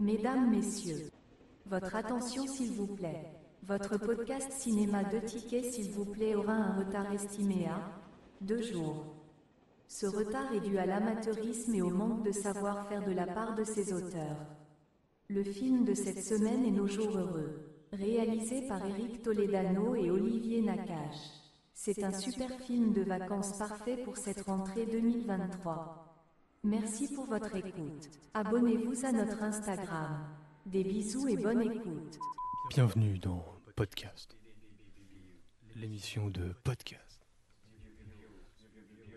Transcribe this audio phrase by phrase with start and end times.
[0.00, 1.10] Mesdames, Messieurs,
[1.66, 3.32] votre attention s'il vous plaît.
[3.64, 7.80] Votre podcast cinéma de tickets s'il vous plaît aura un retard estimé à
[8.40, 9.06] deux jours.
[9.88, 13.64] Ce retard est dû à l'amateurisme et au manque de savoir-faire de la part de
[13.64, 14.46] ses auteurs.
[15.26, 17.58] Le film de cette semaine est Nos jours heureux,
[17.92, 21.42] réalisé par Eric Toledano et Olivier Nakache.
[21.74, 26.07] C'est un super film de vacances parfait pour cette rentrée 2023.
[26.68, 28.10] Merci pour votre écoute.
[28.34, 30.18] Abonnez-vous à notre Instagram.
[30.66, 32.18] Des bisous et bonne écoute.
[32.68, 33.42] Bienvenue dans
[33.74, 34.36] Podcast,
[35.76, 37.26] l'émission de podcast,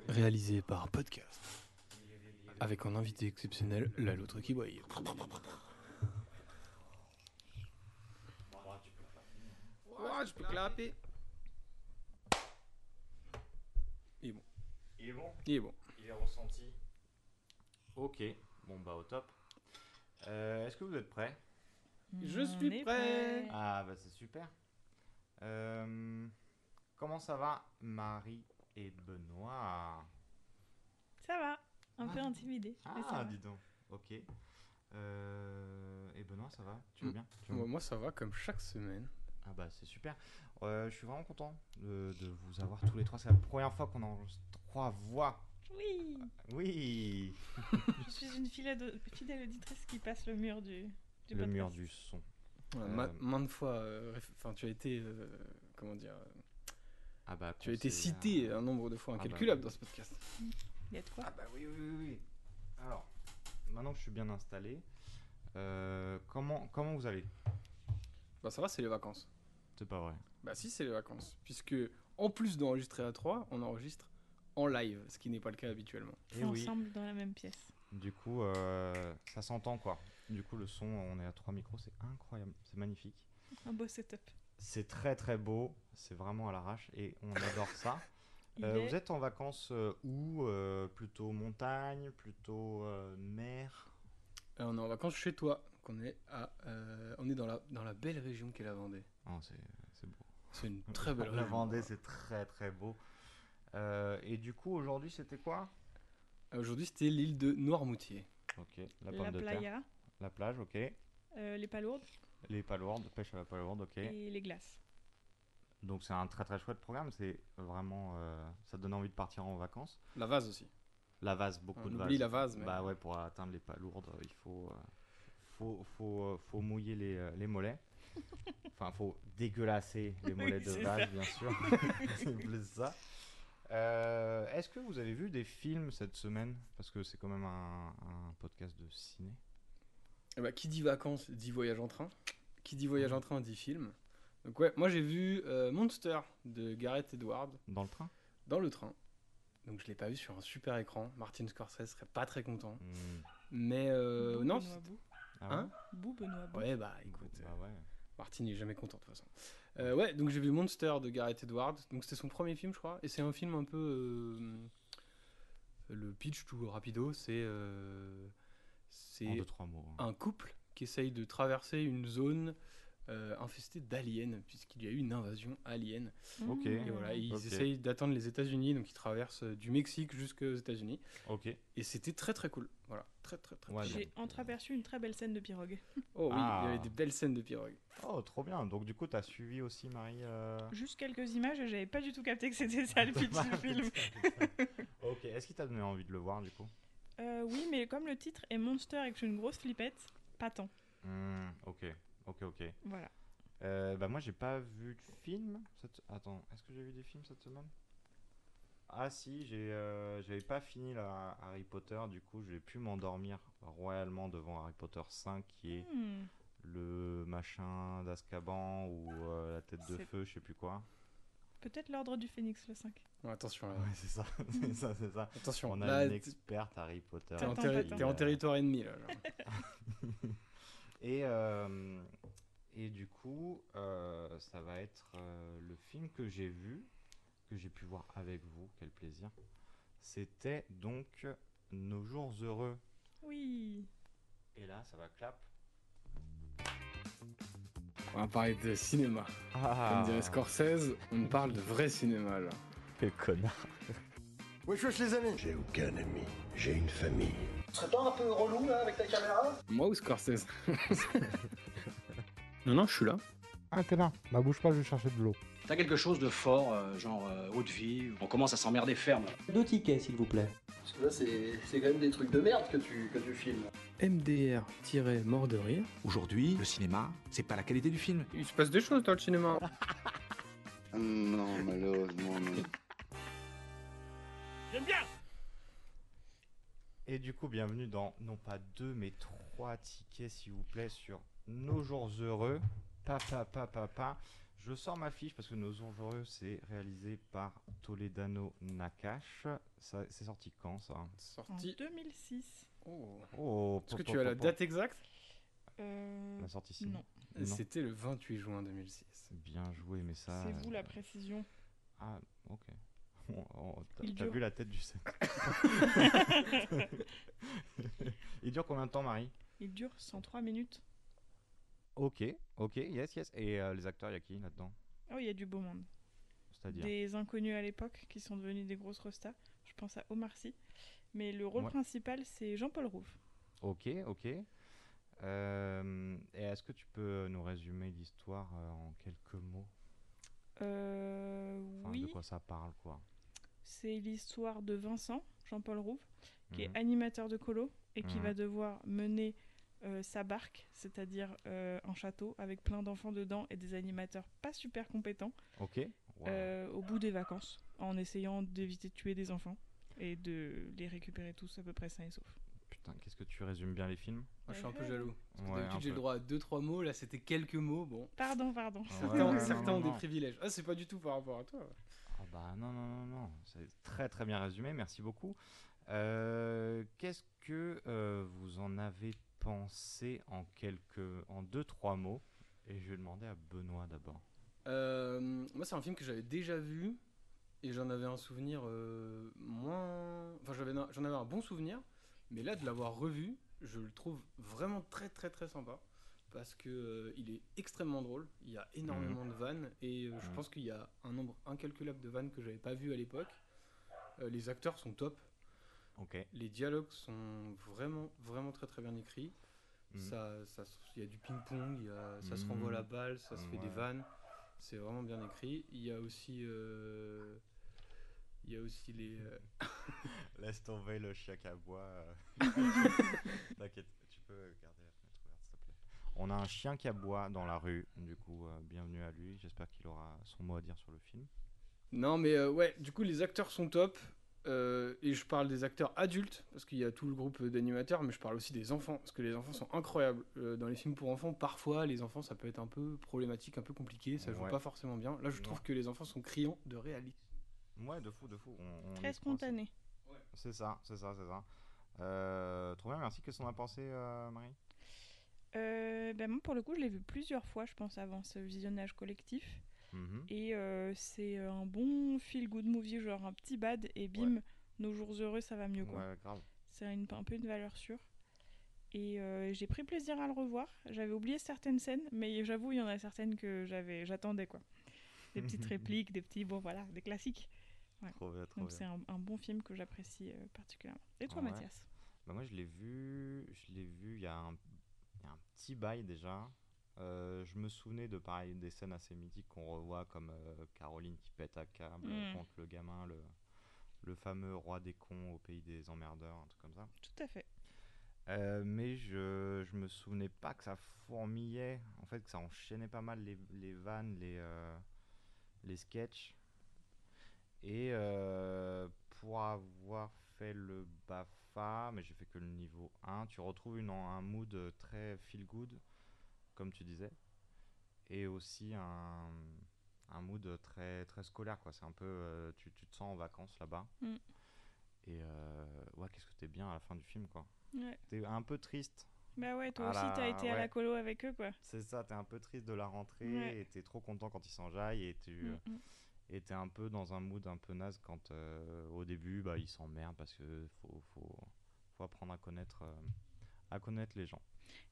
[0.08, 1.42] réalisée par Podcast,
[2.62, 4.68] avec un invité exceptionnel, la loutre qui boit.
[10.00, 10.96] Oh, je peux clapper.
[14.24, 14.42] Il est bon.
[15.02, 15.74] Il est bon Il est bon.
[16.00, 16.64] Il est ressenti
[17.96, 18.24] Ok,
[18.68, 19.26] bon bah au top.
[20.28, 21.36] Euh, Est-ce que vous êtes prêts?
[22.22, 23.48] Je suis prêt.
[23.52, 24.48] Ah bah c'est super.
[25.42, 26.28] Euh,
[26.98, 28.44] comment ça va Marie
[28.76, 30.06] et Benoît?
[31.26, 31.60] Ça va,
[32.04, 32.26] un peu Ah.
[32.26, 32.78] intimidé.
[32.96, 33.30] mais ça Ah va.
[33.30, 34.14] dis donc, ok.
[34.94, 36.80] Euh, et Benoît ça va?
[36.96, 37.14] Tu vas Mm.
[37.14, 37.26] bien?
[37.46, 39.08] Tu Moi, ça va comme chaque semaine.
[39.46, 40.16] Ah bah c'est super.
[40.62, 43.18] Euh, je suis vraiment content de, de vous avoir tous les trois.
[43.18, 45.44] C'est la première fois qu'on enregistre trois voix.
[45.78, 46.18] Oui,
[46.54, 47.34] Oui
[48.06, 50.90] je suis une fidèle, fidèle auditrice qui passe le mur du, du
[51.30, 51.52] Le podcast.
[51.52, 52.18] mur du son.
[52.18, 52.22] Ouais,
[52.84, 55.28] Euh, ma- maintes fois, euh, enfin, tu as été, euh,
[55.76, 56.26] comment dire, euh,
[57.28, 59.64] Ah bah tu as été cité un nombre de fois Ah bah, incalculable oui.
[59.66, 60.14] dans ce podcast.
[60.92, 62.20] Il y a de quoi Ah bah oui, oui, oui, oui.
[62.80, 63.06] Alors,
[63.72, 64.82] maintenant que je suis bien installé,
[65.56, 67.26] euh, comment, comment vous allez?
[68.44, 69.28] Bah ça va, c'est les vacances.
[69.76, 70.14] C'est pas vrai.
[70.44, 71.76] Bah si, c'est les vacances, puisque
[72.18, 74.08] en plus d'enregistrer à 3, on enregistre
[74.62, 76.18] en live, ce qui n'est pas le cas habituellement.
[76.32, 77.70] Et oui, Ensemble dans la même pièce.
[77.92, 79.98] du coup, euh, ça s'entend quoi.
[80.30, 83.16] Du coup, le son, on est à trois micros, c'est incroyable, c'est magnifique.
[83.66, 84.22] Un beau setup.
[84.58, 87.34] C'est très très beau, c'est vraiment à l'arrache et on
[87.66, 88.00] adore ça.
[88.64, 93.90] Euh, est- Vous êtes en vacances euh, où Euh, Plutôt montagne, plutôt euh, mer?
[94.60, 97.48] Euh, on est en vacances chez toi, donc on est, à, euh, on est dans,
[97.48, 99.04] la, dans la belle région qu'est la Vendée.
[99.26, 99.56] Oh, c'est
[99.94, 100.26] c'est beau.
[100.52, 101.48] C'est une très belle La région.
[101.48, 102.96] Vendée, c'est très très beau.
[103.76, 105.70] Euh, et du coup, aujourd'hui, c'était quoi?
[106.54, 108.26] Euh, Aujourd'hui, c'était l'île de Noirmoutier.
[108.58, 109.42] Ok, la la, terre.
[109.42, 109.84] playa,
[110.20, 110.76] La plage, ok.
[111.38, 112.04] euh, les palourdes
[112.50, 113.98] Les palourdes, pêche à la palourde, ok.
[113.98, 114.78] et les glaces.
[115.84, 118.14] Donc c'est un très très chouette programme, c'est vraiment...
[118.18, 120.00] euh, ça donne envie de partir en vacances.
[120.16, 120.70] La vase aussi.
[121.22, 122.20] La vase, beaucoup On de oublie vases.
[122.20, 124.76] la vase, mais Bah ouais, pour atteindre les palourdes, euh, il faut, euh,
[125.52, 127.80] faut, faut, euh, faut mouiller les, euh, les mollets.
[128.82, 131.52] Enfin, faut dégueulasser les mollets Oui, de vache, bien sûr.
[132.18, 132.94] c'est plus ça.
[133.72, 136.56] Euh, Est-ce que vous avez vu des films cette semaine?
[136.78, 139.34] Parce que c'est quand même un, un podcast de ciné.
[140.38, 142.10] Eh bah, qui dit vacances dit voyage en train.
[142.64, 143.94] Qui dit voyage en train dit film.
[144.46, 148.10] Donc ouais, moi j'ai vu euh, Monster de Gareth Edwards Dans le train?
[148.48, 148.94] Dans le train.
[149.68, 151.12] Donc je l'ai pas vu sur un super écran.
[151.18, 152.78] Martin Scorsese serait pas très content.
[152.82, 153.22] Hmm.
[153.52, 154.58] Mais euh, Bou, non.
[154.60, 155.00] Benoît Bou.
[155.42, 156.60] Ah Hein Bou, Benoît Bou.
[156.60, 157.70] Ouais bah écoute, Bah ouais.
[158.18, 159.26] Martin est jamais content de toute façon.
[159.80, 161.78] Euh, ouais, donc j'ai vu Monster de Gareth Edwards.
[161.92, 163.00] Donc c'était son premier film, je crois.
[163.04, 163.78] Et c'est un film un peu.
[163.78, 164.68] euh,
[165.90, 167.42] le pitch tout rapido, c'est.
[167.44, 168.28] euh,
[168.90, 169.40] c'est
[170.00, 170.06] hein.
[170.06, 172.56] un couple qui essaye de traverser une zone
[173.12, 176.12] euh, infestée d'aliens, puisqu'il y a eu une invasion alien.
[176.48, 176.66] Ok.
[176.66, 181.00] Et voilà, ils essayent d'atteindre les États-Unis, donc ils traversent euh, du Mexique jusqu'aux États-Unis.
[181.28, 181.48] Ok.
[181.76, 182.70] Et c'était très très cool.
[182.88, 183.72] Voilà, très très très.
[183.72, 185.78] Ouais, très J'ai entreaperçu une très belle scène de pirogue.
[186.16, 186.62] Oh oui, Ah.
[186.64, 187.76] il y avait des belles scènes de pirogue.
[188.04, 188.66] Oh, trop bien.
[188.66, 192.12] Donc du coup, t'as suivi aussi Marie euh, Juste quelques images et j'avais pas du
[192.12, 193.90] tout capté que c'était ça le pitch du film.
[195.04, 195.26] ok.
[195.26, 196.68] Est-ce qu'il t'a donné envie de le voir du coup?
[197.20, 200.06] Euh, oui, mais comme le titre est Monster et que je suis une grosse flippette,
[200.40, 200.70] pas tant.
[201.04, 201.86] Hmm, Ok.
[202.26, 202.64] Ok, ok.
[202.86, 203.10] Voilà.
[203.64, 205.60] Euh, bah moi, j'ai pas vu de film.
[205.82, 206.02] Cette...
[206.10, 207.68] Attends, est-ce que j'ai vu des films cette semaine?
[208.90, 212.00] Ah si, j'ai, euh, j'avais pas fini la Harry Potter.
[212.10, 216.26] Du coup, j'ai pu m'endormir royalement devant Harry Potter 5, qui est Hmm.
[216.66, 220.84] le machin d'Azkaban ou euh, la tête de C'est- feu, je sais plus quoi.
[221.62, 222.92] Peut-être l'ordre du phénix le 5.
[223.24, 223.76] Ouais, attention, là.
[223.76, 225.30] Ouais, c'est ça, c'est ça, c'est ça.
[225.36, 225.72] attention.
[225.72, 227.36] On a là, une t'es- experte Harry Potter.
[227.38, 228.94] t'es en, terri- en territoire ennemi là.
[231.02, 232.02] Et, euh,
[232.74, 236.86] et du coup, euh, ça va être euh, le film que j'ai vu,
[237.50, 239.30] que j'ai pu voir avec vous, quel plaisir.
[240.02, 241.28] C'était donc
[241.72, 242.78] Nos jours heureux.
[243.22, 243.88] Oui.
[244.58, 245.40] Et là, ça va clap.
[248.14, 249.26] On va parler de cinéma.
[249.56, 252.50] Ah, Comme dirait Scorsese, on parle de vrai cinéma là.
[253.00, 253.56] quel connard.
[254.68, 256.22] Wesh wesh les amis J'ai aucun ami,
[256.56, 257.34] j'ai une famille.
[257.72, 260.46] Tu serais pas un peu relou là avec ta caméra Moi ou Scorsese
[262.68, 263.18] Non, non, je suis là.
[263.72, 264.12] Ah, t'es là.
[264.32, 265.34] Bah, bouge pas, je vais chercher de l'eau.
[265.66, 269.26] T'as quelque chose de fort, euh, genre euh, haute vie, on commence à s'emmerder ferme.
[269.52, 270.50] Deux tickets, s'il vous plaît.
[270.68, 273.34] Parce que là c'est c'est quand même des trucs de merde que tu, que tu
[273.34, 273.64] filmes.
[274.02, 275.84] MDR-mort de rire.
[276.04, 278.26] Aujourd'hui, le cinéma, c'est pas la qualité du film.
[278.36, 279.58] Il se passe des choses dans le cinéma.
[280.94, 282.64] Non, malheureusement, non.
[287.08, 291.20] Et du coup, bienvenue dans non pas deux mais trois tickets, s'il vous plaît, sur
[291.48, 292.62] Nos jours heureux.
[293.04, 294.18] Papa, papa, papa.
[294.64, 297.52] Je sors ma fiche parce que Nos jours heureux, c'est réalisé par
[297.82, 299.46] Toledano Nakash.
[299.78, 300.94] Ça, c'est sorti quand ça?
[300.94, 301.76] En Sorti.
[301.78, 302.66] 2006.
[302.86, 303.20] Oh.
[303.38, 304.98] Oh, Est-ce que tu as la date exacte?
[305.80, 307.04] Euh, La sortie ici non.
[307.36, 307.46] Non.
[307.46, 309.30] C'était le 28 juin 2006.
[309.32, 310.44] Bien joué, mais ça.
[310.46, 311.44] C'est vous la précision.
[312.00, 312.20] Ah,
[312.50, 312.68] ok.
[314.18, 315.02] T'as vu la tête du set
[318.44, 319.30] Il dure combien de temps, Marie?
[319.60, 320.82] Il dure 103 minutes.
[321.96, 322.24] Ok,
[322.58, 323.32] ok, yes, yes.
[323.36, 324.72] Et euh, les acteurs, il y a qui là-dedans?
[325.14, 325.84] Oh, il y a du beau monde.
[326.52, 326.86] C'est-à-dire?
[326.86, 329.34] Des inconnus à l'époque qui sont devenus des grosses rostas.
[329.64, 330.56] Je pense à Omar Sy.
[331.14, 331.70] Mais le rôle Ouais.
[331.70, 333.10] principal, c'est Jean-Paul Rouve.
[333.62, 334.28] Ok, ok.
[335.24, 339.68] Euh, et est-ce que tu peux nous résumer l'histoire euh, en quelques mots?
[340.62, 343.00] Enfin, oui, De quoi ça parle, quoi
[343.64, 346.00] c'est l'histoire de Vincent, Jean-Paul Rouve,
[346.52, 346.68] qui Mhm.
[346.76, 348.24] est animateur de colo et qui Mhm.
[348.24, 349.34] va devoir mener
[349.84, 354.54] euh, sa barque, c'est-à-dire euh, un château avec plein d'enfants dedans et des animateurs pas
[354.54, 355.80] super compétents, Ok.
[356.20, 356.28] Wow.
[356.28, 359.58] euh, au bout des vacances, en essayant d'éviter de tuer des enfants
[359.98, 362.36] et de les récupérer tous à peu près sains et saufs.
[362.84, 365.14] Putain, qu'est-ce que tu résumes bien les films Moi, je suis un peu jaloux.
[365.36, 366.82] Parce que Ouais, D'habitude, j'ai le droit à 2-3 mots.
[366.82, 367.86] Là, c'était quelques mots.
[367.86, 368.10] Bon.
[368.18, 368.82] Pardon, pardon.
[368.90, 370.38] Ah Certains, ouais, ouais, certains non, ont non, des privilèges.
[370.42, 371.70] Ah, c'est pas du tout par rapport à toi.
[372.18, 373.30] Ah bah non, non, non, non.
[373.44, 375.36] C'est très très bien résumé, merci beaucoup.
[375.90, 382.22] Euh, Qu'est-ce que euh, vous en avez pensé en quelques, en deux, trois mots?
[382.68, 384.22] Et je vais demander à Benoît d'abord.
[384.68, 385.20] Euh,
[385.54, 386.98] moi, c'est un film que j'avais déjà vu
[387.64, 390.34] et j'en avais un souvenir euh, moins.
[390.42, 391.80] Enfin, j'avais un- j'en avais un bon souvenir,
[392.32, 395.80] mais là, de l'avoir revu, je le trouve vraiment très, très, très sympa
[396.32, 398.28] parce que euh, il est extrêmement drôle.
[398.42, 400.36] Il y a énormément de vannes et euh, je Mhm.
[400.36, 403.28] pense qu'il y a un nombre incalculable de vannes que j'avais pas vu à l'époque.
[404.20, 405.20] Euh, les acteurs sont top,
[406.34, 409.34] les dialogues sont vraiment, vraiment très, très bien écrits.
[409.94, 410.00] Mhm.
[410.00, 410.64] Ça, ça,
[410.96, 411.90] il y a du ping-pong,
[412.22, 412.88] ça se renvoie la Mhm.
[412.90, 414.04] balle, ça se fait des vannes.
[414.60, 415.66] C'est vraiment bien écrit.
[415.70, 417.38] Il y a aussi, euh,
[418.46, 419.18] il y a aussi les.
[419.20, 419.40] euh,
[420.40, 422.06] Laisse tomber le chien à bois.
[422.40, 425.76] T'inquiète, tu peux garder la fenêtre ouverte, s'il te plaît.
[426.16, 429.38] On a un chien qui aboie dans la rue, du coup, euh, bienvenue à lui.
[429.40, 431.26] J'espère qu'il aura son mot à dire sur le film.
[431.92, 433.98] Non, mais euh, ouais, du coup, les acteurs sont top.
[434.48, 438.02] Euh, et je parle des acteurs adultes, parce qu'il y a tout le groupe d'animateurs,
[438.02, 440.24] mais je parle aussi des enfants, parce que les enfants sont incroyables.
[440.38, 443.60] Euh, dans les films pour enfants, parfois, les enfants, ça peut être un peu problématique,
[443.60, 444.50] un peu compliqué, ça joue Ouais.
[444.50, 445.20] pas forcément bien.
[445.22, 447.20] Là, je trouve que les enfants sont criants de réalisme.
[447.84, 448.56] Ouais, de fou, de fou.
[448.60, 449.66] On, on y Très spontané.
[449.66, 449.72] c'est-
[450.34, 451.44] C'est ça, c'est ça, c'est ça.
[452.00, 453.22] Euh, trop bien, merci.
[453.22, 454.54] Qu'est-ce qu'on a pensé, euh, Marie?
[455.56, 458.40] Euh, ben moi, pour le coup, je l'ai vu plusieurs fois, je pense, avant ce
[458.40, 459.62] visionnage collectif.
[459.92, 460.24] Mhm.
[460.30, 464.42] Et euh, c'est un bon feel-good movie, genre un petit bad, et bim,
[464.80, 466.00] nos jours heureux, ça va mieux, quoi.
[466.00, 466.40] Ouais, grave.
[466.70, 468.00] C'est une- un peu une valeur sûre.
[468.94, 469.20] Et
[469.54, 470.68] j'ai pris plaisir à le revoir.
[470.90, 474.62] J'avais oublié certaines scènes, mais j'avoue, il y en a certaines que j'avais, j'attendais, quoi.
[475.34, 475.66] Des petites
[476.06, 477.50] répliques, des petits, bon voilà, des classiques.
[478.02, 478.12] Ouais.
[478.14, 481.02] Trop bien, trop Donc c'est un, un bon film que j'apprécie euh, particulièrement.
[481.20, 481.52] Et toi, Ah ouais.
[481.52, 481.84] Mathias?
[482.26, 484.54] Bah, moi, je l'ai vu, je l'ai vu il y, a un,
[485.16, 486.50] il y a un petit bail déjà.
[486.98, 491.18] Euh, je me souvenais de pareil des scènes assez mythiques qu'on revoit comme euh, Caroline
[491.18, 492.34] qui pète à câble Mm.
[492.34, 493.24] contre le gamin, le,
[494.04, 496.90] le fameux roi des cons au pays des emmerdeurs, un truc comme ça.
[497.02, 497.46] Tout à fait.
[498.30, 500.76] Euh, mais je, je me souvenais pas que ça
[501.08, 504.78] fourmillait, en fait que ça enchaînait pas mal les, les vannes, les, euh,
[505.64, 506.36] les sketchs.
[507.64, 513.40] Et euh, pour avoir fait le BAFA, mais j'ai fait que le niveau 1, tu
[513.42, 515.70] retrouves une, un mood très feel good,
[516.56, 517.12] comme tu disais,
[518.10, 519.30] et aussi un,
[520.10, 521.60] un mood très, très scolaire.
[521.60, 521.72] quoi.
[521.72, 523.86] C'est un peu, euh, tu, tu te sens en vacances là-bas.
[524.02, 524.16] Mm.
[525.08, 525.66] Et euh,
[525.98, 527.46] ouais, qu'est-ce que t'es bien à la fin du film, quoi.
[527.76, 527.98] Ouais.
[528.10, 529.08] T'es un peu triste.
[529.38, 531.52] Bah ouais, toi aussi, là, t'as été à la colo avec eux, quoi.
[531.62, 533.60] C'est ça, t'es un peu triste de la rentrée Ouais.
[533.62, 535.80] et t'es trop content quand ils s'enjaillent et tu Mm, mm.
[536.32, 539.58] Et t'es un peu dans un mood un peu naze quand euh, au début bah,
[539.58, 541.36] ils s'emmerdent parce que faut, faut,
[541.98, 542.96] faut apprendre à connaître, euh,
[543.70, 544.42] à connaître les gens.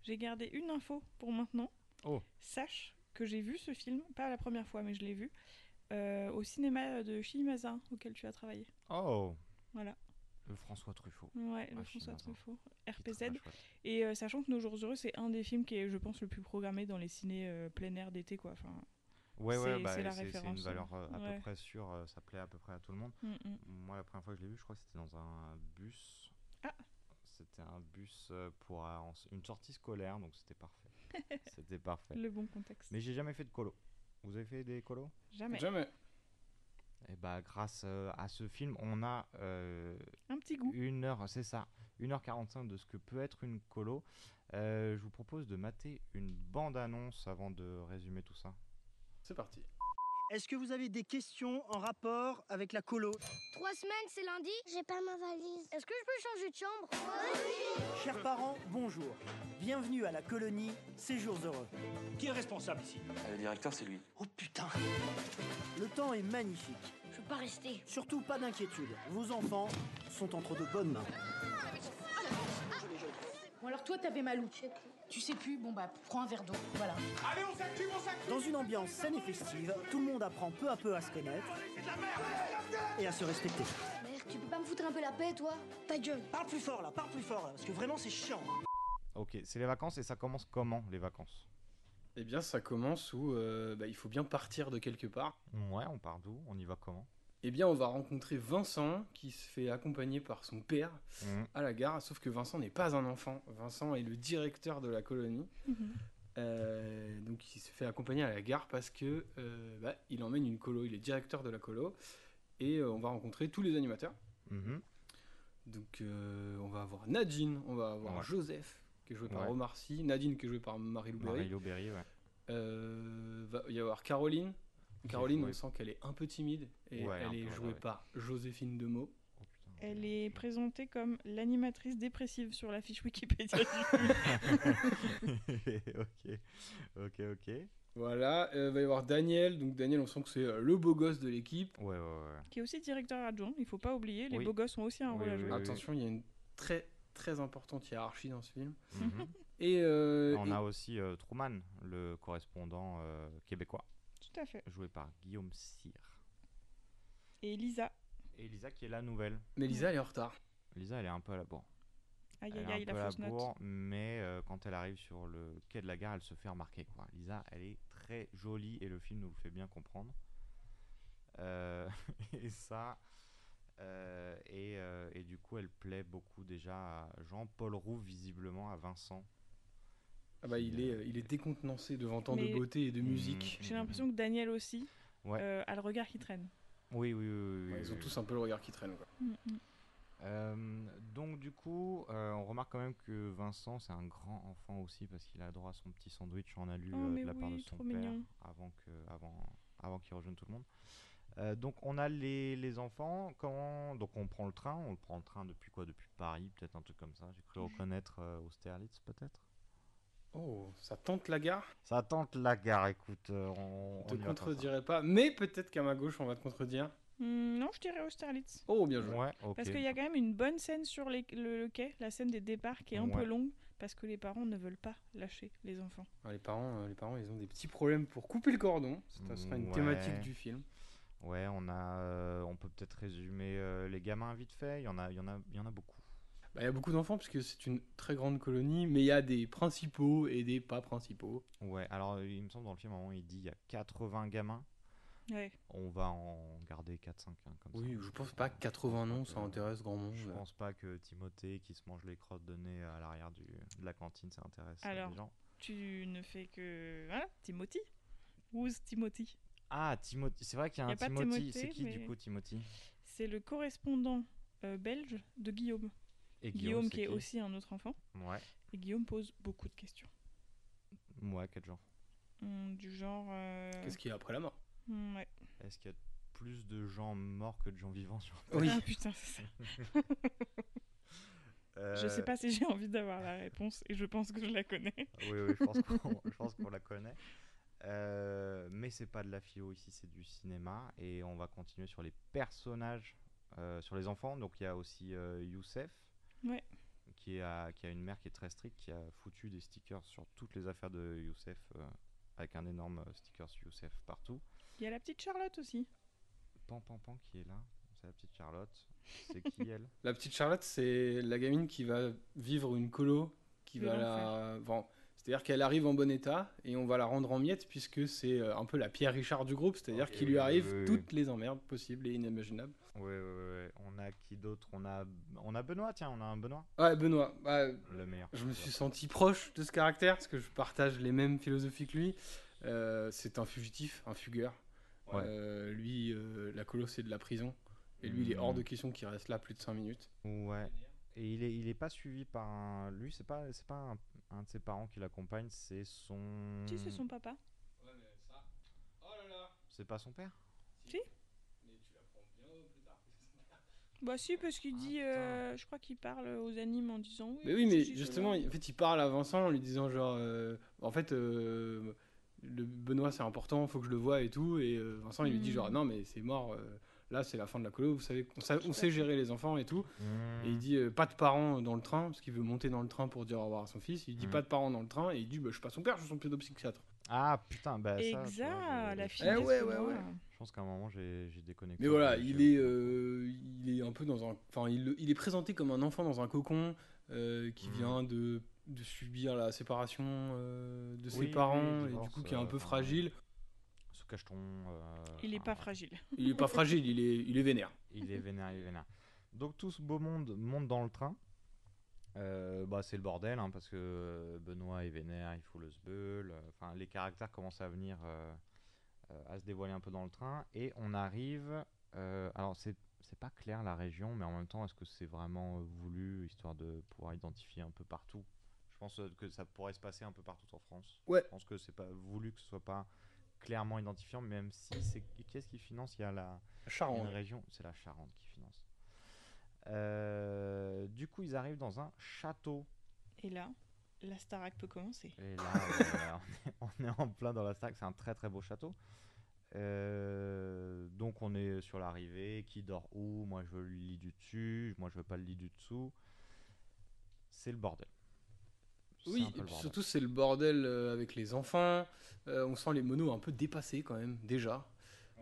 [0.03, 1.71] J'ai gardé une info pour maintenant.
[2.03, 2.21] Oh.
[2.41, 5.31] Sache que j'ai vu ce film, pas la première fois, mais je l'ai vu,
[5.91, 8.65] euh, au cinéma de Shimazan, auquel tu as travaillé.
[8.89, 9.35] Oh,
[9.73, 9.95] Voilà.
[10.47, 11.29] Le François Truffaut.
[11.35, 12.57] Ouais, le Ah, François Truffaut.
[12.87, 13.25] RPZ.
[13.83, 16.21] Et euh, sachant que Nos Jours Heureux, c'est un des films qui est, je pense,
[16.21, 18.51] le plus programmé dans les ciné euh, plein air d'été, quoi.
[18.53, 18.73] Enfin,
[19.39, 21.35] Ouais, ouais, c'est- bah, c'est la c'est c'est une valeur euh, à ouais.
[21.35, 23.13] peu près sûre, euh, ça plaît à peu près à tout le monde.
[23.21, 23.57] mm, mm.
[23.67, 26.33] Moi, la première fois que je l'ai vu, je crois que c'était dans un bus.
[26.63, 26.73] Ah.
[27.23, 28.85] C'était un bus euh, pour
[29.31, 30.89] une sortie scolaire, donc c'était parfait.
[31.45, 32.15] c'était parfait.
[32.15, 32.91] le bon contexte.
[32.91, 33.73] Mais j'ai jamais fait de colo.
[34.23, 35.09] Vous avez fait des colos?
[35.31, 35.57] Jamais.
[35.57, 35.87] Jamais.
[37.07, 40.71] Et bah, grâce euh, à ce film, on a euh, Un petit goût.
[40.73, 41.65] une heure, c'est ça,
[42.01, 44.03] 1h45 de ce que peut être une colo.
[44.53, 48.53] Euh, je vous propose de mater une bande-annonce avant de résumer tout ça.
[49.29, 49.59] C'est parti.
[50.31, 53.11] Est-ce que vous avez des questions en rapport avec la colo
[53.53, 55.67] Trois semaines, c'est lundi J'ai pas ma valise.
[55.71, 56.89] Est-ce que je peux changer de chambre?
[58.03, 59.15] Chers parents, bonjour.
[59.61, 61.67] Bienvenue à la colonie Séjours Heureux.
[62.17, 62.97] Qui est responsable ici?
[63.31, 64.01] Le directeur, c'est lui.
[64.19, 64.67] Oh putain
[65.77, 66.75] Le temps est magnifique.
[67.11, 67.83] Je peux pas rester.
[67.85, 68.89] Surtout pas d'inquiétude.
[69.11, 69.67] Vos enfants
[70.09, 71.05] sont entre de bonnes mains.
[73.61, 74.49] Bon alors toi t'avais mal où?
[75.09, 76.93] Tu sais plus, bon bah prends un verre d'eau, voilà.
[77.31, 80.51] Allez, on s'active, on s'active Dans une ambiance saine et festive, tout le monde apprend
[80.51, 81.47] peu à peu à se connaître
[82.99, 83.63] et à se respecter.
[84.03, 85.55] Mère, tu peux pas me foutre un peu la paix, toi?
[85.87, 86.21] Ta gueule.
[86.31, 88.41] Parle plus fort là, parle plus fort là, parce que vraiment c'est chiant.
[89.15, 91.47] Ok, c'est les vacances et ça commence comment les vacances?
[92.15, 95.39] Eh bien, ça commence où euh, bah, il faut bien partir de quelque part.
[95.71, 96.39] Ouais, on part d'où?
[96.47, 97.07] On y va comment?
[97.43, 100.91] Eh bien, on va rencontrer Vincent qui se fait accompagner par son père
[101.25, 101.45] Mhm.
[101.53, 102.01] à la gare.
[102.01, 103.41] Sauf que Vincent n'est pas un enfant.
[103.47, 105.47] Vincent est le directeur de la colonie.
[105.67, 105.75] Mhm.
[106.37, 110.45] Euh, donc, il se fait accompagner à la gare parce que euh, bah, il emmène
[110.45, 110.83] une colo.
[110.83, 111.95] Il est directeur de la colo
[112.59, 114.13] et euh, on va rencontrer tous les animateurs.
[114.51, 114.81] Mhm.
[115.67, 118.23] Donc, euh, on va avoir Nadine, on va avoir Ouais.
[118.23, 119.49] Joseph qui est joué par Ouais.
[119.49, 121.37] Omar Sy, Nadine qui est jouée par Marie-Lou Berry.
[121.37, 122.03] Marie-Lou Berry, ouais.
[122.49, 124.53] Euh, va y avoir Caroline.
[125.07, 127.79] Caroline, on sent qu'elle est un peu timide et Ouais, elle est peu, jouée ouais.
[127.79, 129.11] par Joséphine Demeaux.
[129.39, 129.43] Oh.
[129.81, 133.57] Elle est présentée comme l'animatrice dépressive sur la fiche Wikipédia
[135.97, 136.39] ok,
[136.97, 137.53] ok, ok.
[137.95, 139.57] Voilà, euh, va y avoir Daniel.
[139.59, 141.77] Donc Daniel, on sent que c'est euh, le beau gosse de l'équipe.
[141.79, 142.39] Ouais, ouais, ouais.
[142.49, 144.45] qui est aussi directeur adjoint, il faut pas oublier, les Oui.
[144.45, 145.51] beaux gosses ont aussi un Oui, rôle à jouer.
[145.51, 146.23] Attention, il y a une
[146.55, 148.73] très très importante hiérarchie dans ce film.
[148.95, 149.27] Mhm.
[149.59, 153.83] Et, euh, On et- a aussi euh, Truman, le correspondant euh, québécois,
[154.39, 154.63] à fait.
[154.67, 155.91] joué par Guillaume Cyr.
[157.41, 157.91] Et Lisa,
[158.37, 159.39] Et Lisa qui est la nouvelle.
[159.57, 160.35] mais Lisa, elle est en retard.
[160.75, 161.65] Lisa, elle est un peu à la bourre.
[162.41, 163.29] aïe Elle aïe est aïe, un peu la fausse note.
[163.29, 166.49] bourre, mais euh, quand elle arrive sur le quai de la gare, elle se fait
[166.49, 166.85] remarquer.
[166.85, 167.07] Quoi.
[167.13, 170.13] Lisa, elle est très jolie et le film nous le fait bien comprendre.
[171.39, 171.89] Euh,
[172.33, 172.97] et ça,
[173.79, 178.75] euh, et, euh, et du coup, elle plaît beaucoup déjà à Jean-Paul Roux, visiblement à
[178.75, 179.25] Vincent.
[180.41, 183.01] Ah bah, il, est, euh, il est décontenancé devant tant Mais- de beauté et de
[183.01, 183.57] musique.
[183.61, 184.87] J'ai l'impression que Daniel aussi
[185.25, 185.39] Ouais.
[185.41, 186.47] euh, a le regard qui traîne.
[186.91, 187.29] Oui, oui, oui.
[187.29, 188.01] oui, Ouais, oui, ils ont oui.
[188.01, 188.95] tous un peu le regard qui traîne.
[188.95, 189.07] Quoi.
[189.19, 189.57] Mm, mm.
[190.21, 194.81] Euh, donc du coup, euh, on remarque quand même que Vincent, c'est un grand enfant
[194.81, 197.33] aussi parce qu'il a droit à son petit sandwich en alu Oh, euh, de la
[197.33, 198.21] part de son père mignon.
[198.41, 200.63] avant que, avant, avant qu'il rejoigne tout le monde.
[201.37, 203.31] Euh, donc on a les, les enfants.
[203.37, 205.85] Quand donc on prend le train, on le prend le train depuis quoi?
[205.85, 207.25] Depuis Paris, peut-être un truc comme ça.
[207.33, 209.39] J'ai cru reconnaître euh, Austerlitz, peut-être?
[210.33, 212.87] Oh, ça tente la gare Ça tente la gare.
[212.87, 216.43] Écoute, euh, on, on te contredirait pas, mais peut-être qu'à ma gauche, on va te
[216.43, 216.89] contredire.
[217.19, 218.63] Hmm, non, je dirais Austerlitz.
[218.67, 219.15] Oh, bien joué.
[219.15, 219.31] Ouais.
[219.55, 222.11] Parce qu'il y a quand même une bonne scène sur les- le, le quai, la
[222.11, 224.95] scène des départs qui est un peu longue, parce que les parents ne veulent pas
[225.15, 226.05] lâcher les enfants.
[226.23, 229.01] Ah, les, parents, euh, les parents, ils ont des petits problèmes pour couper le cordon.
[229.27, 229.71] Ça sera une Ouais.
[229.73, 230.61] thématique du film.
[231.23, 234.79] Ouais, on a, euh, on peut peut-être résumer euh, les gamins vite fait.
[234.81, 235.98] Il y en a, il y en a, il y en a beaucoup.
[236.55, 239.05] Bah, Il y a beaucoup d'enfants parce que c'est une très grande colonie, mais il
[239.05, 241.45] y a des principaux et des pas principaux.
[241.61, 243.45] Ouais, alors euh, il me semble dans le film, à un moment, il dit il
[243.45, 244.63] y a 80 gamins.
[245.31, 245.51] Ouais.
[245.69, 248.01] On va en garder 4-5 hein, Oui, ça.
[248.01, 250.15] je pense pas que 80 noms, ça intéresse grand monde.
[250.15, 253.43] Je pense pas que Timothée qui se mange les crottes de nez à l'arrière du,
[253.43, 255.31] de la cantine, ça intéresse euh, Alors, les gens.
[255.59, 257.05] tu ne fais que.
[257.07, 257.79] Voilà, Timothy?
[258.53, 259.37] Who's Timothy?
[259.69, 261.29] Ah, Timothy, c'est vrai qu'il y a Y un a pas Timothy.
[261.29, 262.65] Timothée, C'est qui du coup Timothy?
[263.03, 264.23] C'est le correspondant
[264.63, 265.91] euh, belge de Guillaume.
[266.41, 267.95] Et Guillaume, qui est qui aussi un autre enfant.
[268.15, 268.39] Ouais,
[268.73, 270.07] Et Guillaume pose beaucoup de questions.
[271.21, 271.79] ouais, quel genre
[272.41, 273.27] Hmm, du genre.
[273.29, 274.53] euh, Qu'est-ce qu'il y a après la mort?
[274.87, 275.27] hmm, ouais.
[275.61, 275.97] Est-ce qu'il y a
[276.33, 278.69] plus de gens morts que de gens vivants sur Oui.
[278.69, 279.43] Ah putain, c'est ça.
[281.75, 284.51] Je Euh, sais pas si j'ai envie d'avoir la réponse et je pense que je
[284.53, 284.93] la connais.
[285.21, 287.15] Oui, oui, je pense qu'on, je pense qu'on la connaît.
[287.85, 290.91] Euh, mais c'est pas de la philo ici, c'est du cinéma.
[290.97, 293.15] Et on va continuer sur les personnages,
[293.57, 294.37] euh, sur les enfants.
[294.37, 295.89] Donc il y a aussi euh, Youssef,
[296.43, 296.63] Ouais.
[297.15, 300.05] qui, a, qui a une mère qui est très stricte, qui a foutu des stickers
[300.05, 301.83] sur toutes les affaires de Youssef, euh,
[302.37, 304.39] avec un énorme euh, sticker sur Youssef partout.
[304.77, 305.85] Il y a la petite Charlotte aussi.
[306.67, 307.59] Pan Pan Pan qui est là.
[307.99, 308.87] c'est la petite Charlotte.
[309.31, 313.79] C'est qui elle La petite Charlotte, c'est la gamine qui va vivre une colo, qui
[313.79, 314.59] va la.
[314.59, 314.85] bon,
[315.17, 318.39] c'est-à-dire qu'elle arrive en bon état et on va la rendre en miettes puisque c'est
[318.39, 320.85] euh, un peu la Pierre Richard du groupe, c'est-à-dire Ok, qu'il lui arrive oui, oui.
[320.85, 322.73] toutes les emmerdes possibles et inimaginables.
[322.99, 323.71] Ouais, ouais, ouais, ouais.
[323.77, 324.67] On a qui d'autre?
[324.73, 325.05] On a,
[325.43, 326.65] on a Benoît, tiens, on a un Benoît.
[326.77, 328.29] Ouais, Benoît, bah, Le meilleur.
[328.33, 331.87] je me suis senti proche de ce caractère parce que je partage les mêmes philosophies
[331.87, 332.15] que lui.
[332.65, 334.53] Euh, c'est un fugitif, un fugueur.
[335.13, 335.23] Ouais.
[335.25, 337.55] Euh, lui, euh, la colo, c'est de la prison.
[338.03, 338.57] Et lui, il est hors Mhm.
[338.59, 340.09] de question qu'il reste là plus de 5 minutes.
[340.25, 340.69] Ouais.
[341.15, 342.91] Et il est, il est pas suivi par un.
[342.91, 343.75] Lui, c'est pas, c'est pas
[344.31, 346.65] un, un de ses parents qui l'accompagne, c'est son.
[346.67, 347.35] Si, c'est son papa.
[349.69, 350.31] C'est pas son père?
[350.87, 350.99] Si
[354.01, 354.99] Bah si, parce qu'il dit...
[355.01, 357.29] euh, je crois qu'il parle aux animes en disant...
[357.29, 359.89] Oui, Mais oui, mais justement, il- en fait, il parle à Vincent en lui disant
[359.89, 361.93] genre, euh, en fait, euh,
[362.43, 365.33] le Benoît c'est important, faut que je le voie et tout, et euh, Vincent il
[365.33, 365.55] lui dit Mhm.
[365.55, 366.79] genre non mais c'est mort, euh,
[367.11, 369.29] là c'est la fin de la colo, vous savez, on, sa- on sait gérer les
[369.31, 369.83] enfants et tout,
[370.45, 372.81] et il dit euh, pas de parents dans le train parce qu'il veut monter dans
[372.81, 374.31] le train pour dire au revoir à son fils, il dit Mhm.
[374.31, 375.97] pas de parents dans le train et il dit bah, je suis pas son père,
[375.97, 376.81] je suis son pédopsychiatre.
[377.09, 378.09] Ah putain, bah ça.
[378.09, 379.87] vois, Exact, j'ai- la j'ai- fille Eh de ouais, ouais, Benoît.
[379.89, 379.95] ouais.
[380.39, 381.83] Je pense qu'à un moment j'ai déconnecté.
[381.83, 383.29] Mais voilà, il est, euh,
[383.61, 384.37] il est un peu dans un.
[384.47, 386.77] Enfin, il, il est présenté comme un enfant dans un cocon
[387.09, 387.73] euh, qui Mhm.
[387.75, 392.23] vient de, de subir la séparation euh, de ses Oui, oui, parents et du coup
[392.23, 393.11] qui est un peu euh, fragile.
[393.91, 394.37] Sous cacheton.
[394.69, 395.89] euh, Il est enfin, pas fragile.
[396.17, 397.73] Il est pas fragile, il est, il est vénère.
[397.93, 398.85] Il est vénère, il est vénère.
[399.33, 401.17] Donc tout ce beau monde monte dans le train.
[402.15, 406.31] Euh, bah, c'est le bordel hein, parce que Benoît est vénère, il fout le sbeul.
[406.31, 408.33] euh, Enfin, les caractères commencent à venir, euh,
[409.27, 410.45] à se dévoiler un peu dans le train.
[410.53, 411.65] Et on arrive.
[411.95, 415.05] euh, alors, c'est c'est pas clair la région, mais en même temps, est-ce que c'est
[415.07, 418.23] vraiment euh, voulu histoire de pouvoir identifier un peu partout?
[418.73, 421.01] Je pense euh, que ça pourrait se passer un peu partout en France.
[421.07, 421.21] Ouais.
[421.23, 422.85] Je pense que c'est pas voulu que ce soit pas
[423.39, 425.01] clairement identifiant, même si c'est
[425.31, 425.95] qu'est-ce qui finance?
[425.97, 426.99] Il y a la Charente.
[426.99, 428.61] une région, c'est la Charente qui finance.
[429.67, 432.65] Euh, du coup, ils arrivent dans un château.
[433.23, 433.51] Et là,
[434.07, 435.11] la Starac peut commencer.
[435.19, 435.43] Et là,
[435.91, 436.21] voilà,
[436.61, 437.75] on, est, on est en plein dans la stack.
[437.77, 438.73] C'est un très très beau château.
[439.55, 442.43] Euh, donc, on est sur l'arrivée.
[442.47, 443.25] Qui dort où?
[443.25, 444.75] Moi, je veux le lit du dessus.
[444.77, 445.91] Moi, je veux pas le lit du dessous.
[447.31, 447.87] C'est le bordel.
[449.07, 451.85] Oui, et puis surtout c'est le bordel euh, avec les enfants.
[452.27, 454.69] Euh, on sent les monos un peu dépassés quand même, déjà.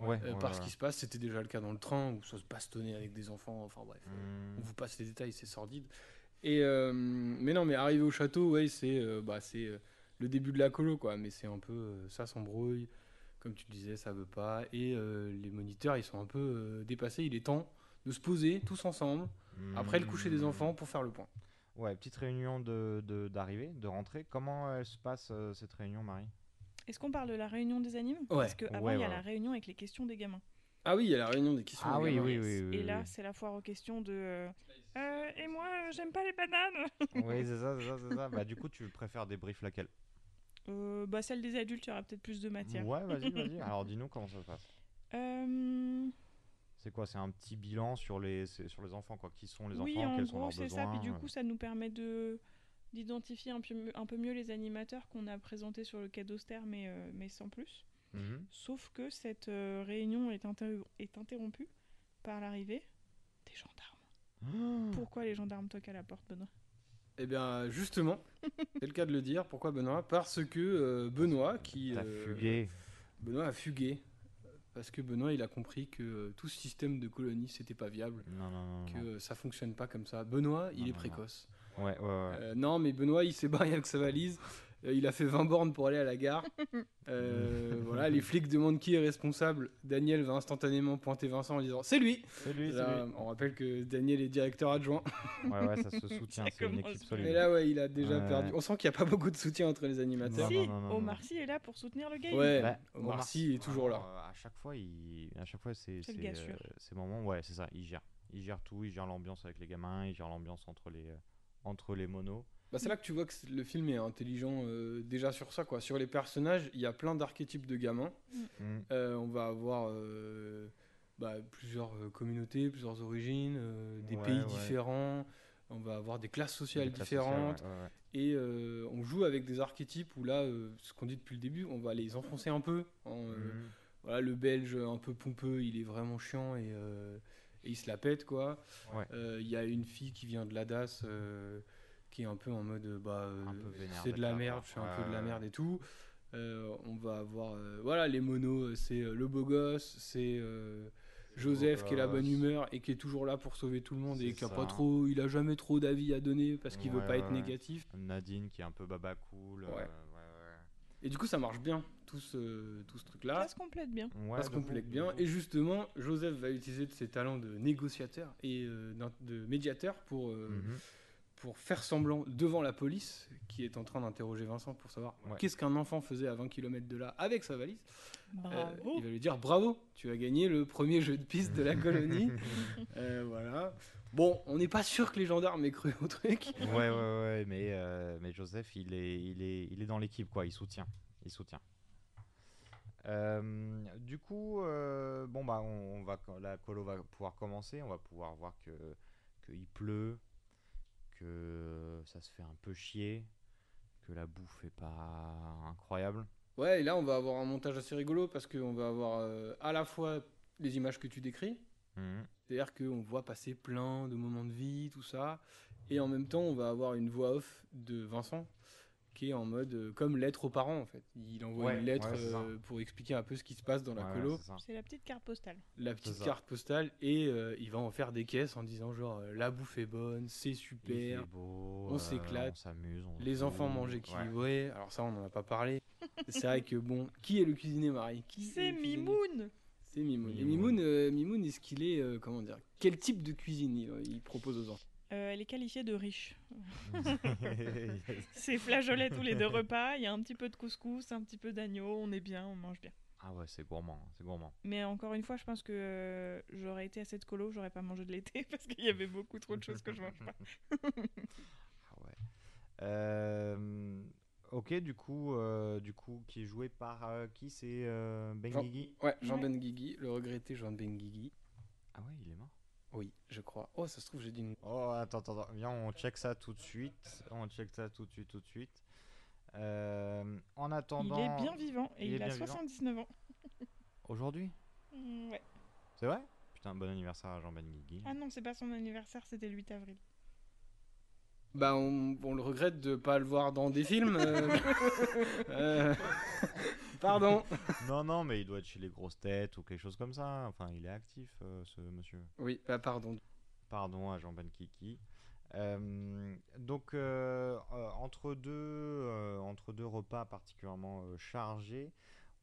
[0.02, 2.12] Ouais, Euh, ouais, par ce qui se passe, c'était déjà le cas dans le train
[2.12, 3.64] où ça se bastonnait avec des enfants.
[3.66, 4.58] Enfin bref, Hmm.
[4.58, 5.88] on vous passe les détails, c'est sordide.
[6.44, 9.80] Et euh, mais non, mais arrivé au château, ouais, c'est euh, bah, c'est euh,
[10.20, 11.18] le début de la colo, quoi.
[11.18, 12.88] Mais c'est un peu euh, ça s'embrouille,
[13.40, 14.64] comme tu le disais, ça veut pas.
[14.72, 17.24] Et euh, les moniteurs, ils sont un peu euh, dépassés.
[17.24, 17.68] Il est temps
[18.06, 19.28] de se poser tous ensemble
[19.76, 20.46] après le coucher des Hmm.
[20.46, 21.28] enfants pour faire le point.
[21.76, 24.26] Ouais, petite réunion de de- d'arrivée, de, rentrée.
[24.30, 26.26] Comment elle se passe euh, cette réunion, Marie?
[26.88, 28.38] Est-ce qu'on parle de la réunion des animes Ouais.
[28.38, 30.42] Parce qu'avant, Ouais, il y a ouais, la réunion avec les questions des gamins.
[30.90, 31.86] Ah oui, il y a la réunion des questions.
[31.92, 32.78] Ah des oui, oui, oui, oui.
[32.78, 33.04] Et là, oui.
[33.06, 34.14] c'est la foire aux questions de...
[34.14, 34.50] euh,
[34.98, 36.88] Euh, et moi, euh, j'aime pas les bananes
[37.28, 38.30] Oui, c'est ça, c'est ça, c'est ça.
[38.30, 39.90] Bah, du coup, tu préfères débrief laquelle?
[40.70, 42.88] Euh, bah, Celle des adultes, il y aura peut-être plus de matière.
[42.88, 43.60] Ouais, vas-y, vas-y.
[43.60, 44.66] Alors, dis-nous comment ça se passe.
[45.14, 46.10] Euh,
[46.78, 49.32] C'est quoi C'est un petit bilan sur les, c'est sur les enfants, quoi.
[49.36, 50.90] Qui sont les oui, enfants en Quels sont gros, leurs c'est besoins ça.
[50.92, 52.40] Puis du coup, ça nous permet de
[52.94, 56.24] d'identifier un peu, mieux- un peu mieux les animateurs qu'on a présentés sur le quai
[56.24, 57.86] d'Auster, mais, euh, mais sans plus.
[58.14, 58.46] Mhm.
[58.52, 61.68] Sauf que cette euh, réunion est, inter- est interrompue
[62.24, 62.82] par l'arrivée
[63.46, 64.92] des gendarmes.
[64.94, 66.48] Pourquoi les gendarmes toquent à la porte, Benoît?
[67.18, 68.20] Eh bien, justement,
[68.80, 69.46] c'est le cas de le dire.
[69.46, 70.08] Pourquoi Benoît?
[70.08, 71.94] Parce que euh, Benoît, qui.
[71.96, 72.70] T'as euh, fugué.
[73.20, 74.02] Benoît a fugué.
[74.76, 78.24] Parce que Benoît, il a compris que tout ce système de colonie, c'était pas viable.
[78.28, 78.86] Non, non, non.
[78.86, 79.20] Que non.
[79.20, 80.24] ça fonctionne pas comme ça.
[80.24, 80.94] Benoît, il est non, non.
[80.94, 81.48] précoce.
[81.80, 82.36] Ouais, ouais, ouais.
[82.40, 84.40] Euh, non, mais Benoît, il s'est barré avec sa valise.
[84.88, 86.44] Euh, il a fait 20 bornes pour aller à la gare.
[87.10, 89.70] Euh, voilà, les flics demandent qui est responsable.
[89.86, 93.14] Daniel va instantanément pointer Vincent en disant C'est lui C'est lui, c'est Là, lui.
[93.18, 95.02] On rappelle que Daniel est directeur adjoint.
[95.46, 96.44] Ouais, ouais, ça se soutient.
[96.52, 97.28] C'est une équipe solide.
[97.28, 98.28] Et là, ouais, il a déjà Ouais.
[98.28, 98.52] perdu.
[98.54, 100.50] On sent qu'il n'y a pas beaucoup de soutien entre les animateurs.
[100.50, 101.22] Si, non, non, non, Omar.
[101.24, 102.34] Sy est là pour soutenir le game.
[102.34, 103.98] Ouais, Bah, Omar Sy est toujours là.
[104.06, 106.56] euh, à chaque fois, il, à chaque fois, c'est, C'est le c'est, gars sûr.
[106.56, 107.68] euh, ces moments, ouais, c'est ça.
[107.72, 108.02] Il gère,
[108.34, 111.06] il gère tout, il gère l'ambiance avec les gamins, il gère l'ambiance entre les,
[111.64, 112.44] entre les monos.
[112.72, 115.64] Bah, c'est là que tu vois que le film est intelligent euh, déjà sur ça.
[115.64, 115.80] quoi.
[115.80, 118.12] Sur les personnages, il y a plein d'archétypes de gamins.
[118.34, 118.64] Mm.
[118.92, 120.68] Euh, on va avoir euh,
[121.18, 123.58] bah, plusieurs communautés, plusieurs origines,
[124.08, 124.46] des Ouais, pays ouais.
[124.46, 125.26] différents.
[125.70, 127.58] On va avoir des classes sociales Des classes différentes.
[127.60, 127.72] sociales,
[128.14, 128.38] ouais, ouais, Et
[128.92, 130.46] on joue avec des archétypes où là,
[130.82, 132.84] ce qu'on dit depuis le début, on va les enfoncer un peu.
[133.06, 133.36] en, ouais.
[133.36, 133.70] Mhm.
[134.04, 136.70] voilà, le belge un peu pompeux, il est vraiment chiant et,
[137.64, 138.26] et il se la pète
[139.40, 141.60] Il y a une fille qui vient de l'ADAS euh,
[142.18, 143.46] qui est un peu en mode euh, bah euh,
[144.04, 145.80] c'est de la merde, je fais un peu de la merde et tout.
[146.34, 150.90] Euh, on va avoir euh, voilà les monos, c'est euh, le beau gosse, c'est euh,
[151.36, 154.02] Joseph qui est la bonne humeur et qui est toujours là pour sauver tout le
[154.02, 154.56] monde et qui a ça.
[154.56, 157.28] pas trop, il a jamais trop d'avis à donner parce qu'il veut pas ouais, être
[157.28, 157.34] ouais.
[157.34, 157.88] négatif.
[157.96, 159.66] Nadine qui est un peu baba cool.
[159.66, 159.74] euh, Ouais.
[159.76, 160.58] ouais, ouais.
[161.04, 163.44] Et du coup, ça marche bien, tout ce, tout ce truc-là.
[163.44, 164.10] Ça se complète bien.
[164.16, 165.14] Ouais, ça se complète bien.
[165.20, 170.32] Et justement, Joseph va utiliser de ses talents de négociateur et euh, de médiateur pour,
[170.32, 170.78] euh, Mhm.
[171.38, 175.38] Pour faire semblant devant la police qui est en train d'interroger Vincent pour savoir Ouais.
[175.40, 177.78] qu'est-ce qu'un enfant faisait à 20 km de là avec sa valise.
[178.46, 178.66] Euh,
[178.98, 181.76] il va lui dire bravo, tu as gagné le premier jeu de piste de la
[181.76, 182.32] colonie.
[182.98, 183.74] Euh, voilà.
[184.14, 186.48] Bon, on n'est pas sûr que les gendarmes aient cru au truc.
[186.60, 190.30] ouais, ouais, ouais, mais, euh, mais Joseph, il est, il est, il est dans l'équipe,
[190.32, 190.46] quoi.
[190.48, 190.88] Il soutient.
[191.26, 191.60] Il soutient.
[193.06, 197.82] Euh, du coup, euh, bon, bah, on, on va, la colo va pouvoir commencer.
[197.82, 198.72] On va pouvoir voir que
[199.46, 200.18] qu'il pleut,
[201.20, 203.26] que ça se fait un peu chier,
[204.04, 206.26] que la bouffe est pas incroyable.
[206.58, 209.54] Ouais, et là, on va avoir un montage assez rigolo parce qu'on va avoir euh,
[209.60, 210.22] à la fois
[210.60, 211.60] les images que tu décris,
[211.96, 212.26] Mhm.
[212.40, 215.40] c'est-à-dire qu'on voit passer plein de moments de vie, tout ça,
[215.90, 218.48] et en même temps, on va avoir une voix off de Vincent
[219.18, 221.04] qui est en mode euh, comme lettre aux parents en fait.
[221.16, 223.84] Il envoie Ouais, une lettre ouais, euh, pour expliquer un peu ce qui se passe
[223.84, 225.58] dans la Ouais, colo, c'est la petite carte postale.
[225.78, 229.18] la petite carte postale, et euh, il va en faire des caisses en disant genre
[229.20, 232.54] euh, la bouffe est bonne, c'est super, beau, on euh, s'éclate.
[232.54, 233.98] on s'amuse, on les joue, enfants mangent ouais.
[233.98, 234.70] équilibré.
[234.70, 235.82] Alors ça, on n'en a pas parlé.
[236.30, 238.24] c'est vrai que bon, qui est le cuisinier Marie?
[238.28, 239.50] Qui C'est Mimoun
[239.90, 240.32] C'est Mimoun.
[240.38, 240.76] Et Mimoun.
[240.76, 244.22] Mimoun, euh, Mimoun, est-ce qu'il est, euh, comment dire, quel type de cuisine il, il
[244.22, 244.87] propose aux enfants?
[245.14, 246.36] Euh, Elle est qualifiée de riche.
[248.34, 249.96] C'est flageolet tous les deux repas.
[249.98, 251.98] Il y a un petit peu de couscous, un petit peu d'agneau.
[252.02, 252.92] On est bien, on mange bien.
[253.20, 254.54] Ah ouais, c'est gourmand, c'est gourmand.
[254.64, 257.82] Mais encore une fois, je pense que euh, j'aurais été à cette colo, j'aurais pas
[257.82, 260.36] mangé de l'été parce qu'il y avait beaucoup trop de choses que je mange pas.
[261.92, 262.14] Ah ouais.
[262.84, 264.04] Euh,
[264.52, 268.60] ok, du coup, euh, du coup, qui est joué par euh, qui C'est euh, Jean-
[268.62, 269.42] Benguigui Ouais, Jean Ouais.
[269.50, 271.32] Benguigui, le regretté Jean Benguigui.
[271.96, 272.52] Ah ouais, il est mort.
[272.94, 273.70] Oui, je crois.
[273.76, 274.56] Oh, ça se trouve, j'ai dit une...
[274.64, 275.54] Oh, attends, attends, attends.
[275.54, 277.24] Viens, on check ça tout de suite.
[277.32, 278.84] On check ça tout de suite, tout de suite.
[279.56, 281.18] Euh, en attendant.
[281.18, 282.46] Il est bien vivant et il il, a bien vivant.
[282.46, 283.08] 79 ans.
[284.08, 284.52] Aujourd'hui?
[284.94, 285.42] Mm, ouais.
[285.96, 286.22] C'est vrai?
[286.54, 288.02] Putain, bon anniversaire à Jean Benguigui.
[288.06, 289.98] Ah non, c'est pas son anniversaire, c'était le 8 avril.
[291.56, 294.18] Bah, on, on le regrette de pas le voir dans des films.
[294.20, 294.58] euh.
[295.50, 295.96] Euh,
[297.00, 297.44] Pardon.
[297.88, 300.46] non, non, mais il doit être chez les grosses têtes ou quelque chose comme ça.
[300.48, 302.24] Enfin, il est actif, euh, ce monsieur.
[302.40, 303.20] Oui, bah pardon.
[303.70, 305.00] Pardon à Jean Benkiki.
[305.56, 311.94] Euh, donc entre deux euh, entre deux repas particulièrement euh, chargés,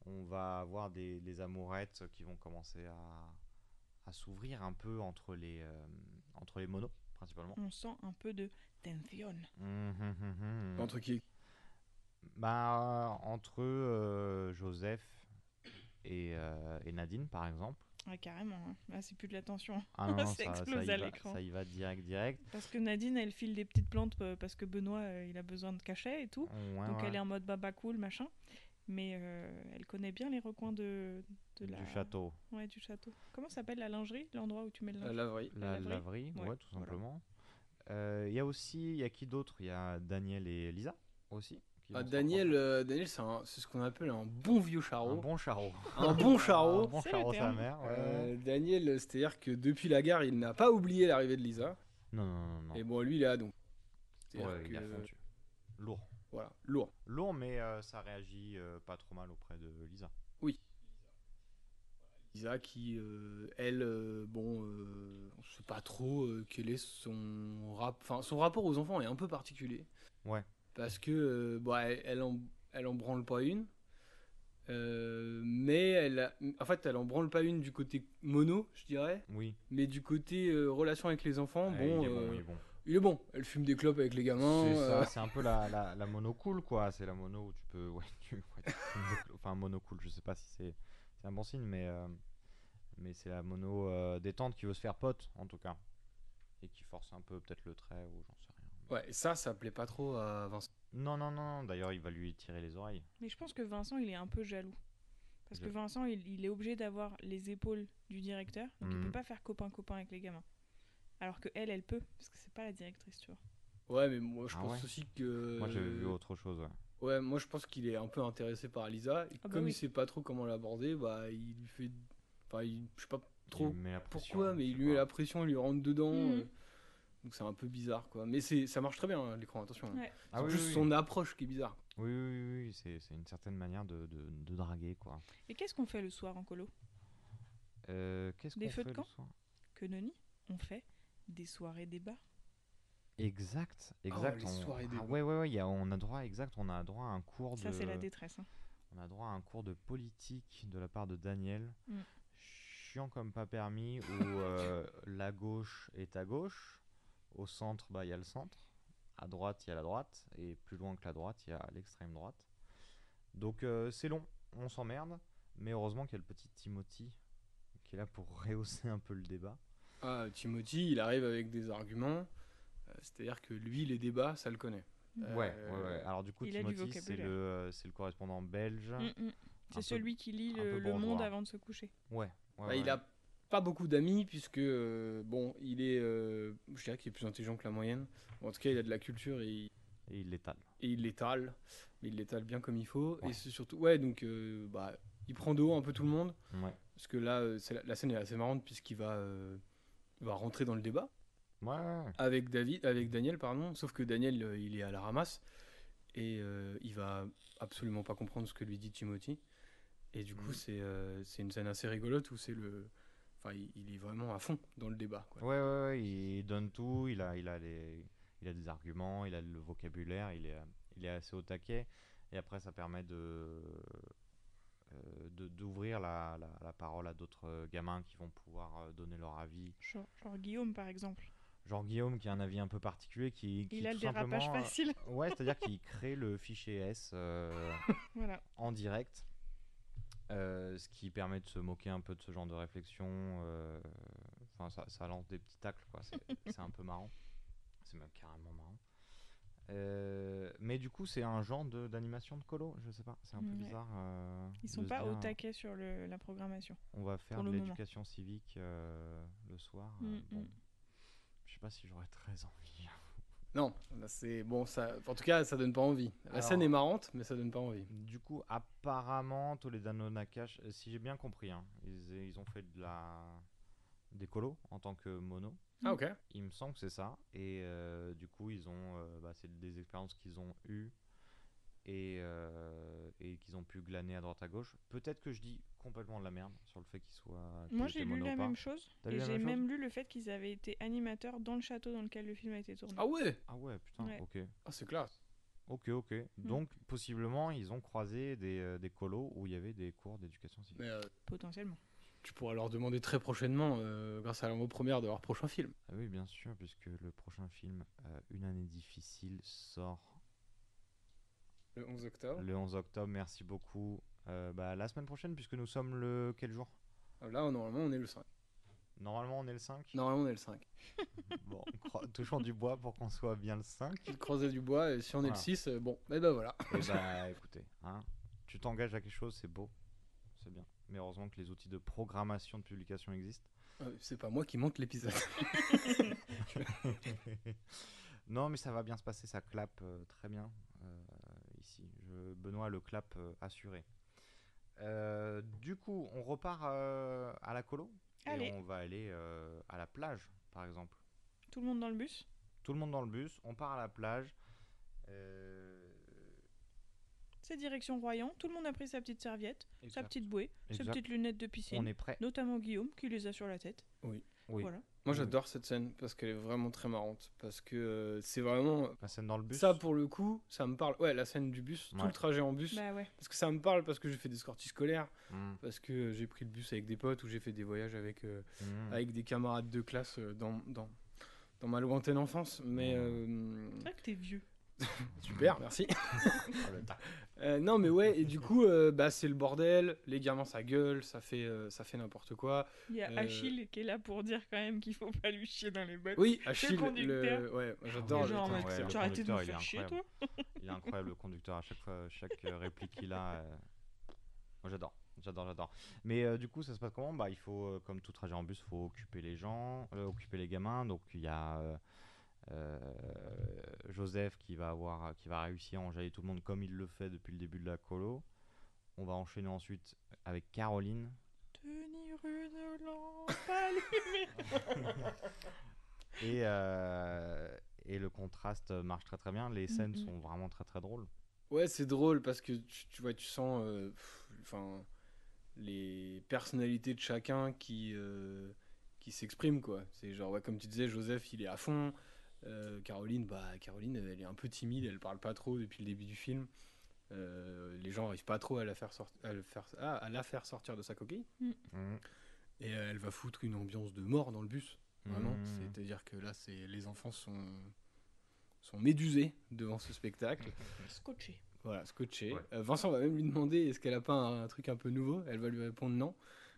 [0.05, 5.35] on va avoir des, des amourettes qui vont commencer à, à s'ouvrir un peu entre
[5.35, 5.85] les euh,
[6.35, 7.53] entre les monos principalement.
[7.57, 8.49] On sent un peu de
[10.79, 11.21] Entre qui?
[12.37, 15.01] Bah, entre euh, Joseph
[16.03, 17.79] et, euh, et Nadine par exemple.
[18.07, 18.55] Ouais, carrément.
[18.67, 18.75] hein.
[18.89, 19.81] Là, c'est plus de la tension.
[19.97, 21.33] Ah non, non, ça explose à l'écran.
[21.33, 22.39] ça y va direct direct.
[22.51, 25.43] Parce que Nadine, elle file des petites plantes euh, parce que Benoît, euh, il a
[25.43, 26.47] besoin de cachet et tout.
[26.77, 27.07] Ouais, Donc ouais.
[27.07, 28.27] elle est en mode baba cool, machin.
[28.87, 31.23] Mais euh, elle connaît bien les recoins de,
[31.59, 31.77] de la...
[31.77, 32.31] Du château.
[32.51, 33.11] Ouais, du château.
[33.31, 35.07] Comment s'appelle la lingerie L'endroit où tu mets le linge?
[35.07, 35.51] La laverie.
[35.55, 35.89] La laverie.
[35.89, 37.19] laverie, ouais, Ouais, tout simplement.
[37.89, 39.55] Il y a aussi, il y a qui d'autre?
[39.59, 40.95] Il y a Daniel et Lisa
[41.31, 41.61] aussi.
[41.83, 45.11] qui Ah, Daniel, euh, Daniel c'est un- c'est ce qu'on appelle un bon vieux charreau.
[45.11, 45.71] un bon charreau.
[45.97, 46.85] Un bon charreau.
[46.85, 47.79] un bon charreau sa mère.
[47.83, 47.87] ouais.
[47.97, 51.77] Euh, Daniel, c'est-à-dire que depuis la gare, il n'a pas oublié l'arrivée de Lisa.
[52.11, 52.75] Non, non, non, non.
[52.75, 53.53] Et bon, lui, il est là donc.
[54.29, 55.15] C'est-à-dire Ouais, il que- fond dessus.
[55.77, 55.99] Lourd.
[56.31, 56.91] Voilà, lourd.
[57.05, 60.09] Lourd, mais euh, ça réagit euh, pas trop mal auprès de Lisa.
[62.35, 67.75] Lisa qui, euh, elle, euh, bon, euh, on sait pas trop euh, quel est son
[67.77, 67.97] rap...
[68.01, 69.85] enfin, son rapport aux enfants est un peu particulier.
[70.25, 70.43] Ouais.
[70.73, 72.37] Parce que, bon, elle, elle en,
[72.73, 73.65] elle en branle pas une.
[74.67, 79.23] Mais elle, a- en fait, elle en branle pas une du côté mono, je dirais.
[79.29, 79.55] Oui.
[79.71, 82.57] Mais du côté relation avec les enfants, Ouais, bon, il est bon, il est bon.
[82.87, 83.19] il est bon.
[83.33, 84.65] Elle fume des clopes avec les gamins.
[84.73, 86.91] C'est ça, c'est un peu la, la, la mono cool quoi.
[86.91, 87.87] C'est la mono où tu peux.
[87.87, 89.39] Ouais, tu, ouais, tu fumes des clopes.
[89.41, 90.75] Enfin, mono cool, je sais pas si c'est
[91.25, 92.07] c'est un bon signe, mais, euh,
[92.99, 95.75] mais c'est la mono euh, détente qui veut se faire pote en tout cas.
[96.61, 98.69] Et qui force un peu peut-être le trait ou j'en sais rien.
[98.91, 100.71] Ouais, et ça, ça plaît pas trop à Vincent.
[100.93, 103.03] Non, non, non, d'ailleurs il va lui tirer les oreilles.
[103.21, 104.75] Mais je pense que Vincent, il est un peu jaloux.
[105.49, 108.67] Parce que Vincent, il, il est obligé d'avoir les épaules du directeur.
[108.79, 109.05] Donc il Mhm.
[109.05, 110.43] peut pas faire copain-copain avec les gamins.
[111.21, 112.01] Alors que elle, elle peut.
[112.19, 113.39] Parce que c'est pas la directrice, tu vois.
[113.97, 115.57] Ouais, mais moi, je Ah pense ouais aussi que.
[115.57, 116.59] Moi j'avais vu autre chose.
[116.59, 116.67] ouais.
[117.01, 119.25] Ouais, moi je pense qu'il est un peu intéressé par Lisa.
[119.25, 119.71] Et Ah bah comme oui.
[119.71, 121.91] il sait pas trop comment l'aborder, bah il lui fait.
[122.47, 122.87] Enfin, il...
[122.97, 123.73] je sais pas trop
[124.09, 126.13] pourquoi, mais il lui met la pression, il lui rentre dedans.
[126.13, 126.31] Mhm.
[126.39, 126.43] euh,
[127.23, 128.25] Donc c'est un peu bizarre quoi.
[128.25, 129.91] Mais c'est ça marche très bien hein, l'écran, attention.
[129.93, 130.11] Ouais.
[130.31, 131.75] Ah c'est oui, juste oui, son approche qui est bizarre.
[131.97, 135.21] Oui, oui, oui, oui, c'est c'est une certaine manière de, de, de draguer quoi.
[135.49, 136.67] Et qu'est-ce qu'on fait le soir en colo?
[137.89, 139.03] Euh, Qu'est-ce Des feux fait de le camp?
[139.03, 139.27] soir?
[139.75, 140.13] Que Noni
[140.49, 140.83] On fait
[141.27, 142.17] des soirées débats.
[143.17, 144.39] Exact, exact.
[144.39, 146.83] les on- soirées ah ouais, ouais, ouais, y a, on a droit, exact, on a
[146.83, 147.73] droit à un cours Ça, de.
[147.75, 148.37] c'est la détresse.
[148.39, 148.45] hein.
[148.95, 151.71] On a droit à un cours de politique de la part de Daniel.
[151.87, 151.99] Mm.
[152.37, 156.79] Chiant comme pas permis, où euh, la gauche est à gauche,
[157.35, 158.57] au centre, bah, il y a le centre,
[159.17, 161.53] à droite, il y a la droite, et plus loin que la droite, il y
[161.53, 162.45] a l'extrême droite.
[163.33, 165.19] Donc euh, c'est long, on s'emmerde,
[165.57, 167.11] mais heureusement qu'il y a le petit Timothy
[167.83, 169.57] qui est là pour rehausser un peu le débat.
[170.01, 172.25] Ah, Timothy, il arrive avec des arguments.
[173.01, 174.83] C'est-à-dire que lui, les débats, ça le connaît.
[175.17, 176.01] Ouais, Euh, ouais, ouais.
[176.01, 178.91] Alors du coup, il a du Timothy, c'est le, euh, correspondant belge.
[178.91, 179.31] Mm, mm.
[179.69, 181.89] C'est peu- celui qui lit le, monde avant de se coucher.
[182.11, 182.79] Ouais, ouais, Bah, ouais.
[182.79, 183.07] Il a
[183.49, 187.55] pas beaucoup d'amis puisque euh, bon, il est, euh, je dirais qu'il est plus intelligent
[187.55, 188.05] que la moyenne.
[188.41, 189.69] en tout cas, il a de la culture et, il-
[190.11, 190.57] Et il l'étale.
[190.81, 191.53] et il l'étale,
[192.01, 193.17] mais il l'étale bien comme il faut.
[193.23, 193.29] Ouais.
[193.29, 194.93] Et c'est surtout, ouais, donc euh, bah,
[195.27, 196.73] il prend de haut un peu tout le monde Ouais.
[196.95, 199.57] parce que là, la, la scène est assez marrante puisqu'il va, euh,
[200.21, 201.09] il va rentrer dans le débat
[201.61, 203.73] Ouais, avec David, avec Daniel, pardon.
[203.75, 205.41] Sauf que Daniel, euh, il est à la ramasse
[206.13, 207.27] et euh, il va
[207.59, 209.39] absolument pas comprendre ce que lui dit Timothy.
[210.13, 212.87] Et du coup, c'est euh, c'est une scène assez rigolote où c'est le,
[213.43, 215.25] enfin, il, il est vraiment à fond dans le débat.
[215.29, 215.41] Quoi.
[215.43, 218.05] Ouais, ouais, ouais, il donne tout, il a, il a, les,
[218.41, 220.57] il a des arguments, il a le vocabulaire, il est,
[220.95, 221.87] il est assez au taquet.
[222.31, 223.15] Et après, ça permet de
[224.93, 229.37] euh, de- d'ouvrir la, la, la parole à d'autres gamins qui vont pouvoir donner leur
[229.39, 229.73] avis.
[229.79, 231.29] Genre, genre Guillaume, par exemple.
[231.67, 234.01] Genre Guillaume qui a un avis un peu particulier, qui, qui Il a tout le
[234.01, 234.93] dérapage simplement, euh, facile.
[235.07, 237.71] ouais, c'est-à-dire qu'il crée le fichier S euh,
[238.15, 238.39] Voilà.
[238.57, 239.25] en direct,
[240.31, 243.39] euh, ce qui permet de se moquer un peu de ce genre de réflexion.
[244.53, 246.01] Enfin, ça, ça lance des petits tacles, quoi.
[246.03, 246.17] C'est
[246.51, 247.09] c'est un peu marrant.
[247.83, 248.77] C'est même carrément marrant.
[250.59, 253.41] Mais du coup, c'est un genre de- d'animation de, colo, je sais pas, c'est un
[253.43, 253.55] peu Ouais.
[253.55, 253.87] bizarre.
[254.63, 256.77] Ils de sont pas au dire, taquet sur le, la programmation.
[256.93, 259.97] On va faire de l'éducation civique le soir.
[259.99, 260.47] Mm, bon, mm.
[261.55, 262.87] Sais pas si j'aurais très envie.
[263.53, 263.73] Non,
[264.07, 266.11] c'est bon, ça, en tout cas, ça donne pas envie.
[266.25, 267.85] La Alors- scène est marrante, mais ça donne pas envie.
[267.89, 272.63] Du coup, apparemment, Toledano Nakash, euh, si j'ai bien compris, hein, ils, ils ont fait
[272.73, 273.23] de la
[274.11, 275.53] des colos en tant que mono.
[275.85, 276.05] Ah, ok.
[276.33, 277.17] Il me semble que c'est ça.
[277.33, 280.89] Et euh, du coup, ils ont, euh, bah, c'est des expériences qu'ils ont eues
[281.85, 284.75] et, euh, et qu'ils ont pu glaner à droite à gauche.
[284.89, 287.67] Peut-être que je dis complètement de la merde sur le fait qu'ils soient.
[287.69, 288.89] Moi, j'ai lu la même chose.
[289.05, 292.01] Et la j'ai même lu le fait qu'ils avaient été animateurs dans le château dans
[292.01, 292.95] lequel le film a été tourné.
[292.97, 293.39] Ah ouais?
[293.47, 294.19] Ah ouais, putain, Ouais.
[294.19, 294.39] ok.
[294.65, 295.21] Ah, c'est classe.
[295.67, 296.13] Ok, ok.
[296.37, 300.17] Donc, possiblement, ils ont croisé des, euh, des colos où il y avait des cours
[300.17, 300.79] d'éducation civique.
[300.79, 301.77] Mais euh, Potentiellement.
[302.23, 305.71] tu pourras leur demander très prochainement, euh, grâce à leur première, de leur prochain film.
[305.89, 310.19] Ah oui, bien sûr, puisque le prochain film, euh, Une année difficile, sort
[311.75, 312.41] Le 11 octobre.
[312.41, 313.07] le 11 octobre.
[313.07, 314.01] Merci beaucoup.
[314.27, 316.67] Euh, bah, la semaine prochaine, puisque nous sommes le quel jour?
[317.21, 318.23] Ah, Là, normalement, on est le 5.
[318.99, 319.93] Normalement, on est le 5.
[319.93, 320.67] Normalement, on est le 5.
[321.47, 321.63] Bon,
[322.13, 324.17] touchons du bois pour qu'on soit bien le 5.
[324.19, 325.35] Croiser du bois, et si on est Voilà.
[325.35, 326.55] le 6, euh, bon, et ben voilà.
[326.73, 328.03] Et bah, écoutez, hein,
[328.47, 329.69] tu t'engages à quelque chose, c'est beau.
[330.43, 330.65] C'est bien.
[330.89, 333.45] Mais heureusement que les outils de programmation de publication existent.
[333.81, 335.13] Euh, C'est pas moi qui monte l'épisode.
[338.27, 340.49] non, mais ça va bien se passer, ça clappe euh, très bien
[340.83, 341.03] euh,
[341.61, 341.83] ici.
[342.07, 343.83] Je, Benoît le clap euh, assuré.
[344.81, 347.89] Euh, du coup, on repart euh, à la colo
[348.25, 348.47] Allez.
[348.47, 350.97] et on va aller euh, à la plage, par exemple.
[351.51, 352.27] Tout le monde dans le bus?
[352.63, 354.35] Tout le monde dans le bus, on part à la plage.
[355.09, 355.77] Euh,
[357.41, 358.33] C'est direction Royan.
[358.39, 360.91] Tout le monde a pris sa petite serviette, sa petite bouée, ses Exact.
[360.93, 361.79] petites lunettes de piscine.
[361.81, 362.17] On est prêt.
[362.19, 363.85] Notamment Guillaume qui les a sur la tête.
[364.03, 364.23] Oui.
[364.47, 364.61] Oui.
[364.63, 364.79] Voilà.
[365.05, 367.31] Moi, j'adore cette scène parce qu'elle est vraiment très marrante.
[367.39, 368.89] Parce que euh, c'est vraiment.
[369.01, 369.59] La scène dans le bus.
[369.59, 370.95] Ça, pour le coup, ça me parle.
[370.99, 372.73] Ouais, la scène du bus, tout le trajet en bus.
[372.75, 373.07] Bah ouais.
[373.17, 375.07] Parce que ça me parle parce que j'ai fait des sorties scolaires.
[375.31, 375.53] Mm.
[375.61, 378.23] Parce que j'ai pris le bus avec des potes ou j'ai fait des voyages avec,
[378.23, 378.93] euh, Mm.
[378.93, 380.89] avec des camarades de classe euh, dans, dans,
[381.61, 382.61] dans ma lointaine enfance.
[382.65, 382.93] Mais.
[382.95, 384.41] euh, C'est vrai que t'es vieux.
[385.21, 385.87] Super, merci.
[387.37, 387.41] Oh.
[387.41, 389.97] Euh, non, mais ouais, et du coup, euh, bah, c'est le bordel.
[390.07, 392.65] Les gamins, ça gueule, ça fait, euh, ça fait n'importe quoi.
[392.89, 395.31] Il y a Euh, Achille qui est là pour dire quand même qu'il faut pas
[395.31, 396.15] lui chier dans les bottes.
[396.17, 397.41] Oui, Achille, le conducteur.
[397.41, 398.35] le- ouais, j'adore le
[398.65, 400.07] ouais, tu arrêté de il est faire chier, incroyable.
[400.21, 400.27] toi
[400.63, 403.33] Il est incroyable le conducteur à chaque fois, chaque réplique qu'il a.
[403.33, 403.43] euh,
[404.63, 405.69] Moi j'adore, j'adore, j'adore.
[406.05, 407.11] Mais euh, du coup ça se passe comment?
[407.13, 410.37] Bah il faut, euh, comme tout trajet en bus, faut occuper les gens, euh, occuper
[410.37, 410.85] les gamins.
[410.85, 411.59] Donc il y a
[413.89, 416.87] Joseph qui va avoir, qui va réussir à enjailler tout le monde comme il le
[416.87, 418.23] fait depuis le début de la colo.
[418.97, 421.11] On va enchaîner ensuite avec Caroline.
[421.61, 424.27] Tenir une lampe allumée.
[426.21, 429.49] Et, euh, et le contraste marche très très bien.
[429.49, 430.05] Les scènes Mhm.
[430.05, 431.07] sont vraiment très très drôles.
[431.51, 433.61] Ouais, c'est drôle parce que tu, tu vois, tu sens.
[433.63, 434.85] euh, pff, Enfin.
[435.57, 438.51] les personnalités de chacun qui, euh,
[438.99, 439.83] qui s'expriment, quoi.
[439.91, 441.93] C'est genre, ouais, comme tu disais, Joseph, il est à fond.
[442.47, 445.89] Euh, Caroline, bah, Caroline, elle est un peu timide, elle parle pas trop depuis le
[445.89, 446.47] début du film.
[447.11, 450.09] Euh, les gens arrivent pas trop à la faire, sorti- à le faire, ah, à
[450.09, 451.25] la faire sortir de sa coquille.
[451.39, 451.51] Mm.
[452.61, 454.77] Et euh, elle va foutre une ambiance de mort dans le bus.
[455.05, 455.35] Vraiment.
[455.35, 455.45] Mhm.
[455.71, 457.45] C'est-à-dire que là, c'est les enfants sont,
[458.61, 460.51] sont médusés devant ce spectacle.
[460.87, 461.39] Scotché.
[461.63, 462.33] Voilà, scotché.
[462.33, 462.41] Ouais.
[462.53, 464.89] Euh, Vincent va même lui demander est-ce qu'elle a pas un, un truc un peu
[464.91, 465.23] nouveau?
[465.27, 466.15] Elle va lui répondre non.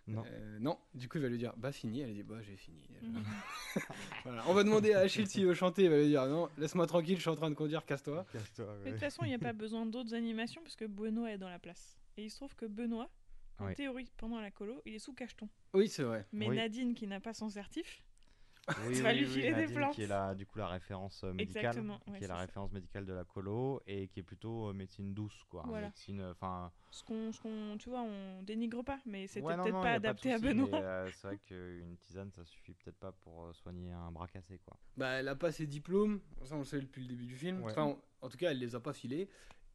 [0.08, 0.24] Non.
[0.26, 0.78] Euh, non.
[0.94, 2.00] Du coup, il va lui dire bah fini.
[2.02, 2.82] Elle dit bah j'ai fini.
[4.24, 4.44] voilà.
[4.48, 5.84] On va demander à Achille s'il veut chanter.
[5.84, 8.26] Il va lui dire non, laisse-moi tranquille, je suis en train de conduire, casse-toi.
[8.32, 11.32] Casse-toi, Mais de toute façon, il n'y a pas besoin d'autres animations parce que Benoît
[11.32, 11.98] est dans la place.
[12.18, 13.10] Et il se trouve que Benoît,
[13.60, 15.50] en théorie, pendant la colo, il est sous cacheton.
[15.74, 16.26] Oui, c'est vrai.
[16.32, 16.56] Mais Oui.
[16.56, 18.04] Nadine, qui n'a pas son certif,
[18.68, 19.94] Oui, tu vas oui, lui oui, filer des plantes.
[19.96, 22.40] qui est la, du coup la référence euh, médicale, Exactement, ouais, qui est la ça.
[22.42, 25.64] référence médicale de la colo et qui est plutôt euh, médecine douce, quoi.
[25.66, 25.88] Voilà.
[25.88, 26.72] Médecine, euh, enfin.
[26.92, 29.94] ce qu'on, ce qu'on, tu vois, on dénigre pas, mais c'était ouais, peut-être non, pas
[29.94, 30.68] adapté à Benoît.
[30.72, 34.60] mais, euh, c'est vrai qu'une tisane, ça suffit peut-être pas pour soigner un bras cassé,
[34.66, 34.78] quoi.
[34.98, 37.64] Bah, elle a pas ses diplômes, ça on le sait depuis le début du film.
[37.64, 37.72] Ouais.
[37.72, 39.30] Enfin, on- en tout cas, elle les a pas filés.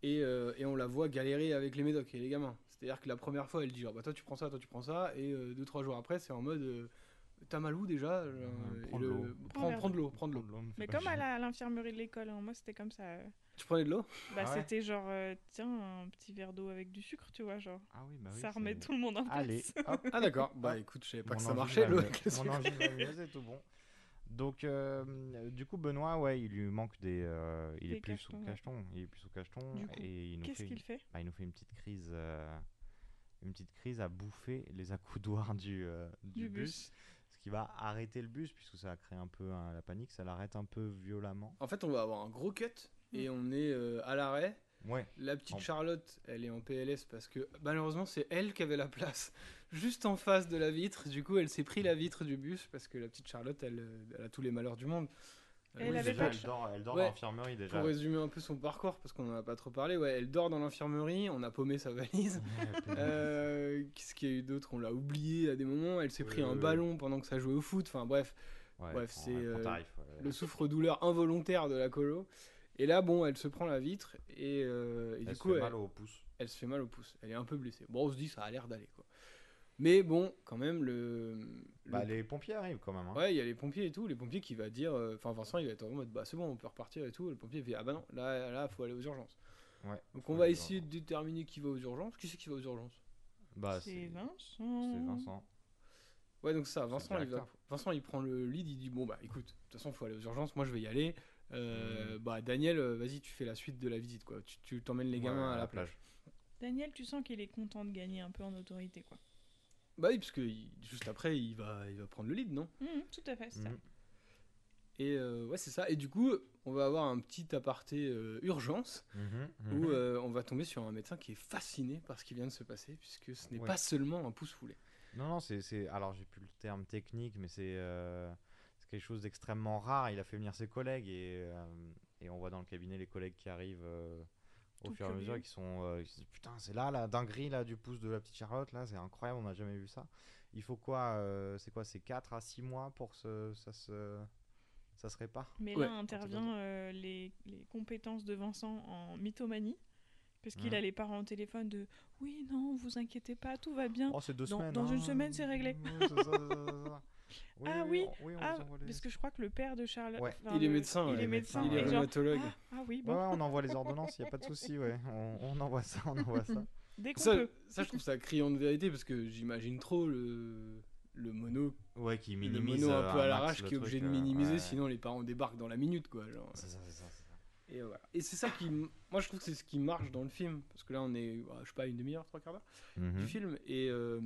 [0.05, 2.57] Et, euh, et on la voit galérer avec les médocs et les gamins.
[2.69, 4.67] C'est-à-dire que la première fois, elle dit genre, bah toi tu prends ça, toi tu
[4.67, 5.13] prends ça.
[5.15, 6.91] Et euh, deux, trois jours après, c'est en mode
[7.43, 9.27] euh, t'as mal où déjà de le- l'eau.
[9.53, 10.45] Prends de l'eau, prends de l'eau.
[10.79, 11.19] Mais comme à chier.
[11.19, 13.03] la- à l'infirmerie de l'école, hein, moi c'était comme ça.
[13.05, 13.25] euh,
[13.57, 14.03] Tu prenais de l'eau?
[14.35, 17.43] Bah, Ah ouais c'était genre, euh, tiens, un petit verre d'eau avec du sucre, tu
[17.43, 17.81] vois, genre.
[17.95, 19.37] Ah oui, bah oui, ça remet c'est- tout le monde en place.
[19.39, 20.09] Allez, hop.
[20.13, 22.05] Ah d'accord, bah écoute, je savais pas Mon que ça marchait va l'eau mieux.
[22.05, 22.55] avec le Mon sucre.
[22.55, 23.61] angine va mieux, c'est tout bon.
[24.31, 27.23] Donc, euh, du coup, Benoît, ouais, il lui manque des.
[27.23, 28.47] euh, il Des est plus cachetons, sous ouais.
[28.47, 28.85] cacheton.
[28.95, 29.75] Il est plus sous cacheton.
[29.75, 31.01] Du coup, et il nous qu'est-ce fait qu'il fait?
[31.13, 32.09] bah, Il nous fait une petite crise.
[32.13, 32.59] euh,
[33.43, 36.71] une petite crise à bouffer les accoudoirs du, euh, du, Du bus.
[36.71, 36.93] bus.
[37.43, 40.13] Qui va arrêter le bus, puisque ça a créé un peu hein, la panique.
[40.13, 41.57] Ça l'arrête un peu violemment.
[41.59, 42.71] En fait, on va avoir un gros cut
[43.13, 44.57] et on est euh, à l'arrêt.
[44.85, 45.07] Ouais.
[45.17, 48.77] La petite En- Charlotte, elle est en PLS parce que malheureusement, c'est elle qui avait
[48.77, 49.33] la place
[49.73, 51.09] juste en face de la vitre.
[51.09, 53.81] Du coup, elle s'est pris la vitre du bus parce que la petite Charlotte, elle,
[53.81, 55.09] euh, elle a tous les malheurs du monde.
[55.79, 57.03] Elle oui, avait déjà, pas elle dort, elle dort Ouais.
[57.03, 57.79] dans l'infirmerie déjà.
[57.79, 60.31] Pour résumer un peu son parcours, parce qu'on en a pas trop parlé, ouais, elle
[60.31, 62.43] dort dans l'infirmerie, on a paumé sa valise.
[62.99, 64.69] Euh, Qu'est-ce qu'il y a eu d'autre?
[64.75, 66.59] On l'a oublié à des moments, elle s'est Oui, pris oui, un oui.
[66.61, 67.87] ballon pendant que ça jouait au foot.
[67.89, 68.35] Enfin bref,
[68.79, 69.65] Ouais, bref, c'est euh,
[70.23, 72.27] le souffre-douleur involontaire de la colo.
[72.79, 75.51] Et là, bon, elle se prend la vitre et, euh, et Elle du se coup,
[75.51, 76.25] fait elle, mal au pouce.
[76.39, 77.15] elle se fait mal au pouce.
[77.23, 77.85] Elle est un peu blessée.
[77.89, 79.05] Bon, on se dit, ça a l'air d'aller quoi.
[79.83, 81.35] Mais bon, quand même, le.
[81.35, 83.09] le- Bah, les pompiers arrivent quand même.
[83.09, 83.15] hein.
[83.15, 84.07] Ouais, il y a les pompiers et tout.
[84.07, 84.95] Les pompiers qui va dire.
[84.95, 87.11] euh, Enfin, Vincent, il va être en mode bah c'est bon, on peut repartir et
[87.11, 87.29] tout.
[87.29, 89.37] Le pompier fait ah bah non, là, là, faut aller aux urgences.
[89.85, 92.17] Ouais, Donc on va essayer de déterminer qui va aux urgences.
[92.17, 93.03] Qui c'est qui va aux urgences?
[93.57, 94.93] Bah, C'est Vincent.
[94.93, 95.45] C'est Vincent.
[96.45, 97.47] Ouais, donc ça, Vincent, il va.
[97.69, 100.15] Vincent, il prend le lead, il dit bon bah écoute, de toute façon, faut aller
[100.17, 100.55] aux urgences.
[100.55, 101.15] Moi, je vais y aller.
[101.53, 104.39] Euh, Bah Daniel, euh, vas-y, tu fais la suite de la visite quoi.
[104.63, 105.99] Tu, t'emmènes les Ouais, gamins ouais, à la plage.
[106.61, 109.19] Daniel, tu sens qu'il est content de gagner un peu en autorité, quoi.
[110.03, 110.45] Bah oui, parce que
[110.81, 112.69] juste après, il va, il va prendre le lead, non?
[112.81, 113.69] Mhm, tout à fait, c'est ça.
[113.71, 113.79] Mhm.
[114.99, 115.89] Et euh, ouais, c'est ça.
[115.89, 116.33] Et du coup,
[116.65, 119.07] on va avoir un petit aparté euh, urgence
[119.71, 122.47] où euh, on va tomber sur un médecin qui est fasciné par ce qui vient
[122.47, 123.67] de se passer, puisque ce n'est Ouais.
[123.69, 124.77] pas seulement un pouce foulé.
[125.15, 128.29] Non, non, c'est, c'est- Alors, j'ai plus le terme technique, mais c'est, euh,
[128.81, 130.11] c'est quelque chose d'extrêmement rare.
[130.11, 131.65] Il a fait venir ses collègues et, euh,
[132.21, 134.21] et on voit dans le cabinet les collègues qui arrivent euh,
[134.85, 135.83] au fur et à mesure qui sont.
[135.85, 138.71] euh, qui disent Putain, c'est là la dinguerie là, du pouce de la petite Charlotte,
[138.73, 140.07] là, c'est incroyable, on n'a jamais vu ça.
[140.55, 143.73] Il faut quoi euh, C'est quoi C'est 4 à 6 mois pour que ce- ça,
[143.73, 144.21] se,
[144.97, 145.55] ça se répare?
[145.61, 145.87] Mais Ouais.
[145.87, 149.79] là intervient euh, les, les compétences de Vincent en mythomanie.
[150.43, 150.75] Parce qu'il Mhm.
[150.75, 151.87] a les parents au téléphone de
[152.21, 154.11] Oui, non, vous inquiétez pas, tout va bien.
[154.13, 154.73] Oh, c'est deux dans, semaines.
[154.73, 155.05] Dans une hein.
[155.05, 155.77] semaine, c'est réglé.
[156.01, 157.03] Ça, ça, ça.
[157.61, 159.77] Oui, ah oui, on- oui, on ah, les- parce que je crois que le père
[159.77, 160.21] de Charlotte.
[160.21, 160.37] Ouais.
[160.45, 161.23] enfin, Il est le- médecin, Il ouais.
[161.25, 161.63] est médecin.
[161.65, 162.41] Il est genre, rhumatologue.
[162.45, 163.13] Ah, ah oui, bon.
[163.15, 164.99] ouais, on envoie les ordonnances, il n'y a pas de souci, ouais.
[165.13, 166.65] On, on envoie ça, on envoie ça.
[166.99, 167.51] Dès qu'on Ça, peut.
[167.69, 170.83] ça, je trouve ça criant de vérité, parce que j'imagine trop le,
[171.15, 172.83] le mono, Ouais, qui le minimise.
[172.83, 174.59] mono un euh, peu à l'arrache le qui est obligé truc, de euh, minimiser, ouais.
[174.59, 176.29] sinon les parents débarquent dans la minute, quoi.
[176.31, 176.51] genre.
[176.55, 177.29] C'est ça, c'est ça, c'est ça.
[177.69, 178.01] Et voilà.
[178.13, 180.61] Et c'est ça qui, moi je trouve que c'est ce qui marche dans le film,
[180.69, 182.63] parce que là on est, bah, je sais pas, une demi-heure, trois quarts d'heure
[182.99, 183.15] Mhm.
[183.21, 184.21] du film, et, euh,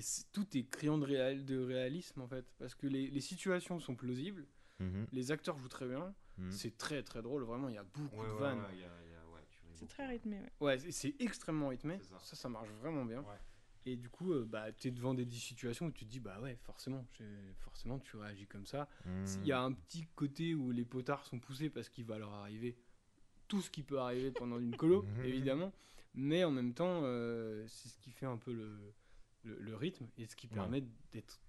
[0.00, 3.78] et tout est criant de, réal, de réalisme en fait, parce que les, les situations
[3.80, 4.46] sont plausibles,
[4.80, 5.06] Mhm.
[5.12, 6.50] les acteurs jouent très bien, Mhm.
[6.52, 8.58] c'est très très drôle, vraiment il y a beaucoup Ouais, de vannes.
[8.60, 9.40] ouais, ouais,
[9.74, 10.50] C'est très rythmé, ouais.
[10.60, 12.18] Ouais, c'est- extrêmement rythmé, ça.
[12.18, 12.36] ça.
[12.36, 13.20] ça marche vraiment bien.
[13.20, 13.38] Ouais.
[13.86, 16.38] Et du coup, euh, bah, tu es devant des situations où tu te dis, bah
[16.40, 17.06] ouais, forcément,
[17.60, 18.88] forcément tu réagis comme ça.
[19.06, 19.24] Mhm.
[19.42, 22.32] Il y a un petit côté où les potards sont poussés parce qu'il va leur
[22.34, 22.76] arriver
[23.48, 25.02] tout ce qui peut arriver pendant une colo,
[25.54, 25.72] évidemment.
[26.14, 28.76] Mais en même temps, euh, c'est ce qui fait un peu le,
[29.42, 30.54] le, le rythme et ce qui Ouais.
[30.54, 30.82] permet
[31.12, 31.40] d'être.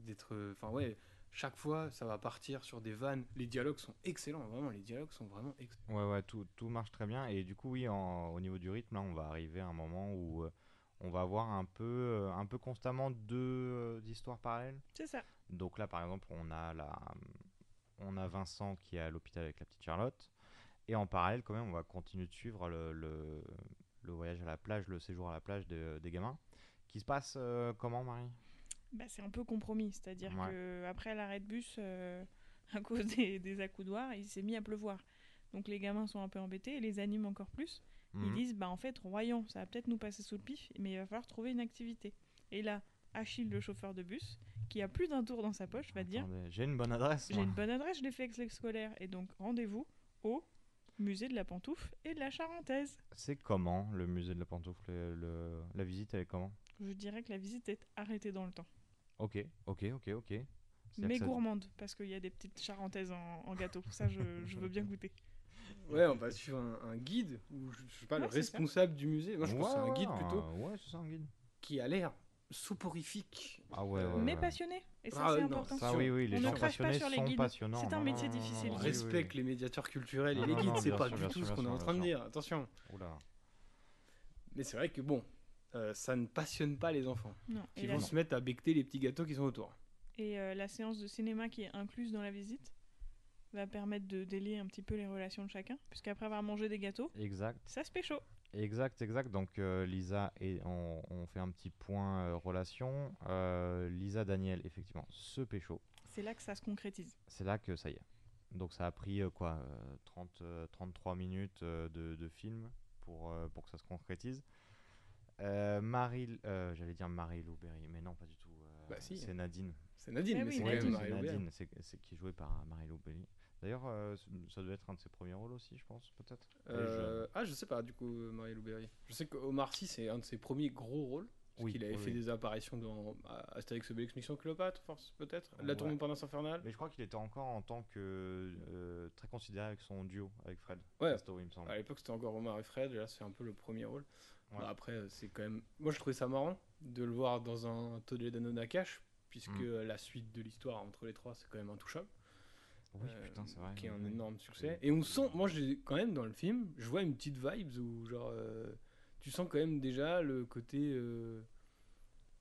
[0.00, 0.98] d'être Enfin, ouais,
[1.30, 3.24] chaque fois, ça va partir sur des vannes.
[3.36, 5.96] Les dialogues sont excellents, vraiment, les dialogues sont vraiment excellents.
[5.96, 7.26] Ouais, ouais, tout, tout marche très bien.
[7.26, 9.72] Et du coup, oui, en- au niveau du rythme, là, on va arriver à un
[9.72, 10.52] moment où euh,
[11.00, 14.80] on va avoir un peu, euh, un peu constamment deux euh, histoires parallèles.
[14.94, 15.24] C'est ça.
[15.50, 16.96] Donc là, par exemple, on a, la,
[17.98, 20.30] on a Vincent qui est à l'hôpital avec la petite Charlotte.
[20.86, 23.42] Et en parallèle, quand même, on va continuer de suivre le, le,
[24.02, 26.38] le voyage à la plage, le séjour à la plage de- des gamins.
[26.88, 28.28] Qui se passe euh, comment, Marie?
[28.92, 30.50] Bah, c'est un peu compromis, c'est-à-dire Ouais.
[30.50, 32.24] que après l'arrêt de bus, euh,
[32.72, 35.04] à cause des, des accoudoirs, il s'est mis à pleuvoir.
[35.52, 37.82] Donc les gamins sont un peu embêtés et les animent encore plus.
[38.14, 38.34] Ils Mhm.
[38.34, 40.96] disent bah en fait Royan, ça va peut-être nous passer sous le pif, mais il
[40.98, 42.14] va falloir trouver une activité.
[42.52, 42.80] Et là,
[43.12, 46.26] Achille, le chauffeur de bus, qui a plus d'un tour dans sa poche, va dire
[46.48, 47.28] J'ai une bonne adresse.
[47.32, 49.86] j'ai une bonne adresse, je l'ai fait avec scolaire et donc rendez-vous
[50.22, 50.44] au
[51.00, 52.96] musée de la Pantoufle et de la Charentaise.
[53.16, 54.90] C'est comment le musée de la pantoufle?
[54.92, 56.52] Le- le- La visite, elle est comment?
[56.80, 58.66] Je dirais que la visite est arrêtée dans le temps.
[59.18, 60.34] Ok, ok, ok, ok.
[60.98, 63.82] Mais ça- gourmande, parce qu'il y a des petites charentaises en, en gâteau.
[63.90, 65.12] Ça, je, je veux bien goûter.
[65.88, 68.34] Ouais, on va suivre un, un guide, ou je, je sais pas, Ouais, le ça.
[68.36, 69.36] responsable du musée.
[69.36, 70.42] Moi, je pense que c'est un guide plutôt.
[70.52, 71.26] Ouais, c'est ça, un guide.
[71.60, 72.12] Qui a l'air
[72.50, 73.62] soporifique.
[73.72, 74.84] Ah ouais, ouais, Mais passionné.
[75.02, 75.76] Et ça, Ah, c'est important.
[75.78, 77.48] Ça, oui, oui, les On gens ne crache pas passionnés sur les sont guides.
[77.48, 77.68] C'est un
[77.98, 78.70] Non, métier non, non, difficile.
[78.72, 79.36] On respecte oui.
[79.38, 81.68] les médiateurs culturels et Non, les guides, c'est pas sûr, du tout ce qu'on est
[81.68, 82.22] en train de dire.
[82.22, 82.68] Attention.
[82.92, 83.18] Oula.
[84.54, 85.24] Mais c'est vrai que bon,
[85.74, 87.34] euh, ça ne passionne pas les enfants.
[87.48, 87.66] Non.
[87.74, 89.74] Qui Et, vont la, se mettre à becter les petits gâteaux qui sont autour.
[90.18, 92.72] et, euh, la séance de cinéma qui est incluse dans la visite
[93.52, 95.78] va permettre de délier un petit peu les relations de chacun.
[95.90, 97.58] Puisqu'après avoir mangé des gâteaux, Exact.
[97.66, 98.14] ça se pécho.
[98.52, 99.30] Exact, exact.
[99.30, 103.14] Donc euh, Lisa et on, on fait un petit point euh, relation.
[103.28, 105.80] Euh, Lisa, Daniel, effectivement, se pécho.
[106.08, 107.16] C'est là que ça se concrétise.
[107.26, 108.02] C'est là que ça y est.
[108.52, 112.70] Donc ça a pris euh, quoi euh, 30, euh, 33 minutes euh, de, de film
[113.00, 114.42] pour, euh, pour que ça se concrétise.
[115.40, 118.50] Euh, Marie, euh, j'allais dire Marie Lou Berry, mais non, pas du tout.
[118.50, 119.18] euh, Bah si.
[119.18, 119.72] C'est Nadine.
[119.96, 120.88] C'est Nadine, mais oui, c'est.
[121.10, 123.26] Nadine, c'est c'est qui est joué par Marie Lou Berry.
[123.62, 126.46] D'ailleurs, euh, c- ça devait être un de ses premiers rôles aussi, je pense, peut-être.
[126.68, 128.90] Euh, ah, je sais pas, du coup, Marie Louberry.
[129.06, 131.28] Je sais qu'Omar Sy, c'est un de ses premiers gros rôles.
[131.56, 132.14] Parce Oui, qu'il avait oui, fait oui.
[132.18, 133.16] des apparitions dans
[133.52, 135.76] Astérix Obélix Mission Cléopâtre, force peut-être La Ouais.
[135.76, 136.60] tournée pendant infernale.
[136.64, 140.32] Mais je crois qu'il était encore en tant que euh, très considéré avec son duo
[140.44, 140.80] avec Fred.
[141.00, 141.12] Ouais.
[141.12, 141.70] Castor, il me semble.
[141.70, 144.04] À l'époque, c'était encore Omar et Fred, et là, c'est un peu le premier rôle.
[144.54, 144.60] Ouais.
[144.60, 145.62] Bah, après, euh, c'est quand même.
[145.80, 149.82] Moi, je trouvais ça marrant de le voir dans un Toledano Nakash, puisque Mm.
[149.86, 152.08] la suite de l'histoire entre les trois, c'est quand même intouchable.
[152.94, 153.72] Oui, Euh, putain, c'est vrai.
[153.74, 154.78] Qui est un énorme succès.
[154.80, 155.48] Et on sent, moi,
[155.84, 158.72] quand même dans le film, je vois une petite vibes où, genre, euh,
[159.20, 160.92] tu sens quand même déjà le côté.
[160.92, 161.40] euh,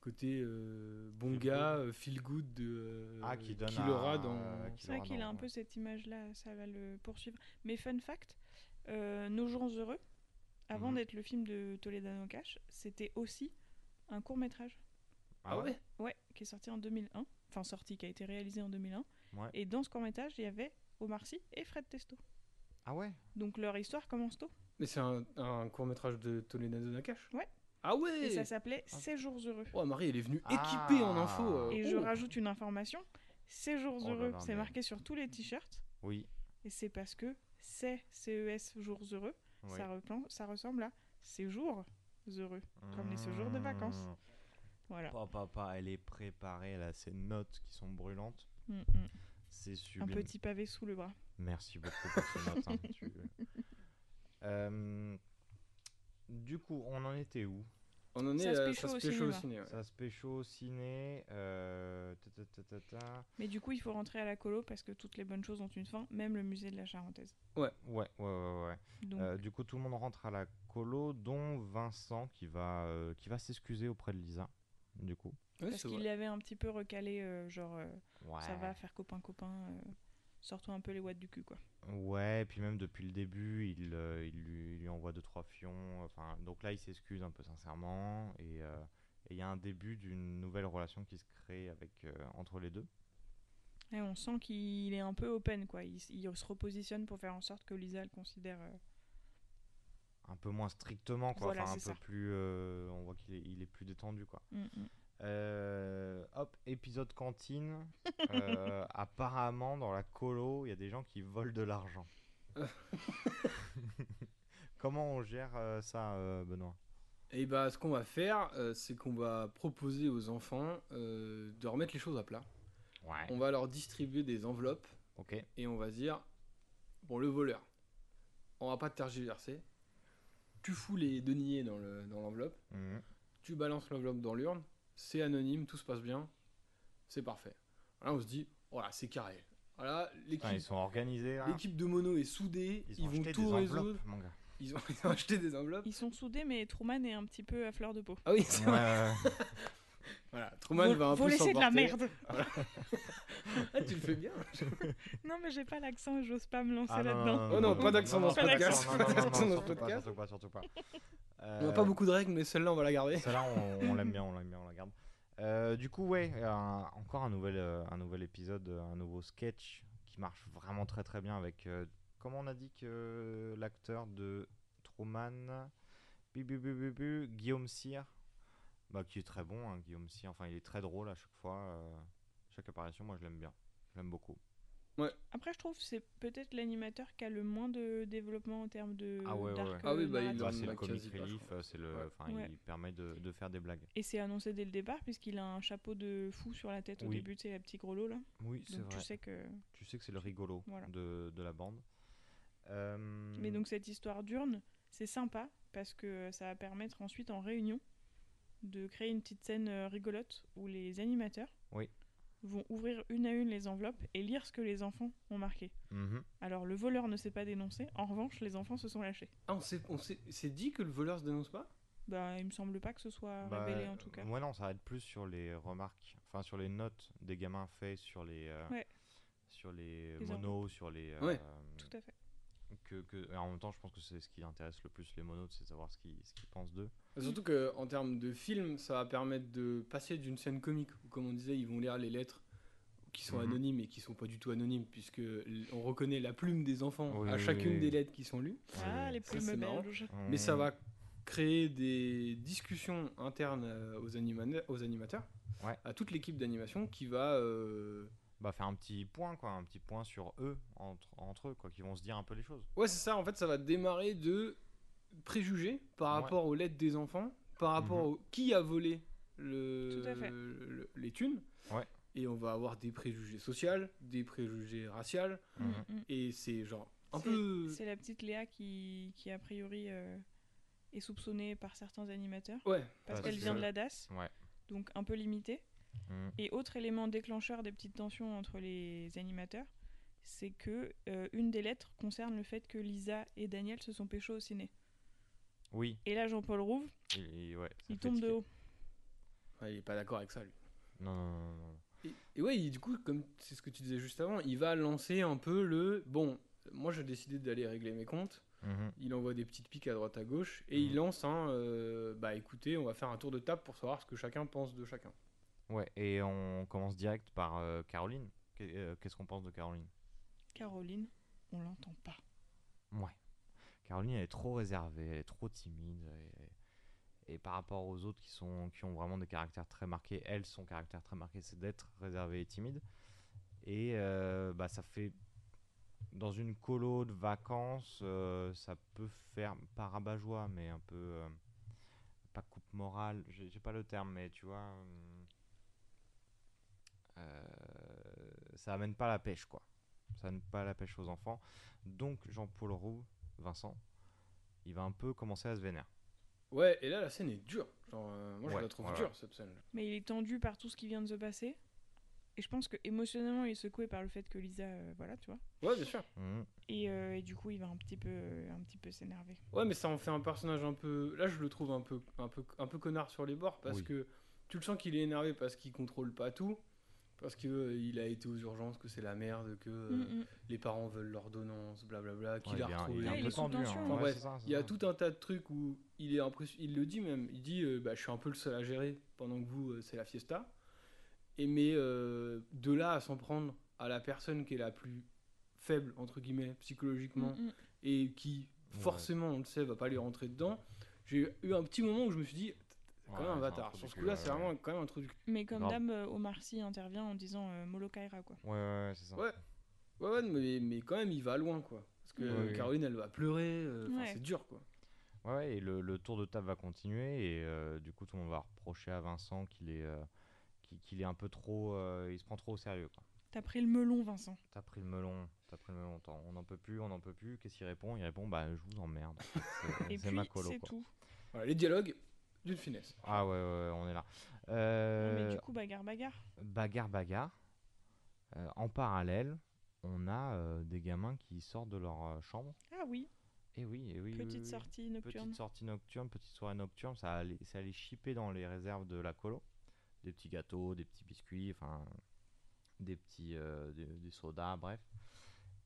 [0.01, 4.13] côté euh, bon Feel gars, euh, feel good de, euh, Ah, qui donne qu'il aura
[4.13, 4.37] à- dans.
[4.77, 7.37] C'est vrai qu'il a un peu cette image-là, ça va le poursuivre.
[7.63, 8.35] Mais fun fact,
[8.89, 9.97] euh, Nos jours heureux,
[10.73, 10.95] avant Mhm.
[10.95, 13.51] d'être le film de Toledano Cash, c'était aussi
[14.09, 14.77] un court métrage.
[15.43, 17.25] Ah ouais Ouais, qui est sorti en 2001.
[17.49, 19.03] Enfin, sorti, qui a été réalisé en 2001.
[19.33, 19.49] Ouais.
[19.53, 22.17] Et dans ce court métrage, il y avait Omar Sy et Fred Testo.
[22.85, 23.11] Ah ouais?
[23.35, 24.49] Donc leur histoire commence tôt.
[24.79, 27.47] Mais c'est un, un court métrage de Toledano Nakash Ouais.
[27.83, 29.65] Ah ouais Et ça s'appelait Ces jours heureux.
[29.73, 30.53] Oh, Marie, elle est venue Ah.
[30.53, 31.43] équipée en info.
[31.43, 32.01] euh, Et je oh.
[32.01, 32.99] rajoute une information.
[33.49, 35.81] Ces jours Oh heureux, c'est mais- marqué sur tous les t-shirts.
[36.01, 36.25] Oui.
[36.63, 39.35] Et c'est parce que c'est CES jours heureux.
[39.63, 39.79] Oui.
[40.27, 40.91] Ça, ressemble à
[41.21, 41.85] séjours
[42.37, 42.61] heureux.
[42.95, 44.01] Comme les séjours de vacances.
[44.03, 44.15] Mmh.
[44.89, 45.09] Voilà.
[45.11, 48.47] Papa, papa, elle est préparée, elle a ses notes qui sont brûlantes.
[48.67, 49.09] Mm, mm.
[49.49, 50.15] C'est Un sublime.
[50.15, 51.13] petit pavé sous le bras.
[51.39, 53.11] Merci beaucoup pour hein, tu-
[54.43, 55.17] Euh,
[56.29, 57.63] Du coup, on en était où?
[58.15, 59.39] On en est Ça se à- pécho ça au se pécho au cinéma.
[59.41, 59.59] ciné.
[59.61, 59.65] ouais.
[59.67, 61.23] Ça se pécho au ciné.
[61.31, 63.25] euh, ta, ta, ta, ta, ta.
[63.39, 65.61] Mais du coup, il faut rentrer à la colo parce que toutes les bonnes choses
[65.61, 67.35] ont une fin, même le musée de la Charentaise.
[67.55, 68.67] Ouais, ouais, ouais, ouais.
[68.67, 68.77] ouais.
[69.07, 72.85] Donc, Euh, du coup, tout le monde rentre à la colo, dont Vincent qui va,
[72.85, 74.49] euh, qui va s'excuser auprès de Lisa.
[74.95, 75.33] Du coup.
[75.59, 76.07] Ouais, parce qu'il vrai.
[76.09, 77.87] avait un petit peu recalé, euh, genre, euh,
[78.25, 78.41] Ouais.
[78.41, 79.91] ça va faire copain-copain, euh,
[80.43, 81.57] sortons un peu les watts du cul, quoi.
[81.87, 85.21] Ouais, et puis même depuis le début, il, euh, il, lui, il lui envoie deux
[85.21, 86.01] trois fions.
[86.03, 88.83] Enfin, donc là, il s'excuse un peu sincèrement, et euh,
[89.29, 92.69] il y a un début d'une nouvelle relation qui se crée avec euh, entre les
[92.69, 92.85] deux.
[93.91, 95.83] Et on sent qu'il est un peu open, quoi.
[95.83, 98.59] Il, se repositionne pour faire en sorte que Lisa le considère.
[100.29, 101.47] Un peu moins strictement, quoi.
[101.47, 101.95] Voilà, enfin, un peu ça.
[101.95, 104.41] plus, on voit qu'il est, il est plus détendu, quoi.
[104.51, 104.87] mm, mm.
[105.23, 107.85] Euh, hop, épisode cantine.
[108.31, 112.05] Euh, apparemment, dans la colo, il y a des gens qui volent de l'argent.
[114.77, 116.75] Comment on gère euh, ça, euh, Benoît?
[117.31, 121.67] Et bah, ce qu'on va faire, euh, c'est qu'on va proposer aux enfants euh, de
[121.67, 122.43] remettre les choses à plat.
[123.03, 123.25] Ouais.
[123.29, 125.35] On va leur distribuer des enveloppes Ok.
[125.57, 126.21] et on va dire
[127.03, 127.65] bon, le voleur,
[128.59, 129.61] on va pas te tergiverser.
[130.61, 133.01] Tu fous les deniers dans le- dans l'enveloppe, Mhm.
[133.41, 134.63] tu balances l'enveloppe dans l'urne,
[134.95, 136.27] c'est anonyme, tout se passe bien,
[137.07, 137.55] c'est parfait.
[138.03, 139.43] Là, on se dit voilà, c'est carré.
[139.77, 141.37] Voilà, l'équipe ils sont organisés.
[141.37, 141.47] là.
[141.47, 143.79] l'équipe de mono est soudée, Ils ils, ont vont tout des résoudre.
[143.81, 144.33] enveloppes, mon gars.
[144.59, 145.85] Ils ont, ils ont acheté des enveloppes.
[145.85, 148.15] Ils sont soudés, mais Truman est un petit peu à fleur de peau.
[148.25, 149.13] Ah oui, c'est Ouais, vrai.
[150.33, 152.09] Voilà, Truman Vol- va un peu voler, c'est de la merde.
[152.27, 152.45] Voilà.
[153.75, 154.31] ah, tu le fais bien.
[155.25, 157.49] Non, mais j'ai pas l'accent et j'ose pas me lancer Ah, là-dedans.
[157.53, 158.97] Oh non, pas d'accent dans ce Pas d'accent.
[158.97, 159.13] podcast.
[159.15, 160.01] Pas d'accent dans ce surtout pas, podcast.
[160.03, 160.61] surtout pas, surtout pas.
[161.39, 163.17] On n'a pas Euh, beaucoup de règles, mais celle-là, on va la garder.
[163.17, 164.89] Celle-là, on, on l'aime bien, on l'aime bien, on la garde.
[165.39, 169.21] Euh, du coup, ouais, un- encore un nouvel, euh, un nouvel épisode, euh, un nouveau
[169.21, 171.85] sketch qui marche vraiment très très bien avec, euh,
[172.17, 174.47] comment on a dit que l'acteur de
[174.83, 175.67] Truman,
[176.33, 178.05] bu, bu, bu, bu, bu, Guillaume Cyr,
[178.93, 181.33] bah, qui est très bon, hein, Guillaume Cyr, enfin il est très drôle à chaque
[181.41, 181.97] fois, euh,
[182.49, 183.51] chaque apparition, moi je l'aime bien,
[183.91, 184.37] je l'aime beaucoup.
[185.31, 188.93] Après, je trouve que c'est peut-être l'animateur qui a le moins de développement en termes
[188.95, 189.77] de Ah ouais, ouais, ouais.
[189.83, 191.95] Ah oui, bah, il Bah, c'est le comic relief, euh, c'est le,
[192.31, 192.47] Ouais.
[192.51, 193.81] il permet de, de faire des blagues.
[193.95, 197.01] Et c'est annoncé dès le départ, puisqu'il a un chapeau de fou sur la tête
[197.01, 198.19] au début, c'est la petite grelot là.
[198.43, 199.03] Oui, c'est Donc tu vrai.
[199.03, 199.43] sais que.
[199.73, 200.85] Tu sais que c'est le rigolo Voilà.
[200.85, 201.81] de, de la bande.
[202.69, 202.97] Euh,
[203.39, 207.79] Mais donc cette histoire d'urne, c'est sympa parce que ça va permettre ensuite en réunion
[208.63, 211.89] de créer une petite scène euh, rigolote où les animateurs Oui.
[212.43, 215.71] vont ouvrir une à une les enveloppes et lire ce que les enfants ont marqué.
[215.91, 216.23] mhm.
[216.41, 219.29] Alors le voleur ne s'est pas dénoncé, en revanche les enfants se sont lâchés.
[219.47, 221.69] Ah, on s'est, on s'est, c'est dit que le voleur se dénonce pas?
[222.07, 224.23] Bah il me semble pas que ce soit Bah, révélé en tout cas.
[224.25, 227.67] Moi non, ça va être plus sur les remarques, enfin sur les notes des gamins
[227.79, 228.85] faits sur les, euh, Ouais.
[229.49, 231.11] sur les, Les monos, sur les.
[231.13, 231.39] euh, Ouais.
[231.77, 232.13] Tout à fait.
[232.89, 235.11] Que, que- et en même temps, je pense que c'est ce qui intéresse le plus
[235.17, 236.89] les monos, c'est de savoir ce qu'ils pensent d'eux.
[237.19, 241.27] Surtout qu'en termes de film, ça va permettre de passer d'une scène comique où, comme
[241.27, 242.41] on disait, ils vont lire les lettres
[243.11, 243.43] qui sont Mhm.
[243.51, 245.21] anonymes et qui sont pas du tout anonymes, puisque
[245.71, 247.79] on reconnaît la plume des enfants Oui, à chacune oui.
[247.79, 248.57] des lettres qui sont lues.
[248.83, 249.81] Ah les Ça, plumes marrant.
[249.83, 250.07] belges.
[250.29, 250.75] Mais ça va
[251.25, 255.23] créer des discussions internes euh, aux, anima- aux animateurs,
[255.63, 255.77] Ouais.
[255.85, 257.35] à toute l'équipe d'animation qui va.
[257.35, 258.07] euh,
[258.43, 261.71] bah, faire un petit point, quoi, un petit point sur eux, entre, entre eux, quoi,
[261.71, 262.61] qui vont se dire un peu les choses.
[262.75, 263.15] Ouais, c'est ça.
[263.17, 264.57] En fait, ça va démarrer de
[265.25, 266.21] préjugés par Ouais.
[266.23, 268.13] rapport aux lettres des enfants, par rapport Mhm.
[268.13, 269.01] au qui a volé
[269.37, 271.41] le, les thunes.
[271.71, 271.87] Ouais.
[272.15, 275.21] Et on va avoir des préjugés sociaux, des préjugés raciaux.
[275.59, 275.67] Mhm.
[275.67, 276.03] Mm, mm.
[276.09, 277.69] Et c'est genre un peu.
[277.69, 280.17] C'est la petite Léa qui, qui a priori euh,
[280.91, 282.79] est soupçonnée par certains animateurs Ouais.
[282.81, 284.29] parce Parce qu'elle vient de la DAS, Ouais.
[284.69, 285.61] donc un peu limitée.
[286.09, 286.31] Mhm.
[286.37, 289.65] Et autre élément déclencheur des petites tensions entre les animateurs,
[290.23, 294.07] c'est que euh, une des lettres concerne le fait que Lisa et Daniel se sont
[294.07, 294.69] pécho au ciné.
[295.73, 295.97] Oui.
[296.05, 296.87] Et là, Jean-Paul Rouve,
[297.17, 298.45] ouais, il tombe de haut.
[299.61, 300.51] Ouais, il est pas d'accord avec ça, lui.
[300.99, 301.77] Non, non, non, non.
[302.03, 304.57] Et, et ouais, il- du coup, comme c'est ce que tu disais juste avant, il
[304.57, 306.03] va lancer un peu le.
[306.05, 306.37] Bon,
[306.71, 308.41] moi j'ai décidé d'aller régler mes comptes.
[308.61, 308.91] Mhm.
[309.01, 310.95] Il envoie des petites piques à droite à gauche et il Mhm.
[310.95, 311.49] lance un.
[311.49, 314.45] euh, bah écoutez, on va faire un tour de table pour savoir ce que chacun
[314.45, 315.11] pense de chacun.
[315.73, 318.29] Ouais, et on commence direct par euh, Caroline.
[318.61, 319.87] Euh, Qu'est-ce qu'on pense de Caroline?
[320.53, 321.07] Caroline,
[321.51, 322.15] on l'entend pas.
[322.91, 323.11] Ouais.
[323.85, 326.03] Caroline, elle est trop réservée, elle est trop timide.
[327.27, 330.21] Et, et par rapport aux autres qui, sont, qui ont vraiment des caractères très marqués,
[330.25, 332.81] elle, son caractère très marqué, c'est d'être réservée et timide.
[333.65, 335.11] Et euh, bah, ça fait.
[336.11, 339.55] Dans une colo de vacances, euh, ça peut faire.
[339.75, 340.95] Pas rabat-joie, mais un peu.
[340.95, 341.29] euh,
[342.33, 344.75] pas coupe morale, j'ai j'ai pas le terme, mais tu vois.
[347.17, 347.43] Euh,
[348.55, 349.61] ça amène pas la pêche, quoi.
[350.21, 351.41] Ça amène pas la pêche aux enfants.
[351.85, 353.03] Donc Jean-Paul Roux,
[353.39, 353.77] Vincent,
[354.65, 355.85] il va un peu commencer à se vénérer.
[356.51, 357.67] Ouais, et là la scène est dure.
[357.91, 359.53] Genre, euh, moi je Ouais, la trouve dure cette scène.
[359.73, 361.57] Mais il est tendu par tout ce qui vient de se passer.
[362.35, 365.15] Et je pense que émotionnellement, il est secoué par le fait que Lisa, euh, voilà,
[365.17, 365.37] tu vois.
[365.61, 366.03] Ouais, bien sûr.
[366.15, 366.45] Mhm.
[366.67, 368.09] Et, euh, et du coup, il va un petit peu,
[368.49, 369.37] un petit peu s'énerver.
[369.51, 371.13] Ouais, mais ça en fait un personnage un peu.
[371.17, 373.77] Là, je le trouve un peu, un peu, un peu connard sur les bords parce
[373.79, 373.83] Oui.
[373.83, 374.07] que
[374.47, 376.59] tu le sens qu'il est énervé parce qu'il contrôle pas tout,
[377.23, 380.19] parce que euh, il a été aux urgences, que c'est la merde, que euh, Mm,
[380.19, 380.25] mm.
[380.49, 383.05] les parents veulent l'ordonnance, blablabla, qu'il Ouais, a retrouvé.
[383.17, 383.23] il
[384.03, 384.13] Ouais,
[384.51, 386.59] y a tout un tas de trucs où il est impression...
[386.61, 388.63] il le dit même, il dit euh, bah, je suis un peu le seul à
[388.63, 390.47] gérer pendant que vous euh, c'est la fiesta.
[391.37, 395.01] Et mais euh, de là à s'en prendre à la personne qui est la plus
[395.57, 397.51] faible entre guillemets psychologiquement Mm, mm.
[397.83, 398.47] et qui
[398.79, 400.59] forcément on le sait va pas lui rentrer dedans.
[401.05, 402.53] J'ai eu un petit moment où je me suis dit
[403.05, 403.75] c'est quand Ouais, même un bâtard.
[403.75, 405.15] Sur ce coup-là c'est vraiment quand même un truc.
[405.27, 405.71] Mais comme Grave.
[405.71, 408.35] d'hab, euh, Omar Sy intervient en disant euh, Molokaira, quoi.
[408.43, 408.57] Ouais, ouais,
[408.89, 409.17] ouais, c'est ça.
[409.17, 409.31] Ouais.
[409.99, 411.83] Ouais, ouais, mais, mais quand même il va loin quoi.
[412.01, 412.53] Parce que.
[412.55, 414.11] Caroline elle va pleurer, euh, enfin, Ouais.
[414.13, 414.59] c'est dur quoi.
[415.25, 418.17] Ouais, ouais, et le, le tour de table va continuer et euh, du coup tout
[418.17, 420.03] le monde va reprocher à Vincent qu'il est, euh,
[420.63, 422.89] qu'il qu'il est un peu trop, euh, il se prend trop au sérieux.
[422.93, 423.03] quoi.
[423.31, 424.37] T'as pris le melon, Vincent.
[424.51, 425.99] T'as pris le melon, t'as pris le melon.
[426.01, 427.37] t'en- On n'en peut plus, on n'en peut plus.
[427.37, 427.95] Qu'est-ce qu'il répond?
[427.95, 429.15] Il répond bah je vous emmerde.
[429.21, 429.39] C'est-
[429.93, 430.49] Et C'est puis, ma colo.
[430.49, 430.69] c'est quoi.
[430.69, 430.83] tout.
[431.31, 431.95] Voilà, les dialogues
[432.45, 432.95] d'une finesse.
[433.03, 434.05] Ah ouais, ouais, ouais, on est là.
[434.49, 436.13] Euh, Mais du coup, bagarre, bagarre.
[436.41, 437.39] bagarre, bagarre.
[438.35, 439.37] Euh, en parallèle,
[439.83, 443.07] on a euh, des gamins qui sortent de leur euh, chambre Ah oui.
[443.55, 444.15] Et oui, et oui.
[444.15, 444.45] Petite oui, oui.
[444.47, 445.25] sortie nocturne.
[445.25, 448.97] Petite sortie nocturne, petite soirée nocturne, ça allait, ça allait chipper dans les réserves de
[448.97, 449.43] la colo.
[450.03, 451.85] Des petits gâteaux, des petits biscuits, enfin
[452.79, 454.81] des petits euh, des, des sodas, bref.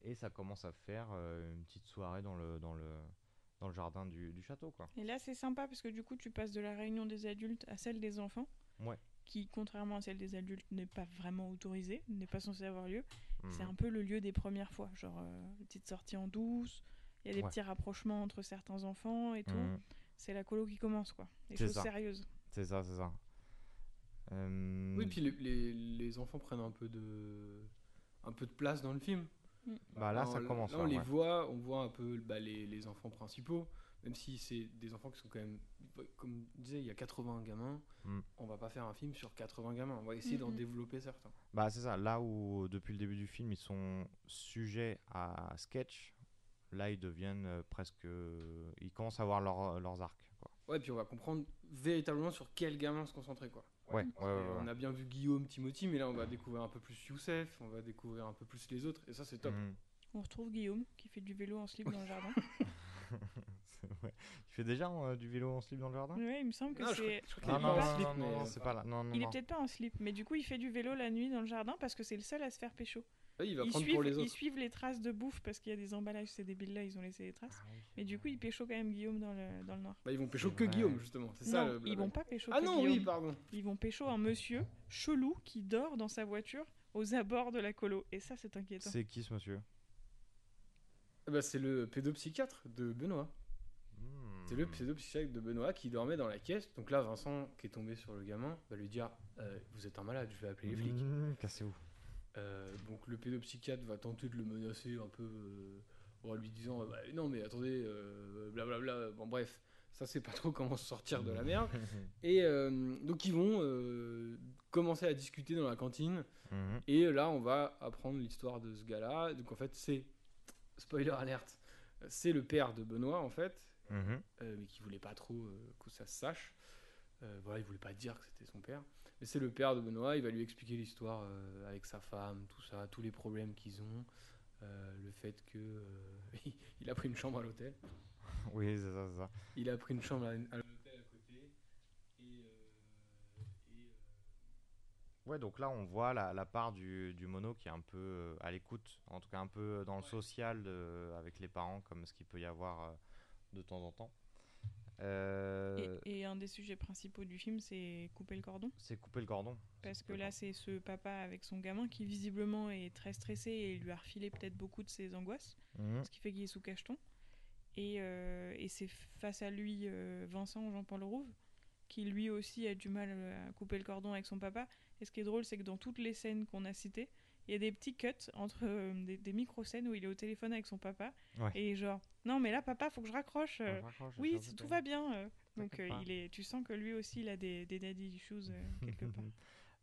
[0.02, 2.86] Et ça commence à faire euh, une petite soirée dans le dans le
[3.60, 4.90] dans le jardin du, du château, quoi.
[4.98, 7.66] Et là, c'est sympa parce que du coup, tu passes de la réunion des adultes
[7.68, 8.48] à celle des enfants.
[8.80, 8.98] Ouais.
[9.26, 13.04] Qui, contrairement à celle des adultes, n'est pas vraiment autorisée, n'est pas censée avoir lieu.
[13.52, 13.70] C'est Mhm.
[13.72, 14.90] un peu le lieu des premières fois.
[14.96, 16.84] Genre, euh, petite sortie en douce,
[17.26, 17.50] il y a des Ouais.
[17.50, 19.56] petits rapprochements entre certains enfants et tout.
[19.56, 19.80] Mhm.
[20.16, 21.28] C'est la colo qui commence, quoi.
[21.50, 21.82] Des C'est choses ça.
[21.84, 22.26] sérieuses.
[22.52, 23.12] C'est ça, c'est ça.
[24.32, 27.64] Euh, Oui, puis les, les, les enfants prennent un peu de
[28.24, 29.26] un peu de place dans le film.
[29.96, 31.04] Bah là, ça commence, Là, on ouais, les ouais.
[31.04, 33.68] voit, on voit un peu bah, les, les enfants principaux,
[34.04, 35.60] même si c'est des enfants qui sont quand même,
[36.16, 37.82] comme je disais, il y a 80 gamins.
[38.06, 38.20] Mm.
[38.38, 39.98] On va pas faire un film sur 80 gamins.
[40.00, 41.32] On va essayer d'en développer certains.
[41.54, 46.14] Bah c'est ça, là où depuis le début du film ils sont sujets à sketch,
[46.72, 48.06] là ils deviennent euh, presque...
[48.06, 50.16] euh, Ils commencent à avoir leur- leurs arcs.
[50.40, 50.52] Quoi.
[50.68, 53.66] Ouais, puis on va comprendre véritablement sur quel gamin se concentrer, quoi.
[53.90, 56.64] Ouais, ouais, ouais, Et On a bien vu Guillaume, Timothy, mais là on va découvrir
[56.64, 59.38] un peu plus Youssef, on va découvrir un peu plus les autres, et ça c'est
[59.38, 59.54] top.
[59.54, 59.76] Mhm.
[60.14, 62.30] On retrouve Guillaume qui fait du vélo en slip dans le jardin.
[64.50, 66.16] Tu fais déjà euh, du vélo en slip dans le jardin?
[66.16, 67.22] Ouais, il me semble que c'est.
[67.46, 68.84] Non, non, non, non, non, pas là.
[68.84, 70.96] Non, non, Il est peut-être pas en slip, mais du coup, il fait du vélo
[70.96, 73.04] la nuit dans le jardin parce que c'est le seul à se faire pécho.
[73.46, 74.32] Il va ils, prendre suivent, pour les ils autres.
[74.32, 77.02] suivent les traces de bouffe parce qu'il y a des emballages, ces débiles-là, ils ont
[77.02, 77.62] laissé des traces.
[77.96, 79.96] mais du coup, ils pécho quand même Guillaume dans le, dans le noir.
[80.06, 80.74] Bah, ils vont pécho que vrai.
[80.74, 81.32] Guillaume, justement.
[81.36, 83.36] C'est ça Non, le- ils vont pas pécho Ah que non, oui, pardon.
[83.52, 87.74] Ils vont pécho un monsieur chelou qui dort dans sa voiture aux abords de la
[87.74, 88.06] colo.
[88.12, 88.90] Et ça, c'est inquiétant.
[88.90, 89.62] C'est qui ce monsieur?
[91.28, 93.32] Eh ben, c'est le pédopsychiatre de Benoît.
[94.48, 94.72] C'est le Hmm.
[94.72, 96.74] pédopsychiatre de Benoît qui dormait dans la caisse.
[96.76, 99.10] Donc là, Vincent, qui est tombé sur le gamin, va lui dire
[99.40, 100.94] euh, Vous êtes un malade, je vais appeler les flics.
[101.04, 101.76] Mmh, Cassez-vous.
[102.38, 105.80] Euh, donc le pédopsychiatre va tenter de le menacer un peu euh,
[106.24, 109.12] en lui disant Bah, Non, mais attendez, euh, blablabla.
[109.12, 109.60] Bon, bref,
[109.92, 111.70] ça, c'est pas trop comment se sortir de la merde.
[112.24, 114.38] Et euh, donc, ils vont euh,
[114.72, 116.24] commencer à discuter dans la cantine.
[116.52, 116.82] Mhm.
[116.88, 119.34] Et là, on va apprendre l'histoire de ce gars-là.
[119.34, 120.06] Donc, en fait, c'est.
[120.78, 121.58] Spoiler alerte.
[122.10, 123.60] C'est le père de Benoît, en fait.
[123.90, 124.22] Mhm.
[124.42, 126.54] euh, mais qui voulait pas trop que ça se sache.
[127.44, 128.84] Voilà, il voulait pas dire que c'était son père.
[129.20, 132.46] Mais c'est le père de Benoît, il va lui expliquer l'histoire euh, avec sa femme,
[132.50, 134.06] tout ça, tous les problèmes qu'ils ont.
[134.64, 136.38] euh, le fait que euh,
[136.82, 137.74] il a pris une chambre à l'hôtel.
[138.54, 139.30] Oui, c'est ça, c'est ça.
[139.56, 141.52] Il a pris une chambre à, à l'hôtel à côté.
[142.20, 142.24] Et,
[143.72, 143.94] et,
[145.26, 148.38] Ouais, donc là, on voit la, la part du, du mono qui est un peu
[148.42, 150.66] à l'écoute, en tout cas un peu dans le social
[151.18, 152.96] avec les parents, comme ce qu'il peut y avoir
[153.54, 154.12] de temps en temps.
[155.02, 158.72] Euh, Et, et un des sujets principaux du film, c'est couper le cordon.
[158.78, 159.58] C'est couper le cordon.
[159.84, 163.78] Parce que là, c'est ce papa avec son gamin qui visiblement est très stressé et
[163.78, 166.04] lui a refilé peut-être beaucoup de ses angoisses, Mhm.
[166.04, 166.98] ce qui fait qu'il est sous cacheton.
[167.76, 171.32] Et, euh, et c'est face à lui euh, Vincent Jean-Paul Rouve
[171.90, 174.68] qui lui aussi a du mal à couper le cordon avec son papa.
[175.00, 177.08] Et ce qui est drôle, c'est que dans toutes les scènes qu'on a citées,
[177.48, 180.16] il y a des petits cuts entre euh, des, des micro-scènes où il est au
[180.16, 181.14] téléphone avec son papa.
[181.40, 181.52] Ouais.
[181.56, 183.62] Et genre, non mais là papa, faut que je raccroche.
[183.62, 185.14] euh, raccroche, oui, tout va bien.
[185.14, 185.30] euh.
[185.56, 188.50] Donc euh, il est, tu sens que lui aussi il a des, des daddy issues
[188.50, 189.24] euh, quelque part.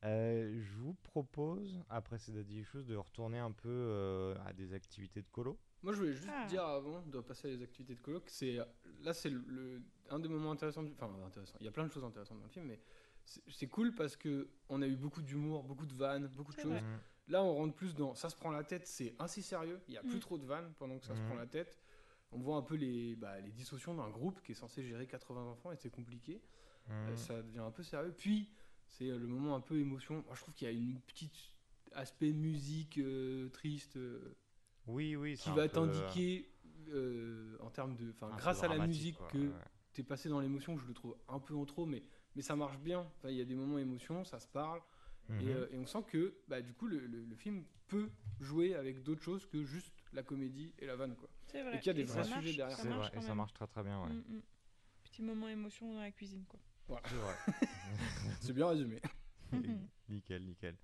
[0.04, 4.74] Euh, je vous propose, après ces daddy issues, de retourner un peu euh, à des
[4.74, 5.58] activités de colo.
[5.82, 6.46] Moi, je voulais juste Ah.
[6.46, 8.58] dire avant de passer à les activités de colo que c'est
[9.02, 10.82] là, c'est le, le- un des moments intéressants.
[10.82, 11.56] Du, enfin, intéressant.
[11.60, 12.80] Il y a plein de choses intéressantes dans le film, mais
[13.24, 16.70] c'est cool parce que on a eu beaucoup d'humour, beaucoup de vannes, beaucoup de choses.
[16.72, 16.82] vrai.
[17.28, 19.80] Là, on rentre plus dans ça se prend la tête, c'est assez sérieux.
[19.88, 20.20] Il y a plus Mm.
[20.20, 21.26] trop de vannes pendant que ça se Mhm.
[21.26, 21.78] prend la tête.
[22.32, 25.42] On voit un peu les, bah, les dissociations d'un groupe qui est censé gérer 80
[25.44, 26.42] enfants et c'est compliqué.
[26.90, 27.16] Euh, Mhm.
[27.16, 28.12] ça devient un peu sérieux.
[28.16, 28.50] Puis,
[28.88, 30.22] c'est euh, le moment un peu émotion.
[30.26, 31.34] Moi, je trouve qu'il y a une petite
[31.92, 33.98] aspect musique euh, triste
[34.86, 36.50] Oui, oui, qui va peu, euh, t'indiquer
[36.88, 38.10] euh, en termes de.
[38.10, 39.54] Enfin, grâce à la musique quoi, que ouais.
[39.94, 42.02] t'es passé dans l'émotion, je le trouve un peu en trop, mais,
[42.36, 43.00] mais ça marche bien.
[43.16, 44.82] Enfin, il y a des moments émotion, ça se parle.
[45.28, 45.40] Mhm.
[45.40, 48.10] Et, euh, et on sent que, bah, du coup, le, le- le film peut
[48.40, 51.28] jouer avec d'autres choses que juste la comédie et la vanne, quoi.
[51.46, 51.76] C'est vrai.
[51.76, 52.76] Et qu'il y a des vrais marche, sujets derrière.
[52.76, 54.10] ça C'est marche vrai, et ça marche très très bien, ouais.
[54.10, 54.42] Mm, mm.
[55.04, 56.60] Petit moment émotion dans la cuisine, quoi.
[56.88, 57.02] Voilà.
[57.08, 57.34] C'est vrai.
[58.40, 59.00] C'est bien résumé.
[60.08, 60.76] nickel, nickel.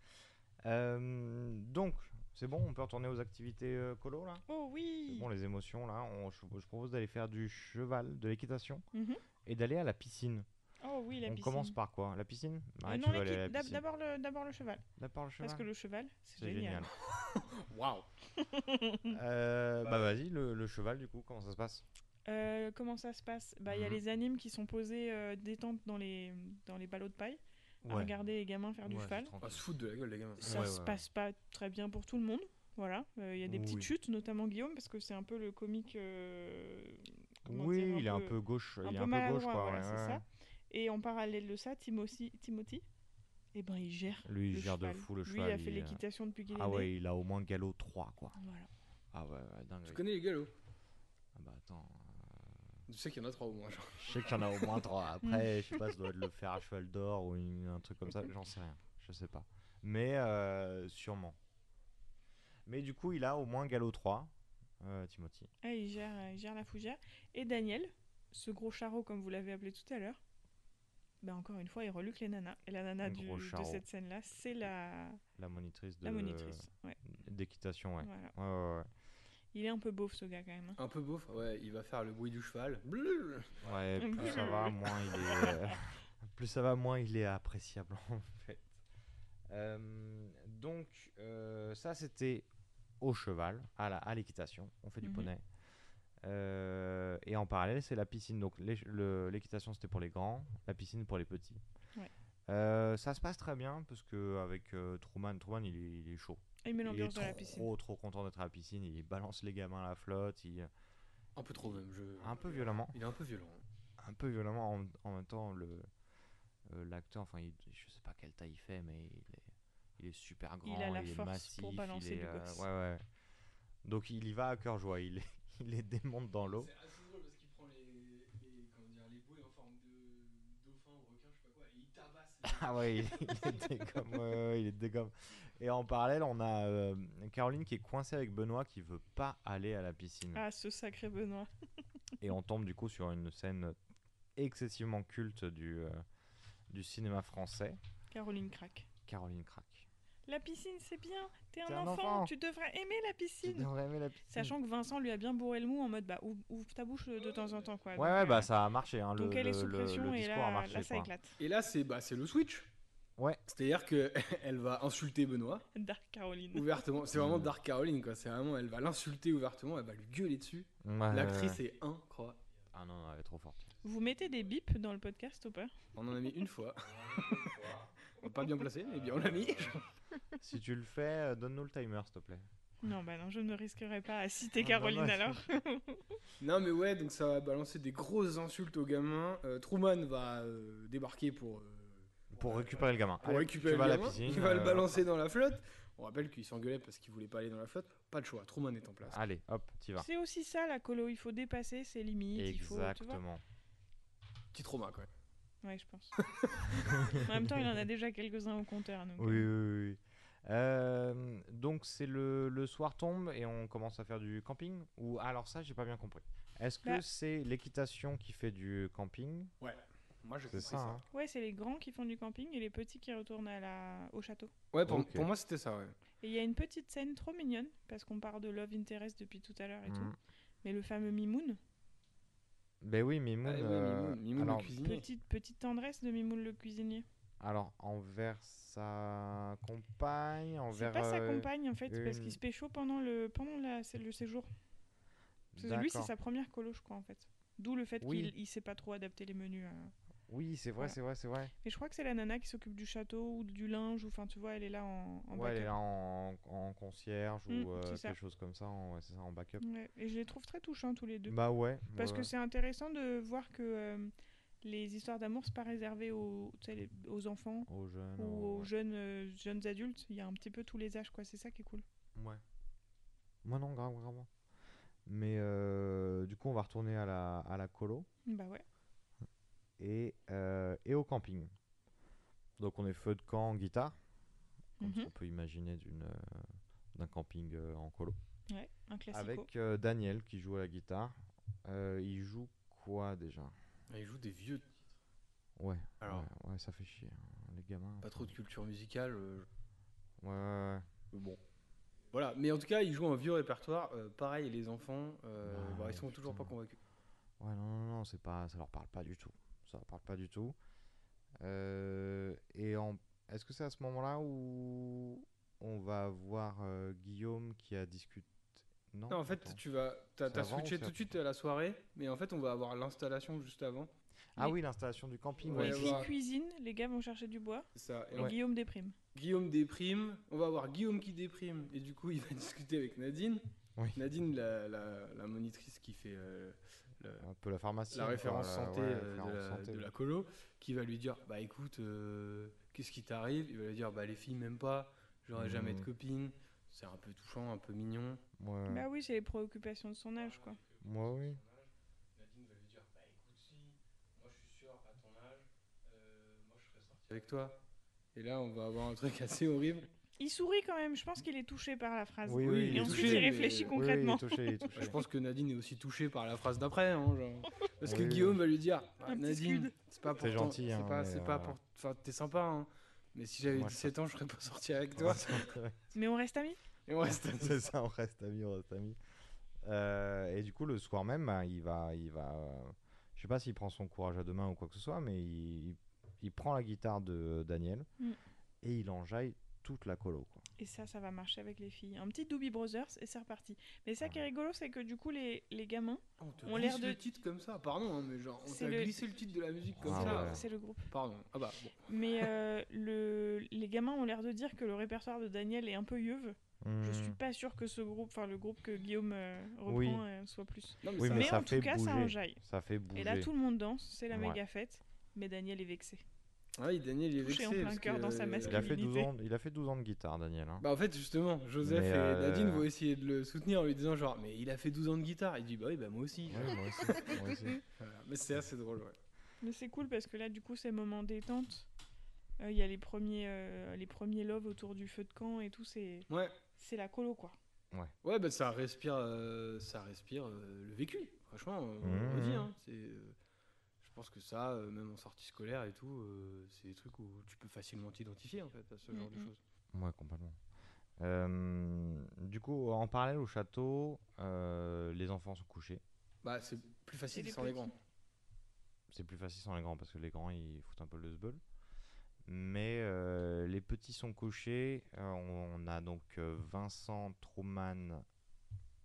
[0.66, 1.94] Euh, donc,
[2.34, 4.34] c'est bon, on peut retourner aux activités euh, colo là?
[4.48, 6.02] Oh oui C'est bon, les émotions là.
[6.02, 9.16] On- je, je propose d'aller faire du cheval, de l'équitation Mhm.
[9.46, 10.44] et d'aller à la piscine.
[10.84, 11.52] Oh oui, la on piscine.
[11.52, 12.14] commence par quoi?
[12.16, 12.56] La piscine?
[12.56, 13.24] Euh, Marie, non, à
[13.70, 14.78] D'abord le, d'abord le cheval.
[14.98, 15.46] D'abord le cheval?
[15.48, 16.82] Parce que le cheval, c'est C'est génial.
[17.76, 18.02] Waouh
[19.22, 21.84] Euh, bah vas-y, le, le cheval du coup, comment ça se passe?
[22.28, 23.54] Euh, comment ça se passe?
[23.60, 23.94] Bah, il y a Mhm.
[23.94, 26.32] les animes qui sont posés euh, détente dans les,
[26.66, 27.38] dans les ballots de paille
[27.88, 28.02] à Ouais.
[28.02, 29.24] regarder les gamins faire du cheval.
[29.24, 29.56] On va tranquille.
[29.56, 30.36] se foutre de la gueule, les gamins.
[30.38, 32.40] Ça Ouais, se ouais, passe pas très bien pour tout le monde.
[32.76, 33.64] Voilà, euh, il y a des Oui.
[33.64, 35.96] petites chutes, notamment Guillaume, parce que c'est un peu le comique.
[35.96, 36.82] euh,
[37.50, 40.20] Oui, dire, il est un peu gauche, il est un peu gauche, quoi, voilà,
[40.72, 42.82] Et en parallèle de ça, Timothy, Timothy
[43.56, 44.22] eh ben, il gère.
[44.28, 45.48] Lui, il gère de fou le Lui, cheval.
[45.48, 46.74] il a fait euh, l'équitation depuis qu'il est Ah né.
[46.74, 48.32] ouais, il a au moins galop 3, quoi.
[48.44, 48.68] Voilà.
[49.12, 49.82] Ah ouais, ouais, dingue.
[49.84, 50.48] Tu connais les galops?
[51.34, 51.84] Ah bah attends.
[52.86, 53.84] Tu sais qu'il y en a trois au moins, genre.
[54.06, 55.06] Je sais qu'il y en a au moins 3.
[55.14, 57.80] Après, je sais pas, ça doit être le fer à cheval d'or ou une- un
[57.80, 58.22] truc comme ça.
[58.28, 58.76] J'en sais rien.
[59.00, 59.44] Je sais pas.
[59.82, 61.34] Mais euh, sûrement.
[62.66, 64.28] Mais du coup, il a au moins galop 3,
[64.84, 65.48] euh, Timothy.
[65.62, 66.96] Ah, il, gère, euh, il gère la fougère.
[67.34, 67.82] Et Daniel,
[68.32, 70.20] ce gros charreau, comme vous l'avez appelé tout à l'heure,
[71.22, 72.56] ben encore une fois, il reluque les nanas.
[72.66, 75.10] Et la nana du- de cette scène-là, c'est la...
[75.38, 76.04] La monitrice de.
[76.04, 76.96] La monitrice, ouais.
[77.30, 78.04] D'équitation, ouais.
[78.04, 78.32] Voilà.
[78.36, 78.84] Ouais, ouais, ouais.
[79.54, 80.68] Il est un peu beauf, ce gars, quand même.
[80.70, 80.74] hein.
[80.78, 82.80] Un peu beauf, ouais, il va faire le bruit du cheval.
[82.84, 85.46] Ouais, plus ça va, moins il est.
[85.54, 85.66] euh,
[86.36, 88.58] plus ça va, moins il est appréciable en fait.
[89.50, 90.86] Euh, donc,
[91.18, 92.44] euh, ça c'était
[93.00, 94.70] au cheval, à l'équitation.
[94.84, 95.14] On fait du Mhm.
[95.14, 95.40] poney.
[96.26, 98.38] Euh, et en parallèle, c'est la piscine.
[98.40, 101.56] Donc, l'équitation c'était pour les grands, la piscine pour les petits.
[101.96, 102.10] Ouais.
[102.50, 106.12] Euh, ça se passe très bien parce que avec euh, Truman, Truman il est, il
[106.12, 106.38] est chaud.
[106.66, 107.76] Il met est l'ambiance de la trop, piscine.
[107.78, 108.84] trop content d'être à la piscine.
[108.84, 110.44] Il balance les gamins à la flotte.
[110.44, 110.68] Il...
[111.36, 111.90] Un peu trop même.
[111.92, 112.02] Je...
[112.26, 112.88] Un peu violemment.
[112.94, 113.46] Il est un peu violent.
[114.06, 114.74] Un peu violemment.
[114.74, 115.80] En, en même temps, le
[116.74, 119.42] euh, l'acteur, enfin, il- je sais pas quelle taille il fait, mais il est,
[120.00, 120.76] il est super grand.
[120.76, 122.98] Il a la est force massif, pour balancer il est, euh, ouais, ouais.
[123.84, 125.00] Donc il y va à cœur joie.
[125.00, 125.22] Il, les-
[125.60, 126.64] il les démonte dans l'eau.
[126.66, 129.90] C'est assez drôle parce qu'il prend les, les, comment dire, les bouées en forme de
[130.64, 132.56] dauphin ou requin, je sais pas quoi, et il tabasse.
[132.60, 134.12] Ah ouais, il, il les dégomme.
[134.12, 135.10] ouais, ouais, il les dégomme.
[135.60, 136.96] Et en parallèle, on a euh,
[137.32, 140.32] Caroline qui est coincée avec Benoît qui veut pas aller à la piscine.
[140.34, 141.46] Ah, ce sacré Benoît.
[142.22, 143.74] Et on tombe du coup sur une scène
[144.38, 145.90] excessivement culte du, euh,
[146.70, 147.76] du cinéma français.
[148.08, 148.88] Caroline craque.
[149.06, 149.79] Caroline craque.
[150.28, 151.28] La piscine, c'est bien.
[151.50, 152.24] T'es un, enfant, enfant.
[152.24, 153.52] tu devrais aimer la piscine.
[153.54, 154.26] Tu devrais aimer la piscine.
[154.28, 156.84] Sachant que Vincent lui a bien bourré le mou en mode bah ouvre, ouvre ta
[156.84, 157.92] bouche de temps en temps quoi.
[157.92, 159.00] Ouais, Donc, ouais, euh, bah ça a marché.
[159.00, 160.74] Hein, le, donc elle est le- sous le- pression le et discours là, a marché.
[160.74, 161.02] là ça quoi.
[161.04, 161.36] éclate.
[161.40, 162.64] Et là, c'est bah, c'est le switch.
[163.18, 163.36] Ouais.
[163.46, 164.12] C'est-à-dire que
[164.44, 166.56] elle va insulter Benoît Dark Caroline.
[166.58, 167.04] ouvertement.
[167.06, 168.14] C'est vraiment Dark Caroline, quoi.
[168.14, 170.64] C'est vraiment, elle va l'insulter ouvertement, elle va lui gueuler dessus.
[170.84, 171.64] Ouais, L'actrice ouais.
[171.66, 172.38] est incroyable.
[172.72, 173.66] Ah non, non, elle est trop forte.
[173.82, 175.66] Vous mettez des bips dans le podcast ou pas?
[175.96, 176.72] On en a mis une fois.
[178.28, 179.46] Pas bien placé, mais bien on l'a mis.
[180.40, 181.00] si tu le fais,
[181.30, 182.38] euh, donne-nous le timer, s'il te plaît.
[182.82, 185.20] Non, bah non, je ne risquerai pas à citer Ah, Caroline dommage.
[185.20, 185.36] alors.
[186.42, 189.38] Non, mais ouais, donc ça va balancer des grosses insultes aux gamins.
[189.44, 191.58] Euh, Truman va euh, débarquer pour.
[191.58, 193.18] euh, Pour récupérer le gamin.
[193.18, 194.08] pour Allez, récupérer tu le vas à la gamin.
[194.08, 195.60] piscine, il va le balancer dans la flotte.
[195.98, 197.84] On rappelle qu'il s'engueulait parce qu'il voulait pas aller dans la flotte.
[198.10, 199.12] Pas de choix, Truman est en place.
[199.18, 200.02] Allez, hop, t'y vas.
[200.02, 202.40] C'est aussi ça la colo, il faut dépasser ses limites.
[202.40, 202.90] Il faut, tu vois.
[202.92, 203.38] Exactement.
[204.54, 205.04] Petit trauma, quoi.
[205.64, 206.10] Ouais, je pense.
[207.28, 209.04] en même temps, il en a déjà quelques-uns au compteur.
[209.06, 209.96] Donc, Oui, euh, oui, oui.
[210.48, 215.18] Euh, donc c'est le, le soir tombe et on commence à faire du camping ou
[215.20, 216.22] alors ça j'ai pas bien compris.
[216.58, 219.46] Est-ce que Bah- c'est l'équitation qui fait du camping?
[219.60, 219.74] Ouais.
[220.24, 220.78] Moi, j'ai C'est compris ça.
[220.78, 220.84] ça.
[220.84, 221.02] hein.
[221.12, 224.08] Ouais, c'est les grands qui font du camping et les petits qui retournent à la...
[224.12, 224.48] au château.
[224.72, 225.86] Ouais, pour, moi, c'était ça, ouais.
[226.22, 229.18] Et il y a une petite scène trop mignonne, parce qu'on parle de Love Interest
[229.18, 230.14] depuis tout à l'heure et tout.
[230.64, 231.56] Mais le fameux Mimoun,
[232.82, 233.46] Ben oui, Mimoun.
[233.54, 234.88] Ah, euh, Mimoun, Mimoun le alors, cuisinier.
[234.96, 237.04] petite, petite tendresse de Mimoun le cuisinier.
[237.40, 240.92] alors envers sa compagne, C'est envers.
[240.92, 243.98] pas sa euh, compagne en fait, parce qu'il se pécho pendant le, pendant la, c'est
[243.98, 244.44] le séjour.
[245.52, 247.28] Parce que lui, c'est sa première colo, je crois en fait.
[247.58, 248.22] D'où le fait Oui.
[248.22, 249.66] qu'il il sait pas trop adapter les menus.
[249.66, 249.90] à-
[250.32, 251.50] Oui, c'est vrai, c'est vrai, c'est vrai.
[251.64, 254.08] Et je crois que c'est la nana qui s'occupe du château ou du linge, ou
[254.08, 257.42] enfin tu vois, elle est là en, en ouais, elle est là en, en concierge
[257.46, 259.58] Mm, ou euh, quelque chose comme ça, en, ouais, c'est ça, en backup.
[259.60, 261.30] Ouais, Et je les trouve très touchants tous les deux.
[261.30, 261.78] Bah ouais.
[261.96, 263.98] Parce que c'est intéressant de voir que euh,
[264.62, 268.20] les histoires d'amour, c'est pas réservé aux, les- aux enfants Aux jeunes.
[268.20, 270.06] ou aux- aux jeunes, euh, jeunes adultes.
[270.10, 271.24] Il y a un petit peu tous les âges, quoi.
[271.24, 271.82] C'est ça qui est cool.
[272.16, 272.36] Ouais.
[273.44, 274.24] Moi non, grave, grave.
[275.06, 278.62] Mais euh, du coup, on va retourner à la, à la colo Bah ouais.
[279.80, 281.48] Et, euh, et au camping.
[282.58, 283.92] Donc on est feu de camp, guitare,
[284.78, 285.04] comme ce Mhm.
[285.06, 286.42] qu'on peut imaginer d'une, euh,
[286.96, 288.14] d'un camping euh, en colo.
[288.52, 289.30] Ouais, un classico.
[289.30, 291.14] Avec euh, Daniel qui joue à la guitare.
[291.68, 293.42] Euh, il joue quoi déjà?
[293.92, 294.60] Ah, Il joue des vieux.
[295.58, 296.20] Ouais, Alors.
[296.44, 297.08] ouais, ouais, ça fait chier.
[297.12, 297.94] hein, Les gamins.
[298.00, 299.12] Pas trop de culture musicale.
[299.14, 299.44] euh,
[300.22, 300.80] Ouais, ouais,
[301.14, 301.18] ouais.
[301.20, 301.38] Bon.
[302.12, 303.92] Voilà, mais en tout cas, il joue un vieux répertoire.
[303.94, 306.78] euh, pareil, les enfants, euh, Ah, bah, ils sont toujours pas convaincus.
[307.40, 309.30] Ouais, non, non, non, c'est pas, ça leur parle pas du tout.
[309.70, 310.52] Ça leur parle pas du tout.
[311.42, 312.98] Euh, et en,
[313.28, 315.24] est-ce que c'est à ce moment-là où
[315.60, 318.26] on va voir euh, Guillaume qui a discuté?
[318.94, 319.54] Non, Non, en fait, attends.
[319.54, 322.32] tu vas, t'as avant ou switché tout de suite à la soirée, mais en fait,
[322.32, 323.88] on va avoir l'installation juste avant.
[324.36, 325.52] Ah Les- oui, l'installation du camping.
[325.52, 325.72] Les ouais.
[325.72, 327.64] filles avoir- cuisinent, les gars vont chercher du bois.
[327.76, 328.06] Ça.
[328.10, 328.90] Et Et Guillaume déprime.
[329.16, 332.98] Guillaume déprime, on va avoir Guillaume qui déprime, et du coup il va discuter avec
[332.98, 333.38] Nadine.
[333.76, 333.88] Oui.
[333.96, 336.50] Nadine, la, la- la monitrice qui fait euh,
[337.00, 337.98] le- Un peu la pharmacie.
[337.98, 340.26] la référence quoi, santé ouais, euh, référence de, la, santé, de la colo,
[340.58, 343.50] qui va lui dire Bah écoute, euh, qu'est-ce qui t'arrive?
[343.50, 344.92] Il va lui dire Bah les filles m'aiment pas,
[345.28, 346.30] j'aurai jamais de copine.
[346.70, 348.16] C'est un peu touchant, un peu mignon.
[348.40, 348.74] Ouais.
[348.74, 350.54] Bah oui, c'est les préoccupations de son âge, quoi.
[350.84, 351.34] Moi, oui.
[352.18, 353.54] Nadine va lui dire Bah écoute, si,
[354.20, 355.40] moi je suis sûr, à ton âge,
[355.92, 355.96] euh,
[356.48, 357.58] moi je serais sorti avec toi.
[358.16, 359.88] Et là, on va avoir un truc assez horrible.
[360.20, 362.30] Il sourit quand même, je pense qu'il est touché par la phrase.
[362.34, 364.16] Oui, oui, il Et ensuite, touché, il mais- réfléchit Oui, Oui, concrètement.
[364.20, 364.82] il est touché, il est touché.
[364.82, 367.50] Je pense que Nadine est aussi touchée par la phrase d'après, hein, genre.
[367.80, 368.02] Parce que.
[368.02, 371.02] Guillaume va lui dire petit Nadine, c'est pas pour T'es ton- gentil, c'est hein, pas,
[371.02, 371.56] mais, c'est pas euh, pour.
[371.76, 372.66] Enfin, t'es sympa, hein.
[373.16, 375.14] Mais si j'avais Moi, je 17 ans, je serais pas sorti avec toi.
[375.96, 376.54] Mais on reste amis
[376.86, 378.94] Et on reste c'est ça, on reste amis, on reste amis.
[379.68, 382.62] Euh, et du coup, le soir même, bah, il va, il va, euh,
[383.16, 385.00] je sais pas s'il prend son courage à deux mains ou quoi que ce soit,
[385.00, 385.74] mais il,
[386.22, 388.10] il prend la guitare de Daniel Mm.
[388.62, 389.34] et il enjaille
[389.76, 390.26] toute la colo.
[390.32, 390.42] Quoi.
[390.58, 391.96] Et ça, ça va marcher avec les filles.
[391.96, 393.56] Un petit Doobie Brothers et c'est reparti.
[393.86, 396.56] Mais ça qui est rigolo, c'est que du coup, les, les gamins, On te On
[396.56, 399.06] l'air de- le titre comme ça, pardon, hein, mais genre, on C'est t'a le- glissé
[399.06, 400.22] le titre de la musique comme Ah ça.
[400.24, 400.30] ouais.
[400.34, 400.78] c'est le groupe.
[400.90, 401.16] Pardon.
[401.32, 401.70] Ah bah, bon.
[401.88, 405.74] Mais euh, le, les gamins ont l'air de dire que le répertoire de Daniel est
[405.74, 406.34] un peu yeuve.
[406.84, 409.88] Je suis pas sûr que ce groupe, enfin le groupe que Guillaume euh, reprend, Oui.
[409.98, 410.76] euh, soit plus.
[410.84, 412.36] Non, Oui, ça- mais Mais ça en fait tout cas, ça enjaille.
[412.42, 413.00] Ça fait bouger.
[413.00, 414.28] Et là, tout le monde danse, c'est la Ouais.
[414.28, 414.78] méga fête.
[415.16, 415.96] Mais Daniel est vexé.
[416.58, 417.46] Ah oui, Daniel, il est vexé.
[417.46, 419.02] en plein parce cœur que- dans sa il a fait 12 masculinité.
[419.04, 420.48] ans, il a fait 12 ans de guitare, Daniel.
[420.48, 420.58] hein.
[420.62, 423.64] Bah en fait justement, Joseph Mais, et euh, Nadine vont essayer de le soutenir en
[423.64, 425.38] lui disant genre mais il a fait 12 ans de guitare.
[425.38, 426.30] Il dit bah oui bah moi aussi.
[426.34, 426.86] Ouais, moi aussi,
[427.22, 427.60] moi aussi.
[427.78, 428.04] Voilà.
[428.08, 428.92] Mais c'est assez drôle ouais.
[429.42, 431.66] Mais c'est cool parce que là, du coup, c'est moment détente.
[432.42, 435.40] Euh, Il y a les premiers, euh, les premiers love autour du feu de camp
[435.40, 435.64] et tout.
[435.64, 436.28] C'est Ouais.
[436.58, 437.32] c'est la colo, quoi.
[438.04, 440.98] Ouais bah ça respire, euh, ça respire euh, le vécu.
[441.28, 442.22] Franchement, on Mhm.
[442.22, 442.52] dit hein.
[442.66, 443.12] C'est, euh,
[443.90, 446.96] je pense que ça, euh, même en sortie scolaire et tout, euh, c'est des trucs
[447.00, 449.24] où tu peux facilement t'identifier en fait à ce genre de Mhm.
[449.24, 449.42] choses.
[449.74, 450.32] Ouais, complètement.
[451.00, 455.80] Euh, du coup, en parallèle au château, euh, les enfants sont couchés.
[456.22, 457.70] Bah c'est plus facile sans les grands.
[458.90, 461.10] C'est plus facile sans les grands parce que les grands ils foutent un peu le
[461.10, 461.36] sbeul.
[462.28, 464.84] Mais euh, les petits sont couchés.
[464.98, 468.04] On, a donc Vincent, Truman,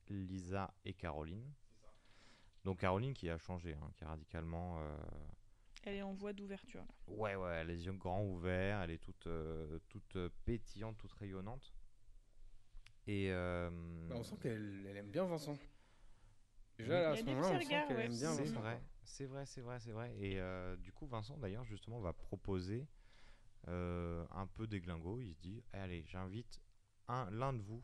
[0.07, 1.53] Lisa et Caroline.
[2.65, 4.79] Donc Caroline qui a changé, hein, qui est radicalement.
[4.79, 4.97] euh,
[5.83, 6.93] Elle est en voie d'ouverture, là.
[7.07, 10.97] Ouais, ouais, elle a les yeux grands ouverts, elle est toute, euh, toute euh, pétillante,
[10.97, 11.71] toute rayonnante.
[13.05, 13.31] Et.
[13.31, 13.69] euh,
[14.09, 15.55] Bah, on sent qu'elle elle aime bien Vincent.
[16.79, 18.03] Déjà là, à ce moment-là, on sent qu'elle ouais.
[18.05, 18.59] aime bien C'est Vincent.
[18.59, 20.15] vrai, c'est vrai, c'est vrai, c'est vrai.
[20.17, 22.87] Et euh, du coup, Vincent, d'ailleurs, justement, va proposer
[23.67, 25.21] euh, un peu des glingos.
[25.21, 26.59] Il se dit Eh, Allez, j'invite
[27.07, 27.83] un- l'un de vous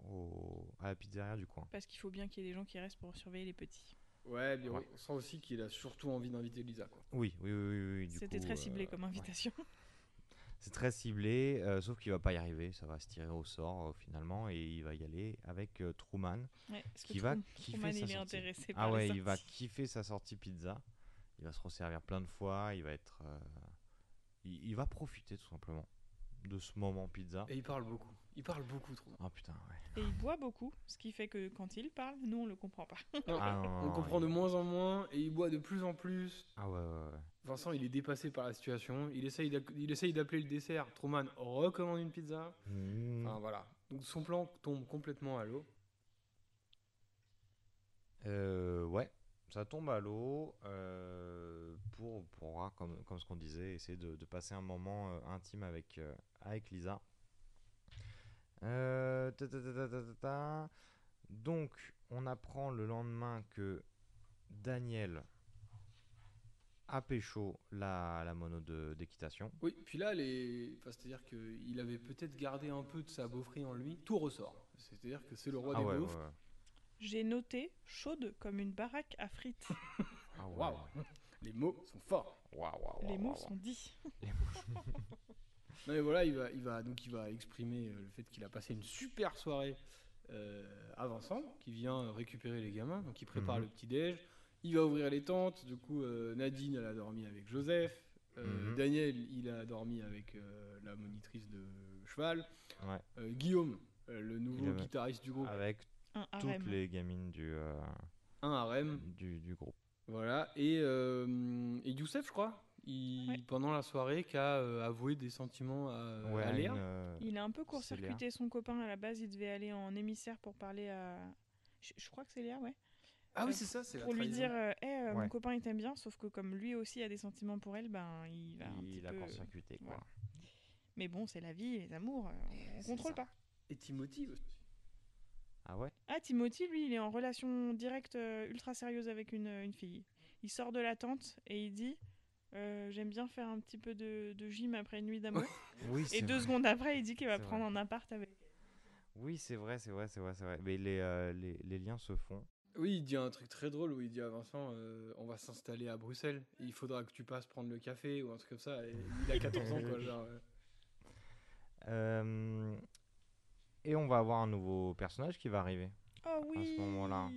[0.00, 1.68] au- à la pizzeria du coin.
[1.70, 3.94] Parce qu'il faut bien qu'il y ait des gens qui restent pour surveiller les petits.
[4.24, 4.86] Ouais, mais Ouais.
[4.92, 6.86] on sent aussi qu'il a surtout envie d'inviter Lisa.
[6.86, 7.02] Quoi.
[7.12, 7.58] Oui, oui, oui.
[7.68, 9.08] oui, oui, C'était très ciblé euh, comme ouais.
[9.08, 9.52] invitation.
[10.58, 12.70] C'est très ciblé, euh, sauf qu'il va pas y arriver.
[12.70, 14.48] Ça va se tirer au sort euh, finalement.
[14.48, 16.38] Et il va y aller avec euh, Truman.
[16.70, 18.36] Ouais, parce que qui va kiffer Truman, sa il est sortie.
[18.36, 20.80] intéressé Ah par les ouais, il va kiffer sa sortie pizza.
[21.40, 22.74] Il va se resservir plein de fois.
[22.76, 23.22] Il va être.
[23.24, 23.38] euh,
[24.44, 25.88] il, il va profiter tout simplement
[26.44, 27.44] de ce moment pizza.
[27.48, 28.14] Et il parle beaucoup.
[28.36, 29.10] Il parle beaucoup trop.
[29.20, 30.02] Ah putain, ouais.
[30.02, 32.86] Et il boit beaucoup, ce qui fait que quand il parle, nous, on le comprend
[32.86, 32.96] pas.
[33.28, 35.82] Ah, non, on non, comprend il- de moins en moins et il boit de plus
[35.84, 36.46] en plus.
[36.56, 36.80] Ah ouais, ouais,
[37.12, 37.18] ouais.
[37.44, 39.10] Vincent, il est dépassé par la situation.
[39.12, 40.86] Il essaye, d'ac- il essaye d'appeler le dessert.
[40.94, 42.54] Truman recommande une pizza.
[42.66, 43.26] Mmh.
[43.26, 43.66] Enfin voilà.
[43.90, 45.66] Donc son plan tombe complètement à l'eau.
[48.26, 49.10] Euh, ouais,
[49.50, 54.24] ça tombe à l'eau euh, pour, pour comme, comme ce qu'on disait, essayer de, de
[54.24, 57.00] passer un moment euh, intime avec, euh, avec Lisa.
[58.62, 60.70] Euh, ta, ta, ta, ta, ta, ta, ta.
[61.28, 61.72] Donc,
[62.10, 63.82] on apprend le lendemain que
[64.50, 65.22] Daniel
[66.88, 69.50] a pécho la, la mono de- d'équitation.
[69.62, 70.76] Oui, puis là, les...
[70.78, 73.98] enfin, c'est-à-dire qu'il avait peut-être gardé un peu de sa beaufrie en lui.
[74.04, 74.68] Tout ressort.
[74.76, 76.14] C'est-à-dire que c'est le roi Ah des ouais, beaufs.
[76.14, 76.30] ouais, ouais.
[77.00, 79.68] J'ai noté chaude comme une baraque à frites.
[80.38, 80.48] Ah.
[80.48, 80.78] Waouh
[81.42, 82.42] Les mots sont forts.
[82.52, 83.96] Waouh, waouh, Les waouh, mots sont dits.
[85.86, 88.44] Non mais voilà, il va, il va, donc il va exprimer euh, le fait qu'il
[88.44, 89.76] a passé une super soirée
[90.30, 90.64] euh,
[90.96, 93.62] à Vincent, qui vient récupérer les gamins, donc il prépare Mhm.
[93.62, 94.18] le petit déj.
[94.64, 95.64] Il va ouvrir les tentes.
[95.66, 97.92] Du coup, euh, Nadine, elle a dormi avec Joseph.
[98.38, 98.76] Euh, Mhm.
[98.76, 101.64] Daniel, il a dormi avec euh, la monitrice de
[102.06, 102.46] cheval.
[102.84, 102.98] Ouais.
[103.18, 103.78] Euh, Guillaume,
[104.08, 105.78] euh, le nouveau Il guitariste du groupe, Avec
[106.14, 107.74] Un toutes les gamines du, euh,
[108.42, 109.00] un harem.
[109.16, 109.74] du, du groupe.
[110.06, 110.50] Voilà.
[110.56, 113.38] Et, euh, et Youssef, je crois, il, Ouais.
[113.46, 116.72] pendant la soirée, qui a euh, avoué des sentiments à, Ouais, à Léa.
[116.72, 119.20] une, euh, Il a un peu court-circuité son copain à la base.
[119.20, 121.18] Il devait aller en émissaire pour parler à.
[121.80, 122.74] Je, je crois que c'est Léa, ouais.
[123.34, 124.36] Ah oui, euh, c'est ça, c'est la Pour lui trahison.
[124.40, 125.28] dire, euh, Eh, euh, mon Ouais.
[125.28, 128.26] copain il t'aime bien, sauf que comme lui aussi a des sentiments pour elle, ben
[128.26, 129.18] il va un petit Il a peu.
[129.20, 129.86] court-circuité, quoi.
[129.94, 130.02] voilà.
[130.96, 133.22] Mais bon, c'est la vie, les amours, on, C'est contrôle ça.
[133.24, 133.28] pas.
[133.70, 134.44] Et Timothy aussi.
[135.64, 135.88] Ah ouais?
[136.08, 138.18] Ah, Timothy, lui, il est en relation directe
[138.50, 140.04] ultra sérieuse avec une, une fille.
[140.42, 141.96] Il sort de la tente et il dit
[142.54, 145.42] euh, J'aime bien faire un petit peu de, de gym après une nuit d'amour.
[145.88, 146.42] Oui, et deux vrai.
[146.42, 147.72] secondes après, il dit qu'il va prendre vrai.
[147.72, 148.30] un appart avec.
[149.16, 150.58] Oui, c'est vrai, c'est vrai, c'est vrai, c'est vrai.
[150.62, 152.44] Mais les, euh, les, les liens se font.
[152.76, 155.36] Oui, il dit un truc très drôle où il dit à Vincent euh, on va
[155.36, 158.58] s'installer à Bruxelles, il faudra que tu passes prendre le café ou un truc comme
[158.58, 158.82] ça.
[158.86, 158.94] Et
[159.26, 160.24] il a 14 ans quoi, genre.
[160.24, 160.38] euh.
[161.88, 162.76] Euh,
[163.84, 165.90] Et on va avoir un nouveau personnage qui va arriver
[166.24, 167.28] Oh à oui ce moment-là.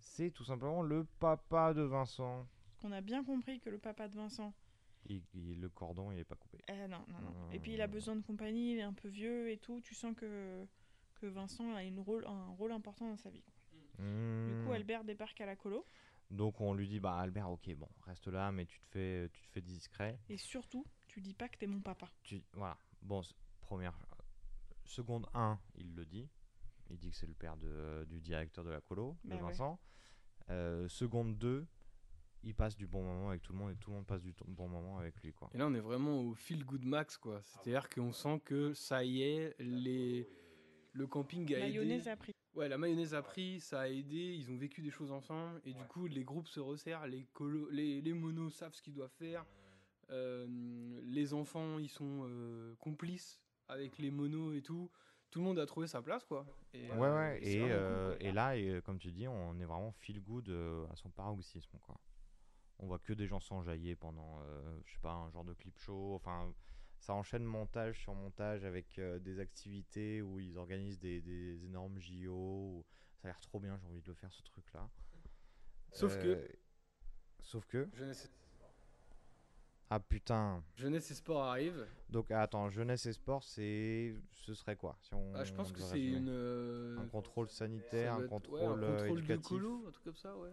[0.00, 2.46] C'est tout simplement le papa de Vincent.
[2.84, 4.52] On a bien compris que le papa de Vincent.
[5.06, 6.58] Il- il- le cordon, il est pas coupé.
[6.68, 7.50] Eh, non, non, non.
[7.52, 9.80] Et puis il a besoin de compagnie, il est un peu vieux et tout.
[9.80, 10.66] Tu sens que,
[11.14, 13.42] que Vincent a une rôle, un rôle important dans sa vie.
[13.98, 14.72] Du coup, Hmm.
[14.72, 15.84] Albert débarque à la colo.
[16.30, 19.42] Donc on lui dit bah Albert, ok, bon, reste là, mais tu te fais, tu
[19.42, 20.18] te fais discret.
[20.28, 22.10] Et surtout, tu dis pas que t'es mon papa.
[22.22, 22.76] Tu, voilà.
[23.02, 23.20] Bon,
[23.60, 23.94] première,
[24.84, 26.28] seconde 1, il le dit.
[26.90, 29.48] Il dit que c'est le père de, du directeur de la colo, Bah de ouais.
[29.48, 29.78] Vincent.
[30.50, 31.66] Euh, seconde 2,
[32.44, 34.34] il passe du bon moment avec tout le monde et tout le monde passe du
[34.46, 35.50] bon moment avec lui, quoi.
[35.54, 37.40] Et là, on est vraiment au feel good max quoi.
[37.42, 40.28] C'est-à-dire qu'on sent que ça y est, les...
[40.92, 42.10] le camping a Mayonnaise aidé.
[42.10, 42.32] a pris.
[42.54, 45.72] Ouais, la mayonnaise a pris, ça a aidé, ils ont vécu des choses ensemble, et
[45.72, 49.10] du coup, les groupes se resserrent, les, colo- les, les monos savent ce qu'ils doivent
[49.18, 49.44] faire,
[50.10, 50.46] euh,
[51.04, 54.88] les enfants, ils sont euh, complices avec les monos et tout.
[55.30, 56.46] Tout le monde a trouvé sa place, quoi.
[56.72, 59.90] Et, Ouais, euh, ouais, et, cool, et là, et, comme tu dis, on est vraiment
[59.90, 61.98] feel good euh, à son paroxysme, quoi.
[62.78, 65.78] On voit que des gens s'enjailler pendant, euh, je sais pas, un genre de clip
[65.78, 66.14] show.
[66.14, 66.52] Enfin,
[66.98, 71.98] ça enchaîne montage sur montage avec euh, des activités où ils organisent des, des énormes
[72.00, 72.84] JO.
[73.22, 74.88] Ça a l'air trop bien, j'ai envie de le faire ce truc-là.
[75.92, 76.48] Sauf que- Euh,
[77.40, 77.88] Sauf que.
[77.92, 78.30] Jeunesse,
[79.90, 80.64] Ah putain.
[80.76, 81.86] Jeunesse et sport arrive.
[82.08, 84.14] Donc attends, jeunesse et sport, c'est.
[84.32, 86.96] Ce serait quoi si on, Ah, je pense on que c'est une.
[86.98, 89.48] Un contrôle sanitaire, un être- contrôle, ouais, un contrôle de éducatif.
[89.48, 90.52] colo, un truc comme ça, ouais.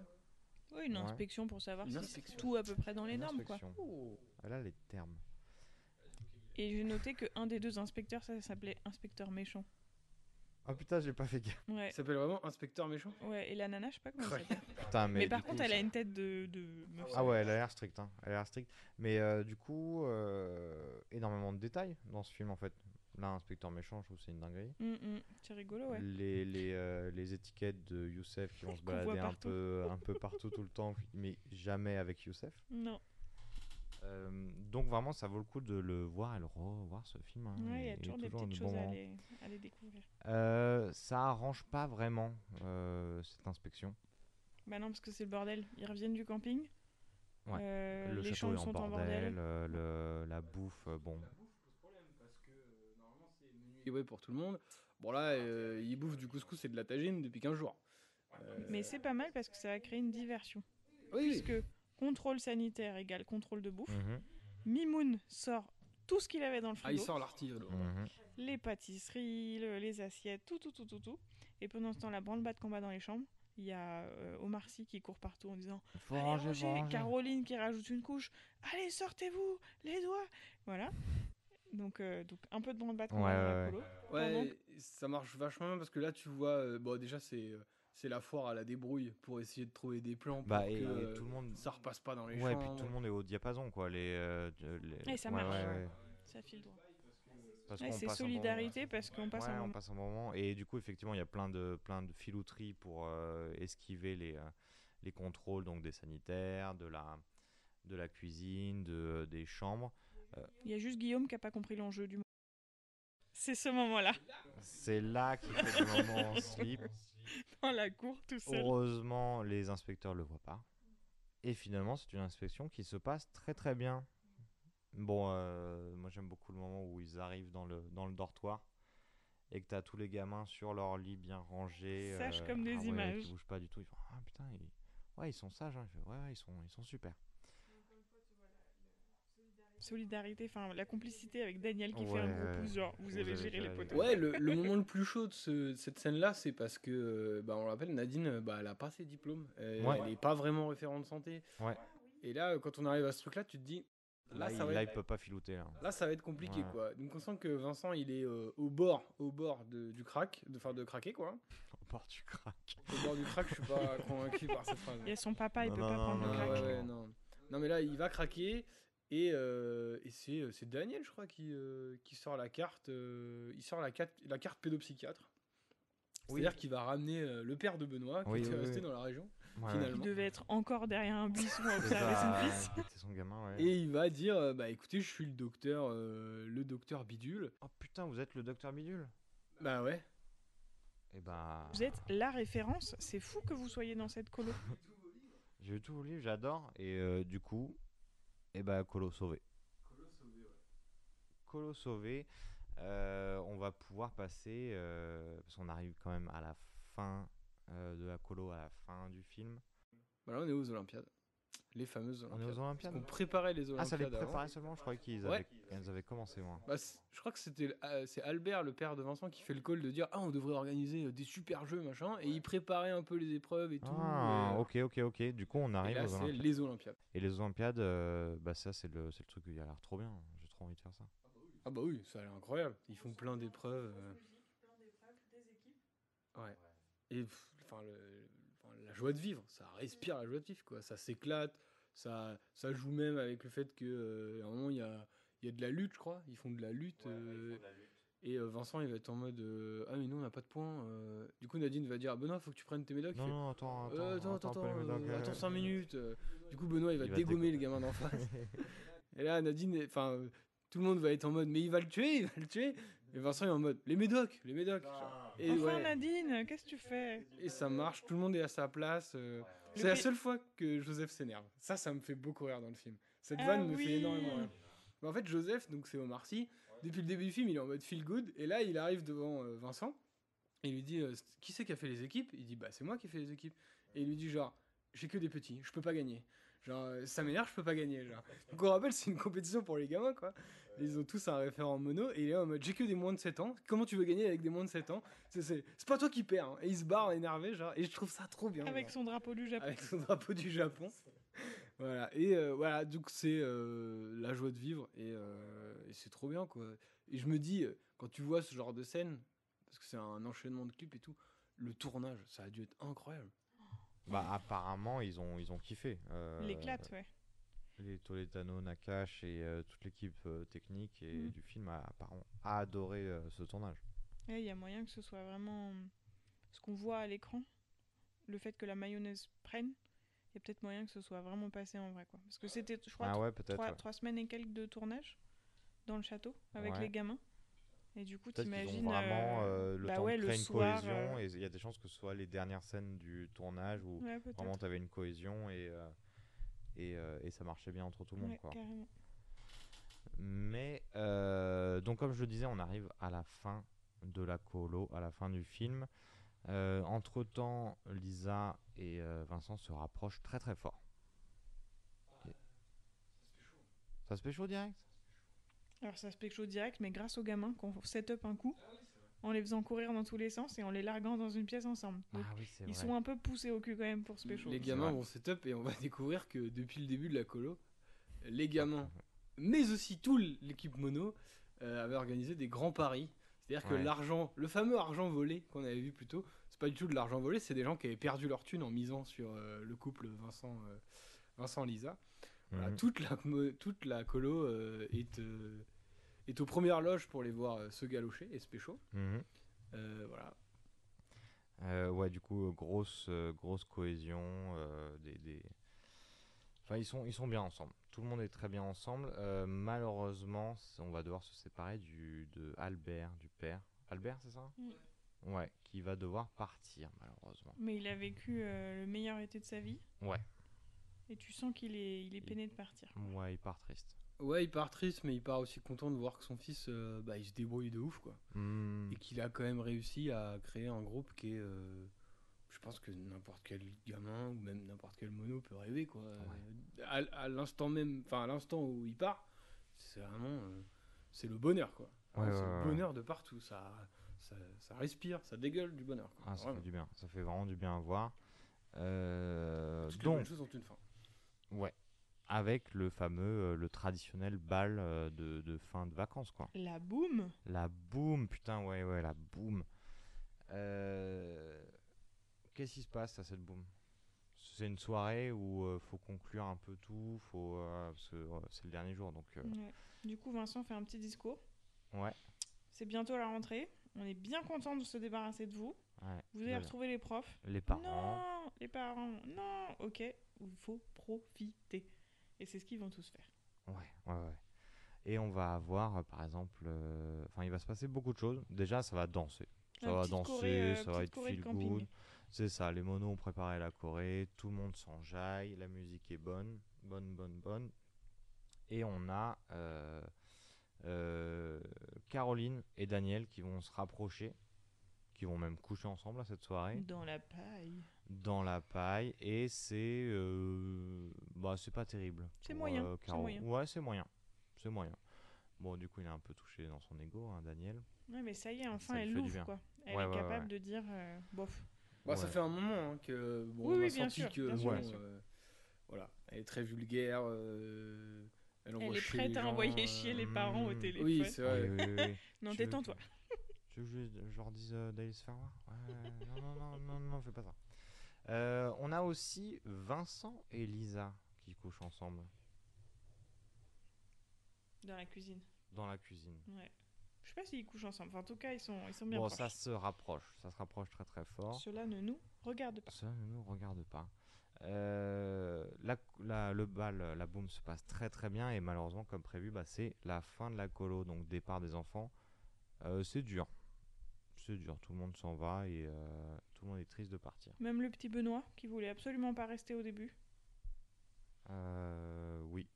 [0.74, 1.00] Oui, une Ouais.
[1.04, 2.38] inspection pour savoir Une si inspection.
[2.38, 3.56] tout à peu près dans les Une normes, quoi.
[3.56, 4.18] inspection.
[4.44, 5.16] Ah, Là, les termes.
[6.58, 9.64] Et j'ai noté que un des deux inspecteurs, ça s'appelait inspecteur méchant.
[10.68, 11.64] Ah putain, j'ai pas fait gaffe.
[11.70, 11.90] Ouais.
[11.90, 13.12] Il s'appelle vraiment inspecteur méchant?
[13.24, 14.40] Ouais, et la nana, je sais pas comment elle Ouais.
[14.48, 14.76] s'appelle.
[14.86, 17.08] Putain, mais, par coup, contre, elle ça- a une tête de, de meuf.
[17.16, 17.98] Ah ouais, elle a l'air stricte.
[17.98, 18.12] Hein.
[18.24, 18.72] Elle a l'air stricte.
[19.00, 22.74] Mais euh, du coup, euh, énormément de détails dans ce film en fait.
[23.22, 24.74] Là, inspecteur méchant, je trouve que c'est une dinguerie.
[24.80, 26.02] Hum, hum, C'est rigolo, ouais.
[26.02, 30.14] Les, les, euh, les étiquettes de Youssef qui vont se balader un peu, un peu
[30.16, 32.54] partout tout le temps, mais jamais avec Youssef.
[32.72, 33.00] Non.
[34.04, 34.32] Euh,
[34.72, 37.46] donc vraiment, ça vaut le coup de le voir et le revoir ce film.
[37.46, 39.10] hein, Ouais, il y a toujours des toujours petites choses à aller,
[39.40, 40.02] à aller découvrir.
[40.26, 43.94] Euh, ça arrange pas vraiment euh, cette inspection.
[44.66, 45.66] Bah non, parce que c'est le bordel.
[45.78, 46.68] Ils reviennent du camping.
[47.46, 48.08] Ouais.
[48.12, 49.36] Le les château est en sont en bordel, bordel.
[49.38, 49.68] euh,
[50.24, 51.20] le- la bouffe, bon.
[53.86, 54.60] Et ouais, pour tout le monde.
[55.00, 57.76] Bon, là, euh, ils bouffent du couscous et de la tagine depuis 15 jours.
[58.40, 60.62] Euh, Mais c'est pas mal parce que ça va créer une diversion.
[61.14, 61.30] Oui, oui.
[61.42, 61.64] Puisque
[61.98, 63.90] contrôle sanitaire égale contrôle de bouffe.
[63.90, 64.22] Mhm.
[64.66, 65.74] Mimoun sort
[66.08, 67.04] tout ce qu'il avait dans le Ah, il frigo.
[67.06, 67.60] sort l'artillerie.
[67.62, 68.06] Mhm.
[68.38, 71.20] les pâtisseries, le- les assiettes, tout, tout, tout, tout, tout.
[71.60, 73.26] Et pendant ce temps, la branle-bas de combat dans les chambres.
[73.58, 76.84] Il y a euh, Omar Sy qui court partout en disant Faut Allez, ranger.
[76.90, 78.32] Caroline qui rajoute une couche
[78.74, 80.26] Allez, sortez-vous Les doigts
[80.66, 80.90] Voilà.
[81.74, 83.82] Donc, euh, donc un peu de branle-bas Ouais, ouais.
[84.12, 87.52] Ouais, ça marche vachement bien parce que là, tu vois, euh, bon, déjà, c'est.
[87.52, 87.60] euh,
[87.94, 90.72] C'est la foire à la débrouille pour essayer de trouver des plans pour Bah, que
[90.72, 91.52] et, et tout le monde.
[91.56, 92.66] ça repasse pas dans les Ouais, chambres.
[92.72, 93.90] puis tout le monde est au diapason, quoi.
[93.90, 95.56] Les, euh, de- les- Et ça ouais, marche.
[95.56, 95.88] ouais, ouais.
[96.24, 96.74] Ça file droit.
[97.80, 99.74] Ouais, c'est solidarité parce qu'on passe ouais, un on moment.
[99.74, 100.34] passe un moment.
[100.34, 104.16] Et du coup, effectivement, il y a plein de, plein de filouteries pour euh, esquiver
[104.16, 104.50] les, euh,
[105.04, 107.18] les contrôles donc des sanitaires, de la,
[107.86, 109.92] de la cuisine, de, des chambres.
[110.64, 112.24] Il y a juste Guillaume qui a pas compris l'enjeu du moment.
[113.34, 114.14] C'est ce moment-là,
[114.60, 116.82] c'est là qu'il fait des moments en slip.
[117.62, 118.60] dans la cour, tout seul.
[118.60, 120.64] Heureusement, les inspecteurs le voient pas.
[121.44, 124.06] Et finalement, c'est une inspection qui se passe très très bien.
[124.94, 128.62] Bon, euh, moi j'aime beaucoup le moment où ils arrivent dans le, dans le dortoir
[129.52, 132.16] et que tu as tous les gamins sur leur lit bien rangés.
[132.18, 133.24] Sages euh, comme des ah ouais, images.
[133.24, 133.80] Qui bougent pas du tout.
[133.80, 135.20] Ils font Ah putain, ils...
[135.20, 135.78] ouais, ils sont sages.
[135.78, 135.88] hein.
[136.06, 137.14] Ouais, ils sont, ils sont super.
[139.82, 143.22] Solidarité, enfin la complicité avec Daniel qui fait un gros pouce, genre vous, Vous avez
[143.34, 143.96] avez géré les géré les poteaux.
[144.00, 147.42] Ouais, le, le moment le plus chaud de, ce- cette scène-là, c'est parce que, euh,
[147.44, 149.48] bah, on le rappelle, Nadine, euh, bah, elle a pas ses diplômes.
[149.58, 150.00] Elle, Ouais.
[150.06, 151.44] elle est pas vraiment référente santé.
[151.60, 151.76] Ouais.
[152.24, 153.86] Et là, quand on arrive à ce truc-là, tu te dis,
[154.32, 155.56] là, Là, ça il, va là, être- il peut pas filouter.
[155.56, 155.66] Là.
[155.82, 156.66] Là, ça va être compliqué, Ouais.
[156.72, 156.94] quoi.
[156.94, 160.42] Donc, on sent que Vincent, il est euh, au bord, au bord de- du crack,
[160.48, 161.36] de, enfin, de craquer, quoi.
[161.90, 162.78] bord du crack.
[162.94, 165.00] Au bord du crack, je suis pas convaincu par cette phrase.
[165.04, 166.50] Il y a son papa, il Non, peut non, pas non, prendre Non, le crack.
[166.52, 167.10] ouais, ouais, non.
[167.52, 168.66] non, mais là, il va craquer.
[169.12, 172.88] Et, euh, et c'est, euh, c'est Daniel, je crois, qui, euh, qui sort la carte.
[172.90, 175.30] euh, il sort la, carte la carte pédopsychiatre.
[176.30, 178.82] C'est-à-dire qu'il va ramener euh, le père de Benoît, qui Oui, était oui, resté oui.
[178.84, 179.70] dans la région, Ouais, ouais.
[179.74, 180.06] Il finalement.
[180.06, 182.70] devait être encore derrière un buisson à C'est observer son fils.
[182.74, 183.62] C'était son gamin, ouais.
[183.62, 187.52] Et il va dire euh, Bah écoutez, je suis le docteur, euh, le docteur Bidule.
[187.60, 189.10] Oh putain, vous êtes le docteur Bidule?
[189.60, 190.02] Bah ouais.
[191.14, 191.70] Et bah.
[191.74, 192.96] Vous êtes la référence.
[192.98, 194.54] C'est fou que vous soyez dans cette colo.
[195.64, 196.72] J'ai lu tous vos livres, j'adore.
[196.78, 197.76] Et euh, du coup,
[198.54, 199.42] et bah, Colo sauvé.
[201.46, 202.28] Colo sauvé.
[202.80, 206.56] Euh, on va pouvoir passer, euh, parce qu'on arrive quand même à la
[206.96, 207.28] fin
[207.70, 209.60] euh, de la colo, à la fin du film.
[210.26, 211.06] Bah là, on est aux Olympiades.
[211.76, 212.50] Les fameuses On Olympiades.
[212.50, 214.14] est aux Olympiades On préparait les Ah, ça les Olympiades.
[214.22, 214.32] avant.
[214.32, 215.36] préparait seulement Je croyais qu'ils Ouais.
[215.38, 216.60] avaient, elles avaient commencé, moi.
[216.68, 216.76] Bah,
[217.12, 219.82] je crois que c'était euh, c'est Albert, le père de Vincent, qui fait le call
[219.82, 222.18] de dire Ah, on devrait organiser euh, des super jeux, machin.
[222.22, 223.88] Et il préparait un peu les épreuves et tout.
[223.90, 225.24] Ah, et, euh, ok, ok, ok.
[225.34, 226.42] Du coup, on et arrive là, aux c'est Olympiades.
[226.44, 226.98] les Olympiades.
[227.14, 229.98] Et les Olympiades, euh, bah, ça, c'est le, c'est le truc qui a l'air trop
[229.98, 230.12] bien.
[230.44, 231.06] J'ai trop envie de faire ça.
[231.64, 232.76] Ah, bah oui, ça a l'air incroyable.
[232.90, 233.94] Ils font plein d'épreuves.
[233.98, 234.14] euh.
[236.42, 236.58] Ouais.
[237.12, 238.28] Et pff, enfin, le-
[239.02, 240.82] joie de vivre, ça respire la joie de vivre, quoi.
[240.82, 241.54] Ça s'éclate.
[241.94, 245.06] Ça, ça joue même avec le fait que euh, à un moment il y a,
[245.42, 246.24] il y a de la lutte, je crois.
[246.28, 247.06] Ils font de la lutte.
[247.08, 247.58] euh,
[248.24, 250.40] Et euh, Vincent, il va être en mode euh, Ah, mais nous, on n'a pas
[250.42, 250.86] de points.
[250.86, 251.28] euh.
[251.42, 253.16] Du coup, Nadine va dire Benoît, faut que tu prennes tes médocs.
[253.18, 255.96] Non, attends, attends, Euh, attends, attends, attends, pas les médocs, attends 5 minutes.
[255.96, 256.16] euh.
[256.52, 258.12] Du coup, Benoît, il va Il va dégommer dégo- le gamin d'en face.
[259.18, 260.18] Et là, Nadine, enfin,
[260.70, 262.48] tout le monde va être en mode Mais il va le tuer, il va le
[262.48, 262.74] tuer.
[263.14, 264.84] Et Vincent est en mode Les médocs, les médocs.
[264.84, 265.21] genre.
[265.44, 267.26] Et, enfin, ouais, Nadine, qu'est-ce que tu fais?
[267.40, 269.14] Et ça marche, tout le monde est à sa place.
[269.16, 269.42] euh.
[269.76, 271.46] C'est la seule fois que Joseph s'énerve.
[271.60, 272.96] Ça, ça me fait beaucoup rire dans le film.
[273.22, 273.86] Cette Ah vanne me oui.
[273.86, 274.50] fait énormément rire.
[275.02, 276.48] Mais en fait, Joseph, donc c'est Omar Sy,
[276.84, 278.32] depuis le début du film, il est en mode feel good.
[278.36, 279.96] Et là, il arrive devant euh, Vincent
[280.64, 282.30] et il lui dit euh, Qui c'est qui a fait les équipes?
[282.34, 283.56] Il dit Bah, c'est moi qui ai fait les équipes.
[283.96, 284.54] Et il lui dit Genre,
[284.94, 286.24] j'ai que des petits, je peux pas gagner.
[286.64, 288.06] Genre, ça m'énerve, je peux pas gagner.
[288.06, 288.24] Genre.
[288.52, 290.34] Donc, on rappelle, c'est une compétition pour les gamins, quoi.
[290.80, 293.14] Ils ont tous un référent mono et il est en mode J'ai que des moins
[293.14, 293.56] de 7 ans.
[293.68, 295.04] Comment tu veux gagner avec des moins de 7 ans?
[295.30, 296.48] C'est- pas toi qui perds.
[296.50, 296.58] hein.
[296.62, 297.74] Et il se barre énervé, genre.
[297.76, 298.66] Et je trouve ça trop bien.
[298.66, 299.66] Avec genre son drapeau du Japon.
[299.66, 300.90] avec son drapeau du Japon.
[301.78, 306.10] voilà, et euh, voilà, donc c'est euh, la joie de vivre, et, euh, et c'est
[306.10, 306.66] trop bien, quoi.
[307.12, 307.66] Et je me dis,
[307.98, 309.20] quand tu vois ce genre de scène,
[309.66, 311.16] parce que c'est un enchaînement de clips et tout,
[311.60, 313.30] le tournage, ça a dû être incroyable.
[314.08, 316.00] Bah, apparemment, ils ont, ils ont kiffé.
[316.12, 317.06] euh, L'éclate, ouais.
[317.80, 321.32] Les Toledano, Nakash et euh, toute l'équipe euh, technique et Mhm.
[321.32, 323.82] du film a apparemment adoré euh, ce tournage.
[324.28, 325.74] Ouais, Il y a moyen que ce soit vraiment
[326.52, 327.44] ce qu'on voit à l'écran,
[328.28, 329.74] le fait que la mayonnaise prenne.
[330.34, 332.20] Il y a peut-être moyen que ce soit vraiment passé en vrai, quoi.
[332.24, 333.76] Parce que c'était, je crois, Ah ouais, trois, ouais.
[333.76, 335.18] trois semaines et quelques de tournage
[335.88, 337.18] dans le château avec les gamins.
[337.98, 338.86] Et du coup, t'imagines.
[338.86, 341.46] vraiment euh, le bah temps ouais, de créer une soir, cohésion euh, et il y
[341.46, 344.64] a des chances que ce soit les dernières scènes du tournage où Ouais, vraiment tu
[344.64, 345.90] avais une cohésion et, euh,
[346.78, 348.32] et, euh, et ça marchait bien entre tout le monde.
[348.32, 348.52] ouais, quoi.
[348.52, 348.88] carrément.
[350.18, 353.64] Mais euh, donc comme je le disais, on arrive à la fin
[354.04, 355.88] de la colo, à la fin du film.
[356.48, 360.84] entre temps, Lisa et euh, Vincent se rapprochent très très fort.
[362.28, 362.36] Et-
[364.08, 364.74] Ça se fait chaud direct?
[365.82, 368.56] Alors ça se pique chaud direct, mais grâce aux gamins qu'on set up un coup,
[369.24, 371.66] en les faisant courir dans tous les sens et en les larguant dans une pièce
[371.66, 372.02] ensemble.
[372.14, 372.74] Donc, Ah oui, ils vrai.
[372.74, 374.50] sont un peu poussés au cul quand même pour se pécho.
[374.50, 377.58] Les gamins vont setup et on va découvrir que depuis le début de la colo,
[378.26, 378.90] les gamins,
[379.38, 381.16] mais aussi toute l'équipe mono,
[381.62, 383.10] euh, avaient organisé des grands paris.
[383.48, 386.74] C'est-à-dire que l'argent, le fameux argent volé qu'on avait vu plus tôt, c'est pas du
[386.76, 389.32] tout de l'argent volé, c'est des gens qui avaient perdu leur thune en misant sur
[389.36, 390.78] euh, le couple Vincent, euh,
[391.38, 391.98] Vincent Lisa.
[392.52, 392.76] Voilà, Mhm.
[392.78, 393.18] toute, la,
[393.60, 395.60] toute la colo euh, est, euh,
[396.28, 398.80] est aux premières loges pour les voir euh, se galocher et se pécho.
[398.94, 399.24] Mhm.
[399.74, 400.34] Euh, voilà.
[401.64, 404.54] Euh, ouais, du coup, grosse, grosse cohésion.
[404.56, 405.44] euh, des, des-
[406.64, 407.74] Enfin, ils sont, ils sont bien ensemble.
[407.92, 409.12] Tout le monde est très bien ensemble.
[409.18, 413.62] Euh, malheureusement, on va devoir se séparer du, de Albert, du père.
[413.90, 414.52] Albert, c'est ça?
[414.58, 415.34] Mm.
[415.34, 417.54] Ouais, qui va devoir partir, malheureusement.
[417.60, 419.80] Mais il a vécu euh, le meilleur été de sa vie.
[420.02, 420.18] Ouais.
[421.10, 422.88] Et tu sens qu'il est, il est peiné de partir.
[423.14, 423.98] Ouais, il part triste.
[424.22, 427.02] Ouais, il part triste, mais il part aussi content de voir que son fils, euh,
[427.02, 428.16] bah, il se débrouille de ouf, quoi.
[428.36, 428.92] Hmm.
[428.92, 431.86] Et qu'il a quand même réussi à créer un groupe qui est, euh,
[432.50, 436.04] je pense que n'importe quel gamin ou même n'importe quel mono peut rêver, quoi.
[436.04, 436.20] Euh,
[436.86, 439.28] À, à l'instant même, enfin à l'instant où il part,
[439.78, 440.62] c'est vraiment, euh,
[441.12, 441.90] c'est le bonheur, quoi.
[442.16, 443.40] Ouais, c'est le bonheur de partout.
[443.40, 443.72] Ça,
[444.20, 446.12] ça, ça respire, ça dégueule du bonheur.
[446.18, 446.26] Quoi.
[446.28, 446.88] Ah, ça fait du bien.
[446.96, 448.12] Ça fait vraiment du bien à voir.
[448.74, 450.78] Toutes les donc, bonnes choses ont une fin.
[451.52, 451.74] ouais.
[452.34, 456.50] Avec le fameux, euh, le traditionnel bal euh, de, de fin de vacances, quoi.
[456.56, 459.64] La boum La boum, putain, ouais, ouais, la boum.
[460.52, 461.62] Euh,
[462.54, 463.64] qu'est-ce qui se passe à cette boom
[464.38, 468.64] C'est une soirée où euh, faut conclure un peu tout, faut, euh, parce que c'est
[468.66, 469.74] le dernier jour, donc Ouais.
[470.04, 471.40] Du coup, Vincent fait un petit discours.
[471.94, 472.14] ouais.
[472.72, 473.70] C'est bientôt la rentrée.
[473.98, 475.76] On est bien content de se débarrasser de vous.
[476.04, 476.24] ouais.
[476.34, 477.38] Vous allez Le- retrouver les profs.
[477.44, 477.82] les parents.
[477.82, 479.20] Non, les parents.
[479.28, 480.02] Non, ok.
[480.40, 481.86] Il faut profiter.
[482.42, 483.32] Et c'est ce qu'ils vont tous faire.
[483.68, 483.76] Ouais,
[484.08, 484.36] ouais, ouais.
[485.06, 488.18] Et on va avoir, euh, par exemple, euh, enfin, il va se passer beaucoup de
[488.18, 488.44] choses.
[488.50, 489.48] Déjà, ça va danser.
[489.80, 491.88] Ça La va danser, choré, euh, ça va être feel good.
[492.32, 496.18] C'est ça, les monos ont préparé la Corée, tout le monde s'enjaille, la musique est
[496.18, 497.70] bonne, bonne, bonne, bonne.
[498.70, 500.02] Et on a euh,
[500.86, 501.62] euh,
[502.10, 504.34] Caroline et Daniel qui vont se rapprocher,
[505.22, 507.84] qui vont même coucher ensemble à cette soirée Dans la paille.
[508.10, 509.76] dans la paille et c'est
[510.08, 513.40] euh, bah c'est pas terrible C'est moyen, euh, moyen.
[513.44, 514.04] ouais c'est moyen
[514.58, 514.96] c'est moyen
[515.60, 517.80] bon du coup il est un peu touché dans son ego hein, Daniel
[518.12, 519.60] Ouais, mais ça y est, enfin, lui elle l'ouvre, quoi.
[519.86, 520.50] Elle Ouais, est ouais, capable ouais.
[520.50, 521.62] de dire, euh, bof.
[522.04, 524.30] Bah, Ça fait un moment hein, que bon, Oui, on a oui, bien senti sûr,
[524.34, 525.00] que bien sûr, bon, bien sûr.
[525.00, 525.20] euh,
[525.88, 527.22] voilà, elle est très vulgaire.
[527.24, 528.26] euh,
[528.66, 530.80] elle, est prête à gens, envoyer euh, chier les parents au hmm.
[530.80, 531.06] téléphone.
[531.06, 531.70] Oui, c'est vrai.
[531.70, 532.16] Oui, oui, oui.
[532.42, 532.98] Non, détends-toi.
[533.74, 535.52] Tu veux que je, je leur dise euh, d'aller se faire voir?
[535.68, 537.54] Ouais, non, non, non, non, non, fais pas ça.
[538.30, 542.24] Euh, on a aussi Vincent et Lisa qui couchent ensemble
[544.84, 545.40] Dans la cuisine.
[545.72, 546.38] dans la cuisine.
[546.50, 546.72] Ouais.
[547.24, 548.10] Je sais pas s'ils couchent ensemble.
[548.10, 549.38] Enfin, en tout cas, ils sont, ils sont bien Bon, proches.
[549.38, 551.60] ça se rapproche, ça se rapproche très très fort.
[551.62, 552.92] Cela ne nous regarde pas.
[552.92, 554.10] Ça ne nous regarde pas.
[554.64, 559.22] Euh, la, la- le bal, la boum se passe très très bien et malheureusement, comme
[559.24, 562.12] prévu, bah, c'est la fin de la colo, donc départ des enfants.
[562.84, 563.48] Euh, c'est dur.
[564.46, 567.18] C'est dur, tout le monde s'en va et euh, tout le monde est triste de
[567.18, 567.54] partir.
[567.60, 570.12] Même le petit Benoît, qui voulait absolument pas rester au début.
[571.50, 572.68] Euh, oui.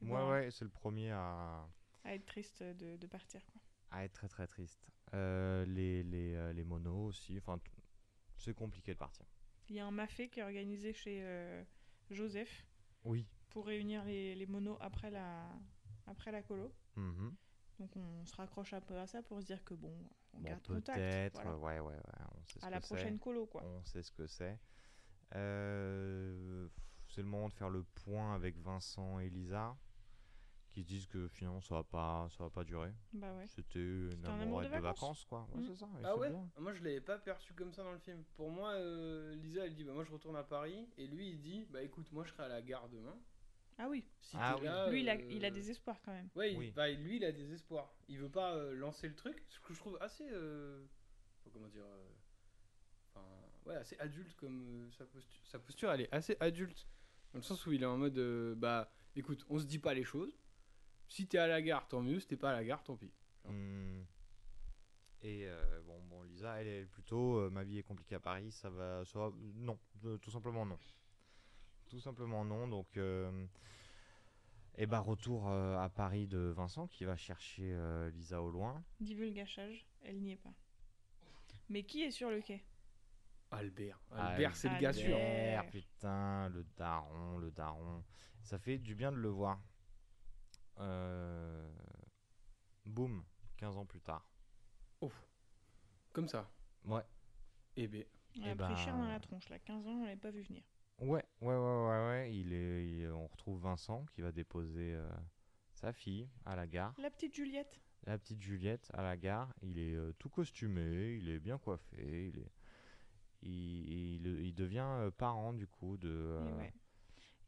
[0.00, 1.68] Et Ouais, ben, ouais, c'est le premier à,
[2.04, 3.60] À être triste de, de partir, quoi.
[3.90, 4.90] à être très très triste.
[5.14, 7.60] Euh, les, les, les monos aussi, enfin,
[8.36, 9.26] c'est compliqué de partir.
[9.68, 11.64] Il y a un mafé qui est organisé chez
[12.10, 12.66] Joseph
[13.04, 13.26] Oui.
[13.50, 15.48] pour réunir les, les monos après la,
[16.06, 16.72] après la colo.
[16.96, 17.34] Mhm.
[17.82, 19.92] Donc on se raccroche un peu à ça pour se dire que bon,
[20.34, 20.98] on Bon, garde contact.
[20.98, 21.56] peut-être, voilà.
[21.58, 22.86] ouais, ouais, ouais, on sait ce À que la c'est.
[22.94, 23.64] prochaine colo, quoi.
[23.64, 24.56] On sait ce que c'est.
[25.34, 26.68] Euh,
[27.08, 29.76] c'est le moment de faire le point avec Vincent et Lisa,
[30.70, 32.92] qui se disent que finalement ça va pas, ça va pas durer.
[33.14, 33.46] Bah ouais.
[33.48, 35.00] C'était une C'était un amour amourette de de vacances.
[35.00, 35.48] vacances, quoi.
[35.54, 35.86] Ouais, c'est ça.
[35.86, 36.30] et Ah c'est ouais?
[36.30, 36.48] bien.
[36.58, 38.22] Moi je l'avais pas perçu comme ça dans le film.
[38.36, 41.40] Pour moi, euh, Lisa elle dit bah moi je retourne à Paris et lui il
[41.40, 43.18] dit bah écoute moi je serai à la gare demain.
[43.78, 44.04] Ah oui.
[44.20, 44.64] Si Ah oui.
[44.64, 46.28] là, Lui, il a, euh, il a des espoirs quand même.
[46.34, 46.70] Ouais, il- Oui.
[46.70, 47.92] bah, lui il a des espoirs.
[48.08, 50.84] Il veut pas euh, lancer le truc, ce que je trouve assez euh,
[51.52, 52.08] comment dire euh,
[53.14, 53.26] enfin,
[53.66, 55.46] ouais assez adulte comme euh, sa posture.
[55.46, 56.86] Sa posture elle est assez adulte
[57.32, 59.94] dans le sens où il est en mode euh, bah écoute on se dit pas
[59.94, 60.38] les choses.
[61.08, 63.12] Si t'es à la gare tant mieux, si t'es pas à la gare tant pis.
[63.44, 64.02] Mm.
[65.24, 68.50] Et euh, bon, bon, Lisa, elle est plutôt euh, ma vie est compliquée à Paris,
[68.50, 70.78] ça va, ça va- non, euh, tout simplement non.
[71.92, 72.96] Tout simplement non, donc
[74.78, 78.82] et bah retour euh, à Paris de Vincent qui va chercher euh, Lisa au loin.
[79.00, 80.54] Divulgachage, elle n'y est pas.
[81.68, 82.64] Mais qui est sur le quai?
[83.50, 85.14] Albert, Albert c'est le gars sûr.
[85.14, 88.02] Albert, putain, le daron, le daron.
[88.42, 89.60] Ça fait du bien de le voir.
[90.78, 91.70] Euh...
[92.86, 93.22] Boum,
[93.58, 94.26] 15 ans plus tard.
[96.14, 96.50] Comme ça?
[96.86, 97.02] Ouais.
[97.76, 98.06] Et ben
[98.36, 99.58] Elle Eh a pris cher ben, dans la tronche, là.
[99.58, 100.62] 15 ans, on l'avait pas vu venir.
[101.02, 102.34] Ouais, ouais, ouais, ouais, ouais.
[102.34, 105.08] Il est, il- on retrouve Vincent qui va déposer euh,
[105.74, 106.94] sa fille à la gare.
[106.98, 107.80] La petite Juliette.
[108.06, 109.52] La petite Juliette à la gare.
[109.62, 112.50] Il est euh, tout costumé, il est bien coiffé, il est,
[113.42, 113.92] il,
[114.26, 116.08] il- il devient euh, parent du coup de.
[116.10, 116.72] Euh, ouais.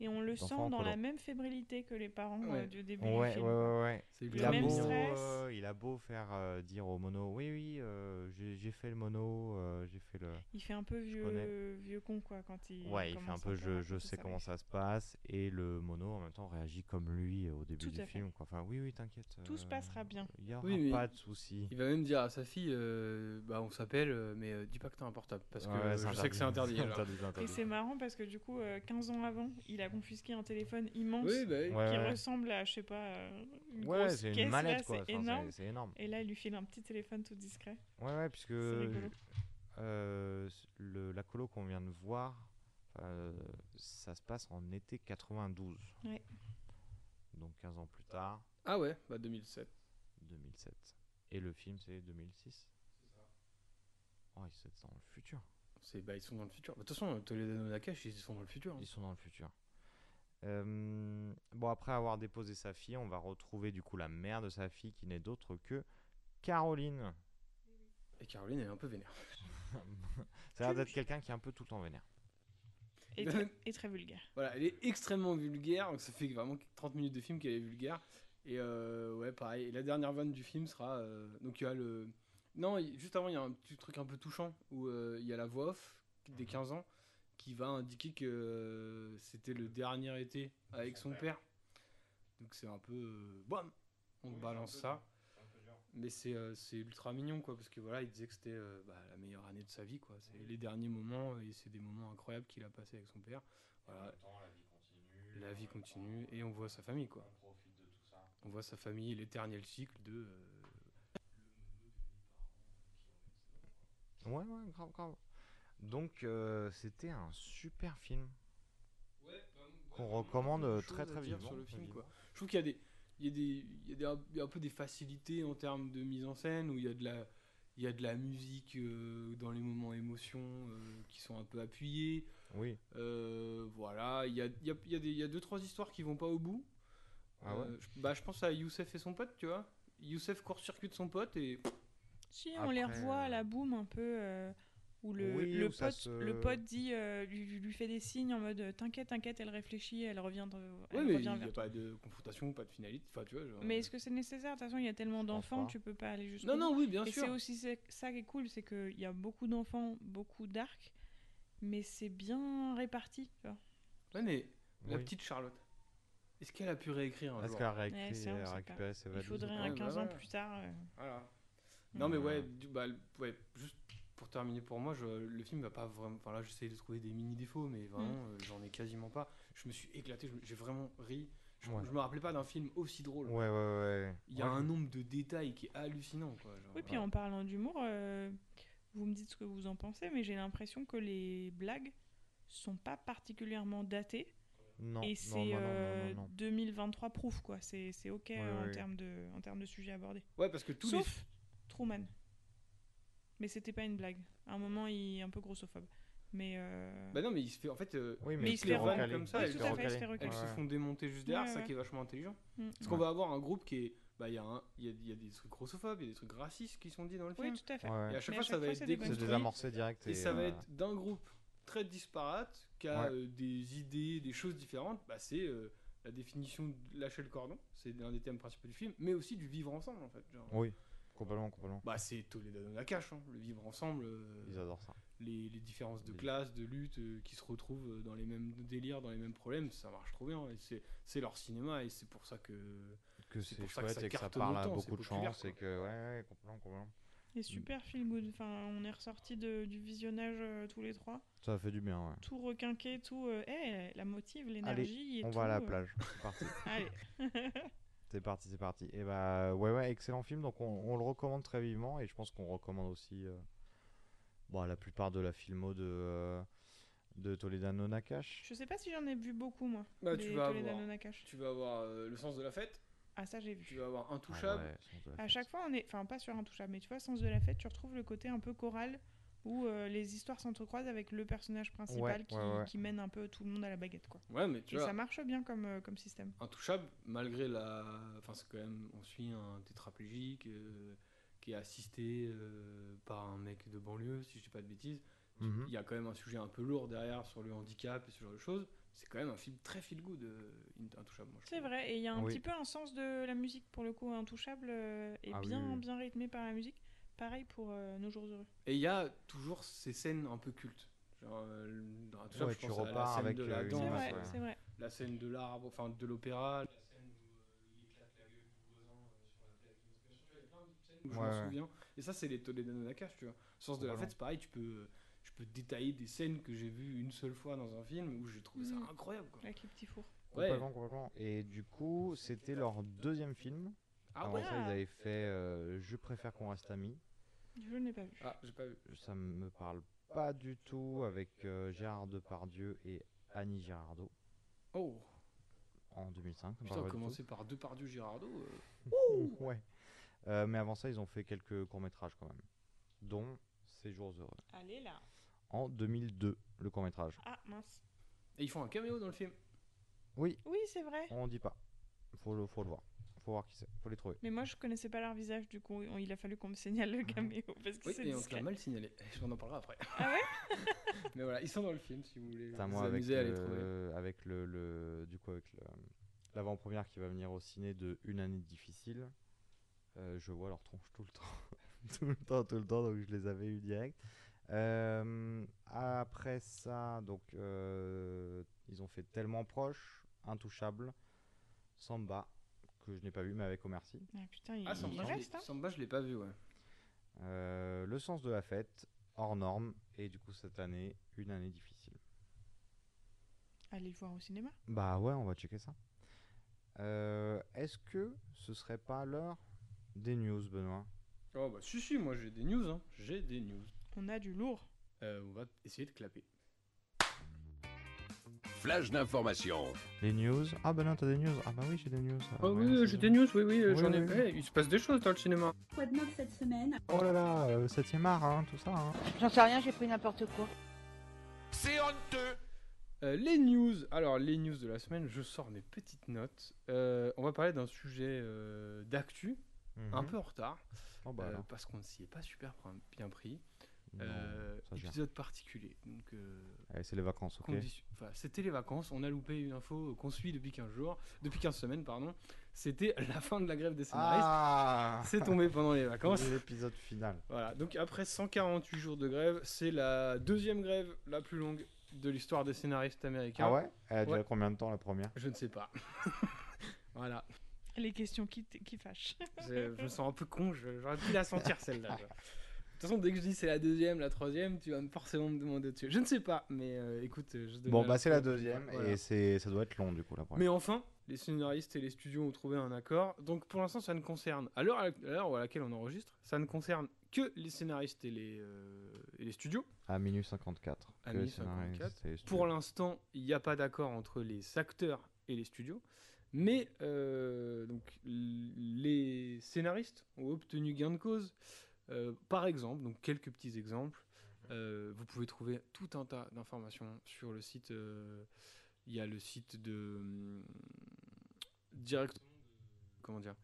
[0.00, 2.62] Et on le sent dans la même fébrilité que les parents Ouais.
[2.62, 3.46] euh, du début Ouais, du film.
[3.46, 4.04] ouais, ouais.
[4.10, 7.50] C'est Il a, même beau, euh, il a beau faire euh, dire au mono, oui,
[7.50, 10.32] oui, euh, j'ai j'ai fait le mono, euh, j'ai fait le.
[10.52, 12.88] Il fait un peu vieux, vieux con, quoi, quand il.
[12.90, 15.80] Ouais, il fait un peu, je, je sais sa comment ça se passe, et le
[15.80, 18.30] mono en même temps réagit comme lui au début Tout du film.
[18.32, 18.46] Quoi.
[18.50, 19.26] Enfin, oui, oui, t'inquiète.
[19.44, 20.26] Tout se passera bien.
[20.38, 21.68] Il y aura Oui, pas de souci.
[21.70, 24.90] Il va même dire à sa fille, euh, bah on s'appelle, mais euh, dis pas
[24.90, 26.74] que t'as un portable, parce que je sais que c'est interdit.
[27.40, 30.42] Et c'est marrant parce que du coup, euh, 15 ans avant, il a confisqué un
[30.42, 31.54] téléphone immense Oui, bah.
[31.54, 32.10] Ouais, qui ouais.
[32.10, 34.96] ressemble à, je sais pas, euh, une Ouais, grosse c'est caisse, une là, mallette quoi.
[34.96, 35.46] c'est Enfin, énorme.
[35.46, 35.92] c'est- c'est énorme.
[35.96, 37.76] Et là, il lui file un petit téléphone tout discret.
[38.00, 38.50] Ouais, ouais, puisque
[39.78, 40.48] euh,
[40.78, 42.48] le, la colo qu'on vient de voir,
[43.00, 43.32] euh,
[43.76, 45.76] ça se passe en été 92.
[46.04, 46.22] Ouais.
[47.34, 49.68] Donc 15 ans plus tard, Ah ouais, bah 2007.
[50.22, 50.72] 2007.
[51.32, 52.68] Et le film, c'est 2006
[54.36, 55.40] Oh, c'est dans le futur.
[55.80, 56.74] C'est, bah ils sont dans le futur.
[56.74, 58.74] Bah, De toute façon, Toledano Nakash, ils sont dans le futur.
[58.74, 58.78] hein.
[58.80, 59.50] Ils sont dans le futur.
[60.44, 64.50] Euh, bon, après avoir déposé sa fille, on va retrouver du coup la mère de
[64.50, 65.84] sa fille qui n'est d'autre que
[66.42, 67.12] Caroline.
[68.20, 69.10] Et Caroline elle est un peu vénère.
[70.52, 72.04] Ça a l'air d'être quelqu'un qui est un peu tout le temps vénère.
[73.16, 74.20] Et, très, et très vulgaire.
[74.34, 77.58] Voilà, elle est extrêmement vulgaire, donc ça fait vraiment 30 minutes de film qu'elle est
[77.58, 78.00] vulgaire.
[78.44, 79.66] Et euh, ouais, pareil.
[79.66, 80.96] Et la dernière vanne du film sera.
[80.98, 82.08] euh, donc il y a le.
[82.56, 85.26] Non, juste avant, il y a un petit truc un peu touchant où euh, il
[85.26, 85.96] y a la voix off
[86.28, 86.84] des 15 ans
[87.36, 91.40] qui va indiquer que euh, c'était le dernier été avec son père.
[92.40, 92.92] Donc c'est un peu.
[92.92, 93.70] euh, bam
[94.22, 95.02] On balance ça.
[95.96, 98.82] Mais c'est euh, c'est ultra mignon, quoi, parce que voilà, il disait que c'était euh,
[98.84, 100.16] bah, la meilleure année de sa vie, quoi.
[100.20, 103.40] C'est les derniers moments, et c'est des moments incroyables qu'il a passés avec son père.
[103.86, 104.12] Voilà.
[105.40, 107.24] La vie continue, et on voit sa famille, quoi.
[108.42, 110.12] On voit sa famille et l'éternel cycle de.
[110.12, 110.26] euh,
[114.26, 115.14] Ouais, ouais, grave, grave.
[115.80, 118.28] Donc, euh, c'était un super film.
[119.90, 121.46] Qu'on recommande euh, très très vivement.
[121.46, 122.06] sur le film, quoi.
[122.32, 122.78] Je trouve qu'il y a des.
[123.20, 123.40] Il y a, des,
[123.86, 126.24] il y a, des- il y a un peu des facilités en termes de mise
[126.26, 127.28] en scène où il y a de la,
[127.76, 131.44] il y a de la musique euh, dans les moments émotions euh, qui sont un
[131.44, 132.26] peu appuyés.
[132.54, 132.76] Oui.
[132.96, 135.28] Euh, voilà, il y a, il y, a, il y, a des- il y a
[135.28, 136.64] deux trois histoires qui vont pas au bout.
[137.42, 139.64] Ah ouais Euh, je, bah, je pense à Youssef et son pote, tu vois.
[140.00, 141.60] Youssef court-circuite son pote et.
[142.30, 144.52] Si, on les revoit à la boum un peu.
[145.04, 147.72] Euh, où le, Oui, le, où ça pote, se- le pote dit, euh, lui, lui
[147.72, 150.56] fait des signes en mode euh, T'inquiète, t'inquiète, elle réfléchit, elle revient, de-
[150.90, 153.06] elle Ouais, mais il n'y a pas de confrontation, pas de finalité.
[153.10, 153.46] Enfin, tu vois.
[153.46, 154.54] genre, Mais est-ce que c'est nécessaire?
[154.54, 156.76] De toute façon, il y a tellement d'enfants, tu peux pas aller jusqu'au Non, non,
[156.76, 157.24] oui, bien Et sûr.
[157.24, 157.56] c'est aussi
[157.88, 160.92] ça qui est cool, c'est qu'il y a beaucoup d'enfants, beaucoup d'arcs,
[161.62, 163.28] mais c'est bien réparti.
[163.40, 163.56] tu vois.
[164.14, 164.46] Ouais, mais
[164.88, 165.02] la Oui.
[165.02, 165.52] petite Charlotte,
[166.40, 167.58] est-ce qu'elle a pu réécrire un Est-ce jour?
[167.58, 170.06] qu'elle a réécrit- Ouais, a sait récupéré ses Il faudrait un Ouais, 15 bah ans
[170.06, 170.14] ouais.
[170.14, 170.52] plus tard.
[170.62, 171.30] euh, Voilà.
[171.94, 172.42] Non, mais Ouais.
[172.42, 172.86] du- bah,
[173.18, 173.76] ouais, juste
[174.16, 176.16] pour terminer pour moi, je, le film va pas vraiment.
[176.16, 179.30] Enfin là, j'essaie de trouver des mini défauts, mais vraiment, euh, j'en ai quasiment pas.
[179.54, 181.28] Je me suis éclaté, j'ai vraiment ri.
[181.60, 181.82] Je, Ouais.
[181.86, 183.26] je me rappelais pas d'un film aussi drôle.
[183.28, 184.14] Ouais, ouais, ouais.
[184.28, 186.52] Il y a Ouais, un nombre de détails qui est hallucinant, quoi.
[186.52, 186.72] genre.
[186.76, 188.30] Oui, puis en parlant d'humour, euh,
[188.94, 191.92] vous me dites ce que vous en pensez, mais j'ai l'impression que les blagues
[192.48, 194.30] sont pas particulièrement datées.
[194.80, 196.14] Non, et non, c'est non, non, non, euh.
[196.32, 197.58] 2023 proof, quoi.
[197.60, 198.70] C'est c'est ok euh, en, ouais.
[198.72, 200.22] termes de, en termes de sujets abordés.
[200.36, 200.98] Ouais, parce que tous les.
[200.98, 201.24] Sauf
[201.68, 202.04] Truman.
[203.40, 204.18] Mais c'était pas une blague.
[204.46, 205.86] À un moment, il est un peu grossophobe.
[206.32, 206.54] Mais.
[206.56, 207.94] euh, Bah non, mais il se fait en fait.
[207.94, 208.86] euh, Oui, Mais mais il se les comme
[209.26, 211.76] ça, Oui, elles, fait, se elles se font démonter juste derrière, Ouais, ça qui est
[211.76, 212.36] vachement intelligent.
[212.58, 212.70] mm.
[212.70, 213.94] Parce qu'on va avoir un groupe qui est.
[214.18, 216.04] Bah, il y, a un- il y, a, il y a des trucs grossophobes, il
[216.04, 217.56] y a des trucs racistes qui sont dits dans le Oui, film.
[217.56, 217.90] tout à fait.
[217.90, 218.12] Ouais.
[218.12, 219.18] Et à chaque Mais fois, à ça chaque va fois, être déconstruit.
[219.18, 220.06] désamorcé direct.
[220.06, 221.28] Et ça va euh, être d'un groupe
[221.66, 223.16] très disparate qui a Ouais.
[223.16, 225.02] euh, des idées, des choses différentes.
[225.08, 225.72] Bah, c'est euh,
[226.04, 227.58] la définition de lâcher le cordon.
[227.74, 230.22] C'est un des thèmes principaux du film, mais aussi du vivre ensemble en fait.
[230.32, 230.72] Genre, Oui,
[231.14, 231.80] complètement, complètement.
[231.84, 234.04] Bah, c'est Toledano Nakash, hein, le vivre ensemble.
[234.04, 234.94] euh, Ils adorent ça.
[235.20, 238.26] les, les différences de Les- classe, de lutte, euh, qui se retrouvent euh, dans les
[238.26, 240.48] mêmes délires, dans les mêmes problèmes, ça marche trop bien.
[240.50, 242.52] Et c'est, c'est leur cinéma et c'est pour ça que.
[243.30, 244.74] Que C'est c'est pour ça que chouette ça et que ça cartonne parle à autant,
[244.76, 245.38] beaucoup de populaire, gens.
[245.40, 245.88] C'est que, ouais,
[246.18, 246.88] ouais, complètement, complètement.
[247.36, 248.28] Et super feel good.
[248.28, 251.20] Enfin, on est ressorti de, du visionnage euh, tous les trois.
[251.40, 252.14] Ça fait du bien, ouais.
[252.22, 253.26] Tout requinqué, tout.
[253.26, 255.18] euh, eh, la motive, l'énergie.
[255.18, 255.60] et On tout, va à la euh.
[255.66, 255.92] plage.
[255.98, 256.44] C'est parti.
[256.66, 256.88] Allez.
[258.14, 258.88] C'est parti, c'est parti.
[258.92, 260.40] Et bah, ouais, ouais, excellent film.
[260.40, 261.98] Donc, on, on le recommande très vivement.
[261.98, 263.36] Et je pense qu'on recommande aussi euh,
[264.50, 266.40] bon, la plupart de la filmo de, euh,
[267.16, 268.42] de Toledano Nakash.
[268.46, 269.84] Je sais pas si j'en ai vu beaucoup, moi.
[270.00, 271.24] Bah, tu vas Toledano avoir, Nakash.
[271.24, 272.80] tu vas avoir euh, le sens de la fête,
[273.16, 273.64] Ah, ça, j'ai vu.
[273.66, 274.62] tu vas avoir Ah Intouchable.
[274.62, 275.84] ouais, À chaque fois, on est.
[275.86, 278.28] Enfin, pas sur Intouchable, mais tu vois, Sens de la fête, tu retrouves le côté
[278.28, 279.00] un peu choral
[279.44, 282.64] où euh, les histoires s'entrecroisent avec le personnage principal Ouais, qui, ouais, ouais.
[282.64, 284.20] qui mène un peu tout le monde à la baguette, quoi.
[284.30, 286.32] Ouais, mais tu Et vois, ça marche bien comme, euh, comme système.
[286.40, 287.84] Intouchable, malgré la.
[288.18, 288.88] Enfin, c'est quand même.
[288.94, 290.94] On suit un tétraplégique euh,
[291.40, 295.02] qui est assisté euh, par un mec de banlieue, si je dis pas de bêtises.
[295.40, 295.64] Mhm.
[295.68, 298.10] Il y a quand même un sujet un peu lourd derrière sur le handicap et
[298.12, 298.66] ce genre de choses.
[298.92, 300.48] C'est quand même un film très feel good, euh,
[300.96, 301.32] Intouchable.
[301.50, 302.32] C'est vrai, et il y a un Oui.
[302.32, 305.48] petit peu un sens de la musique pour le coup, Intouchable euh, est Ah oui,
[305.48, 305.76] bien, oui.
[305.80, 306.76] bien rythmé par la musique.
[307.16, 308.46] Pareil pour euh, Nos Jours Heureux.
[308.66, 310.88] Et il y a toujours ces scènes un peu cultes.
[311.22, 314.12] Genre, euh, dans Ouais, tu pense à la repars scène avec, de la danse, vrai,
[314.12, 314.20] ouais.
[314.24, 314.58] c'est vrai.
[314.78, 318.42] la scène de l'arbre, enfin de l'opéra, la scène où euh, il éclate la gueule
[318.42, 319.76] du voisin euh, sur la vois,
[320.32, 321.68] il y a plein de scènes où je Ouais, m'en souviens.
[321.96, 323.34] Et ça, c'est les Toledano Nakash, tu vois.
[323.58, 324.88] Sens de la fête, c'est pareil, tu peux,
[325.22, 328.28] je peux détailler des scènes que j'ai vues une seule fois dans un film où
[328.28, 328.88] j'ai trouvé ça Mhm.
[328.90, 329.28] incroyable.
[329.30, 329.40] Quoi.
[329.44, 330.04] Avec les petits fours.
[330.34, 330.48] Ouais.
[330.48, 331.12] Complètement, complètement.
[331.16, 333.72] Et du coup, c'était leur deuxième film.
[334.14, 336.96] Ah Avant ouais ça, ils avaient fait euh, Je préfère qu'on reste amis.
[337.68, 338.12] Je n'ai pas vu.
[338.24, 338.76] Ah, j'ai pas vu.
[338.94, 339.82] Ça me parle
[340.12, 344.10] pas du tout avec euh, Gérard Depardieu et Annie Girardot
[344.74, 345.00] Oh,
[345.92, 346.40] en 2005.
[346.58, 348.46] ça me putain, du commencer par Depardieu Girardot.
[348.92, 349.28] euh.
[349.40, 349.60] ouais.
[350.26, 352.40] Euh, mais avant ça, ils ont fait quelques courts-métrages quand même,
[353.02, 353.38] dont
[353.82, 354.30] Ces jours heureux.
[354.52, 355.00] Allez là.
[355.50, 357.14] En 2002, le court-métrage.
[357.24, 357.82] Ah mince.
[358.38, 359.30] Et ils font un caméo dans le film.
[360.16, 361.06] Oui, Oui, c'est vrai.
[361.10, 361.56] on dit pas.
[362.22, 362.82] Faut le, faut le voir.
[363.24, 363.68] Faut voir qui c'est.
[363.82, 364.16] Faut les trouver.
[364.22, 366.92] Mais moi, je connaissais pas leur visage, du coup, il a fallu qu'on me signale
[366.92, 368.90] le caméo parce que Oui, c'est et on te l'a mal signalé.
[369.22, 369.76] On en parlera après.
[369.98, 370.56] Ah ouais
[371.16, 373.16] Mais voilà, ils sont dans le film si vous voulez Putain, vous moi, avec, amuser
[373.16, 373.58] à les trouver.
[373.58, 375.66] le, avec le, le- du coup, avec le-
[376.34, 379.08] l'avant-première qui va venir au ciné de Une année difficile,
[379.96, 381.98] euh, je vois leur tronche tout le temps.
[381.98, 383.98] tout le temps, tout le temps, donc je les avais eu direct.
[384.50, 390.92] Euh, après ça, donc, euh, ils ont fait tellement proche, intouchable,
[391.78, 392.26] Samba,
[392.84, 394.00] que je n'ai pas vu, mais avec Omar Sy.
[394.14, 396.16] Ah putain, il, Ah, il Samba, je l'ai- reste, hein Samba, je l'ai pas vu,
[396.16, 396.30] ouais.
[397.20, 398.86] Euh, le sens de la fête,
[399.16, 401.94] hors norme, et du coup, cette année, une année difficile.
[403.70, 404.50] Allez le voir au cinéma.
[404.68, 405.74] Bah ouais, on va checker ça.
[406.80, 409.38] Euh, Est-ce que ce serait pas l'heure
[409.96, 410.86] des news, Benoît?
[411.36, 412.80] Oh bah si si, moi j'ai des news, hein.
[412.98, 413.64] J'ai des news.
[413.96, 414.68] On a du lourd.
[415.02, 416.24] Euh, on va essayer de clapper.
[418.64, 419.62] Flash d'information.
[420.00, 422.18] Les news Ah bah non, t'as des news Ah bah oui, j'ai des news.
[422.32, 424.00] Ah Oh ouais, oui, j'ai des news, oui, oui, Oui, j'en ai.
[424.00, 424.32] oui.
[424.36, 425.52] Il se passe des choses dans le cinéma.
[425.74, 426.78] Quoi de neuf cette semaine?
[426.88, 428.70] Oh là là, euh, 7ème art, hein, tout ça.
[428.70, 428.92] Hein.
[429.20, 430.48] J'en sais rien, j'ai pris n'importe quoi.
[431.50, 432.36] C'est honteux.
[433.02, 433.74] Euh, les news.
[433.90, 436.54] Alors, les news de la semaine, je sors mes petites notes.
[436.70, 439.36] Euh, on va parler d'un sujet euh, d'actu,
[439.92, 440.08] un Mhm.
[440.08, 440.58] peu en retard,
[441.04, 442.54] Oh bah euh, parce qu'on ne s'y est pas super
[442.96, 443.38] bien pris.
[443.98, 445.76] Non, Euh, épisode particulier.
[445.84, 447.54] Donc, euh, c'est les vacances, ok
[447.92, 448.90] enfin, c'était les vacances.
[448.90, 452.12] On a loupé une info qu'on suit depuis 15 jours, depuis 15 semaines, pardon.
[452.52, 454.24] C'était la fin de la grève des scénaristes.
[454.24, 456.20] Ah C'est tombé pendant les vacances.
[456.22, 457.16] C'est l'épisode final.
[457.28, 462.10] Voilà, donc après 148 jours de grève, c'est la deuxième grève la plus longue de
[462.10, 463.46] l'histoire des scénaristes américains.
[463.46, 463.70] Ah ouais?
[463.88, 464.24] Elle a duré Ouais.
[464.28, 465.10] combien de temps la première?
[465.14, 465.70] Je ne sais pas.
[466.94, 467.24] voilà.
[467.76, 469.16] Les questions qui, qui fâchent.
[469.48, 471.96] Je, je me sens un peu con, je- j'aurais pu la sentir celle-là.
[472.84, 474.80] Je- De toute façon, dès que je dis c'est la deuxième, la troisième, tu vas
[474.80, 475.90] me forcément me demander dessus.
[475.90, 478.90] Je ne sais pas, mais euh, écoute, je donne Bon, bah c'est la deuxième, Voilà.
[478.90, 480.40] et c'est ça doit être long du coup la première.
[480.40, 483.14] Mais enfin, les scénaristes et les studios ont trouvé un accord.
[483.20, 486.88] Donc pour l'instant, ça ne concerne, à l'heure à laquelle on enregistre, ça ne concerne
[487.12, 488.88] que les scénaristes et les, euh,
[489.18, 489.64] et les studios.
[489.86, 490.92] À minuit 54.
[491.04, 491.68] à minuit 54.
[491.76, 495.44] scénaristes et les Pour l'instant, il n'y a pas d'accord entre les acteurs et les
[495.44, 495.80] studios.
[496.36, 501.32] Mais euh, donc, les scénaristes ont obtenu gain de cause.
[501.90, 504.00] Euh, par exemple, donc quelques petits exemples.
[504.50, 507.70] Euh, vous pouvez trouver tout un tas d'informations sur le site.
[507.70, 508.24] euh,
[508.86, 510.42] Il y a le site de hum,
[511.72, 512.24] directement.
[513.02, 513.34] Comment dire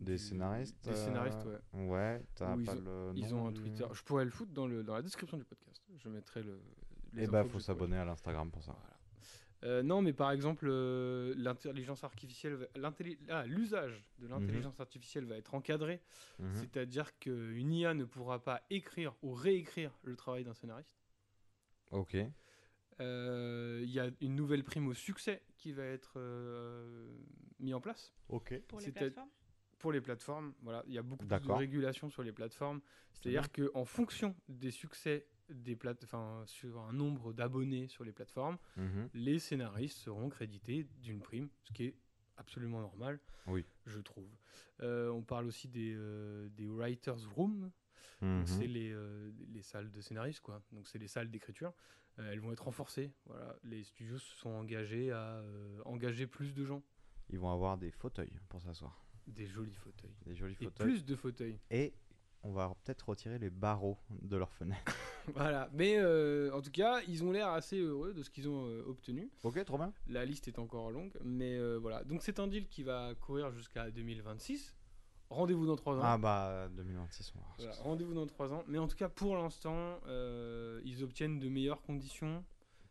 [0.00, 1.86] Des scénaristes Des scénaristes, ouais.
[1.88, 3.86] Ouais, t'as Où ils pas ont- le Ils ont un Twitter.
[3.92, 5.82] Je pourrais le foutre dans, le, dans la description du podcast.
[5.98, 6.60] Je mettrai le.
[7.18, 8.76] Eh bah, faut s'abonner à l'Instagram pour ça.
[9.66, 12.68] Euh, non, mais par exemple, euh, l'intelligence artificielle,
[13.28, 16.00] ah, l'usage de l'intelligence artificielle va être encadré,
[16.38, 16.54] Mhm.
[16.54, 20.96] c'est-à-dire qu'une IA ne pourra pas écrire ou réécrire le travail d'un scénariste.
[21.90, 22.16] Ok.
[23.00, 27.08] Euh, Il y a une nouvelle prime au succès qui va être euh,
[27.58, 28.14] mis en place.
[28.28, 28.58] Ok.
[28.68, 29.28] Pour les plateformes?
[29.78, 32.80] Pour les plateformes, voilà, il y a beaucoup plus de régulation sur les plateformes.
[33.12, 36.04] C'est-à-dire qu'en fonction des succès des plate
[36.46, 39.08] sur un nombre d'abonnés sur les plateformes, Mhm.
[39.14, 41.94] les scénaristes seront crédités d'une prime, ce qui est
[42.36, 43.64] absolument normal, Oui.
[43.86, 44.28] je trouve.
[44.80, 47.70] Euh, on parle aussi des, euh, des writers' rooms,
[48.22, 48.46] Mhm.
[48.46, 50.62] c'est les, euh, les salles de scénaristes, quoi.
[50.72, 51.72] Donc c'est les salles d'écriture.
[52.18, 53.12] Elles vont être renforcées.
[53.26, 53.58] Voilà.
[53.62, 55.44] Les studios se sont engagés à
[55.84, 56.82] engager plus de gens,
[57.28, 59.02] Ils vont avoir des fauteuils pour s'asseoir.
[59.26, 60.14] des jolis fauteuils.
[60.24, 60.86] Des jolis Et fauteuils.
[60.86, 61.58] plus de fauteuils.
[61.70, 61.92] Et
[62.46, 64.96] on va peut-être retirer les barreaux de leurs fenêtres.
[65.34, 65.68] voilà.
[65.72, 68.84] Mais euh, en tout cas, ils ont l'air assez heureux de ce qu'ils ont euh,
[68.86, 69.30] obtenu.
[69.42, 69.92] ok, trop bien.
[70.06, 72.04] La liste est encore longue, mais euh, voilà.
[72.04, 74.74] Donc c'est un deal qui va courir jusqu'à 2026.
[75.28, 76.00] Rendez-vous dans 3 ans.
[76.04, 77.54] Ah bah 2026, on va voir.
[77.58, 78.62] Voilà, Rendez-vous dans 3 ans.
[78.68, 82.44] Mais en tout cas, pour l'instant, euh, ils obtiennent de meilleures conditions.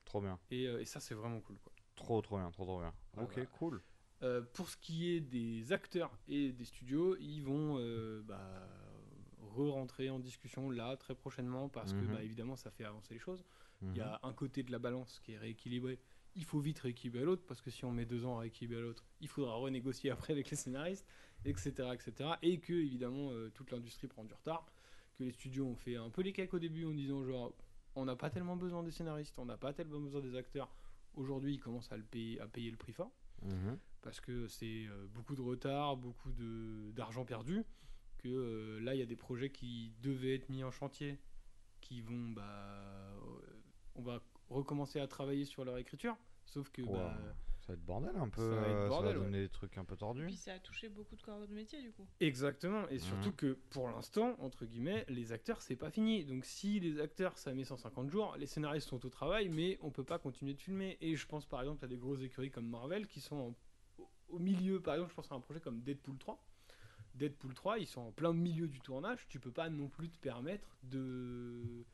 [0.04, 0.38] Trop bien.
[0.52, 1.58] Et, euh, et ça, c'est vraiment cool.
[1.64, 1.72] Quoi.
[1.96, 2.94] Trop trop bien, trop trop bien.
[3.16, 3.50] Ouais, ok, voilà.
[3.52, 3.82] cool.
[4.24, 8.68] Euh, pour ce qui est des acteurs et des studios, ils vont euh, bah,
[9.56, 12.12] re-rentrer en discussion là très prochainement parce que Mhm.
[12.14, 13.44] bah, évidemment ça fait avancer les choses.
[13.82, 13.96] Il Mhm.
[13.98, 16.00] y a un côté de la balance qui est rééquilibré.
[16.36, 19.06] Il faut vite rééquilibrer l'autre parce que si on met deux ans à rééquilibrer l'autre,
[19.22, 21.08] il faudra renégocier après avec les scénaristes,
[21.46, 21.94] etc.
[21.94, 22.38] etc.
[22.42, 24.66] Et que évidemment euh, toute l'industrie prend du retard.
[25.16, 27.54] Que les studios ont fait un peu les cakes au début en disant genre
[27.96, 30.70] on n'a pas tellement besoin des scénaristes, on n'a pas tellement besoin des acteurs.
[31.14, 33.12] Aujourd'hui ils commencent à, le payer, à payer le prix fort
[33.42, 33.78] Mhm.
[34.02, 36.32] parce que c'est euh, beaucoup de retard, beaucoup
[36.94, 37.64] d'argent perdu,
[38.26, 41.20] que euh, là il y a des projets qui devaient être mis en chantier,
[41.82, 43.20] qui vont, bah, euh,
[43.96, 46.94] on va recommencer à travailler sur leur écriture, sauf que, Wow.
[46.98, 48.50] bah, Ça va être bordel un peu.
[48.50, 49.24] ça va être euh, bordel, ouais.
[49.26, 50.26] donner des trucs un peu tordus.
[50.26, 52.08] Puis ça a touché beaucoup de corps de métier du coup.
[52.20, 53.36] Exactement, et surtout Mhm.
[53.36, 56.26] que pour l'instant, entre guillemets, les acteurs c'est pas fini.
[56.26, 59.92] Donc si les acteurs ça met 150 jours, les scénaristes sont au travail, mais on
[59.92, 60.98] peut pas continuer de filmer.
[61.02, 63.56] Et je pense par exemple à des grosses écuries comme Marvel qui sont en-
[64.30, 66.44] au milieu, par exemple, je pense à un projet comme Deadpool 3.
[67.16, 70.18] Deadpool 3, ils sont en plein milieu du tournage, tu peux pas non plus te
[70.20, 71.86] permettre de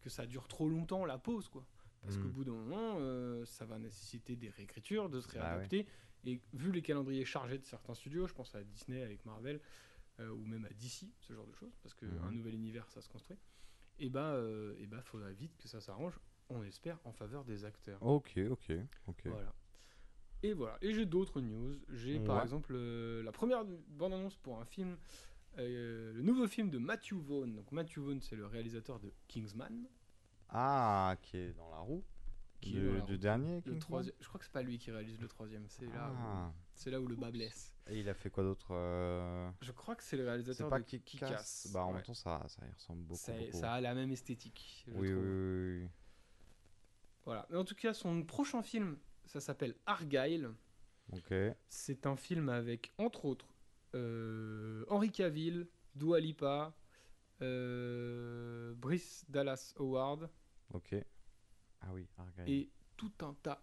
[0.00, 1.66] que ça dure trop longtemps la pause, quoi.
[2.02, 5.40] Parce qu'au bout d'un moment, euh, ça va nécessiter des réécritures, de se Bah ouais.
[5.40, 5.86] réadapter.
[6.24, 9.60] Et vu les calendriers chargés de certains studios, je pense à Disney avec Marvel,
[10.18, 12.34] euh, ou même à DC, ce genre de choses, parce qu'un Mhm.
[12.36, 13.36] nouvel univers, ça se construit.
[13.98, 16.18] Et bah, euh, et bah, faudra vite que ça s'arrange,
[16.48, 18.02] on espère, en faveur des acteurs.
[18.02, 18.72] Ok, ok,
[19.08, 19.22] ok.
[19.26, 19.52] Voilà.
[20.42, 20.78] Et voilà.
[20.80, 21.74] Et j'ai d'autres news.
[21.90, 24.96] J'ai par exemple euh, la première bande-annonce pour un film,
[25.58, 27.54] euh, le nouveau film de Matthew Vaughn.
[27.54, 29.86] Donc Matthew Vaughn, c'est le réalisateur de Kingsman.
[30.48, 32.02] Ah, qui est dans la roue
[32.60, 33.18] Qui est du, dans la du roue.
[33.18, 34.14] dernier Le troisième.
[34.20, 35.66] Je crois que c'est pas lui qui réalise le troisième.
[35.68, 36.48] C'est là, Ah.
[36.48, 37.72] où, c'est là où le bas blesse.
[37.86, 40.84] Et il a fait quoi d'autre euh, Je crois que c'est le réalisateur pas de
[40.84, 41.70] Kick-Ass Kick-Ass.
[41.72, 41.94] Bah en Ouais.
[41.96, 43.20] même temps, ça, ça y ressemble beaucoup.
[43.20, 43.52] ça, beaucoup.
[43.52, 44.84] ça a la même esthétique.
[44.88, 45.88] je Oui, oui, oui.
[47.24, 47.46] Voilà.
[47.50, 48.96] Mais en tout cas, son prochain film,
[49.30, 50.50] ça s'appelle Argyle.
[51.12, 51.32] Ok.
[51.68, 53.54] C'est un film avec, entre autres,
[53.94, 56.74] euh, Henry Cavill, Dua Lipa,
[57.60, 60.28] euh, Brice Dallas Howard
[60.72, 60.94] Ok.
[61.80, 62.48] Ah oui, Argyle.
[62.54, 63.62] et tout un tas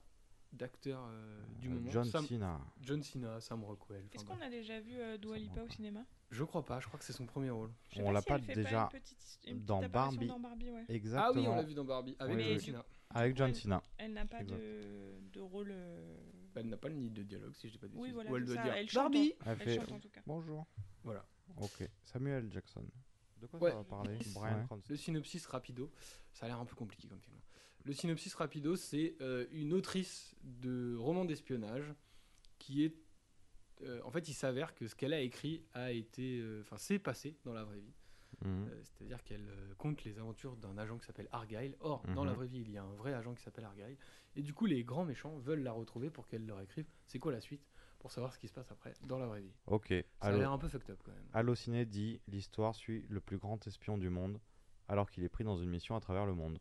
[0.54, 1.92] d'acteurs euh, du Euh, moment.
[1.92, 2.60] John Sam- Cena.
[2.82, 4.06] John Cena, Sam Rockwell.
[4.14, 6.06] Est-ce qu'on a déjà vu euh, Dua Lipa au cinéma?
[6.32, 7.72] Je crois pas, je crois que c'est son premier rôle.
[7.90, 10.28] Je sais On l'a si pas déjà une petite- une petite dans Barbie.
[10.28, 10.86] dans Barbie, ouais.
[10.90, 11.32] Exactement.
[11.36, 12.62] Ah oui, on l'a vu dans Barbie, avec Oui, John oui.
[12.62, 12.86] Cena.
[13.12, 13.82] Avec John Cena.
[13.98, 15.70] Elle n'a pas de, de rôle.
[15.72, 16.18] euh,
[16.54, 18.30] Bah, elle n'a pas le nid de dialogue, si je dis pas de Oui, voilà,
[18.32, 19.34] Ou elle doit ça, dire elle chante, Barbie.
[19.46, 20.22] Elle Elle fait chante, en tout cas.
[20.26, 20.68] bonjour.
[21.04, 21.26] Voilà.
[21.58, 21.90] Ok.
[22.04, 22.86] Samuel Jackson.
[23.40, 23.72] De quoi Ouais.
[23.72, 24.18] ça va parler.
[24.34, 24.68] Brian.
[24.90, 25.90] Le synopsis rapido,
[26.34, 27.38] ça a l'air un peu compliqué comme film.
[27.86, 31.94] Le synopsis rapido, c'est euh, une autrice de romans d'espionnage
[32.60, 32.96] qui est.
[33.84, 36.40] euh, en fait, il s'avère que ce qu'elle a écrit a été.
[36.42, 37.94] euh, Enfin, s'est passé dans la vraie vie.
[38.42, 38.68] Mhm.
[38.70, 41.76] Euh, C'est-à-dire qu'elle euh, compte les aventures d'un agent qui s'appelle Argyle.
[41.80, 42.38] Or, dans la Mhm.
[42.38, 43.98] vraie vie, il y a un vrai agent qui s'appelle Argyle.
[44.36, 47.32] Et du coup, les grands méchants veulent la retrouver pour qu'elle leur écrive c'est quoi
[47.32, 47.66] la suite
[48.00, 49.54] pour savoir ce qui se passe après dans la vraie vie.
[49.66, 49.88] Ok.
[50.22, 51.26] Ça a l'air un peu fucked up quand même.
[51.34, 54.40] Allociné dit l'histoire suit le plus grand espion du monde
[54.88, 56.60] alors qu'il est pris dans une mission à travers le monde.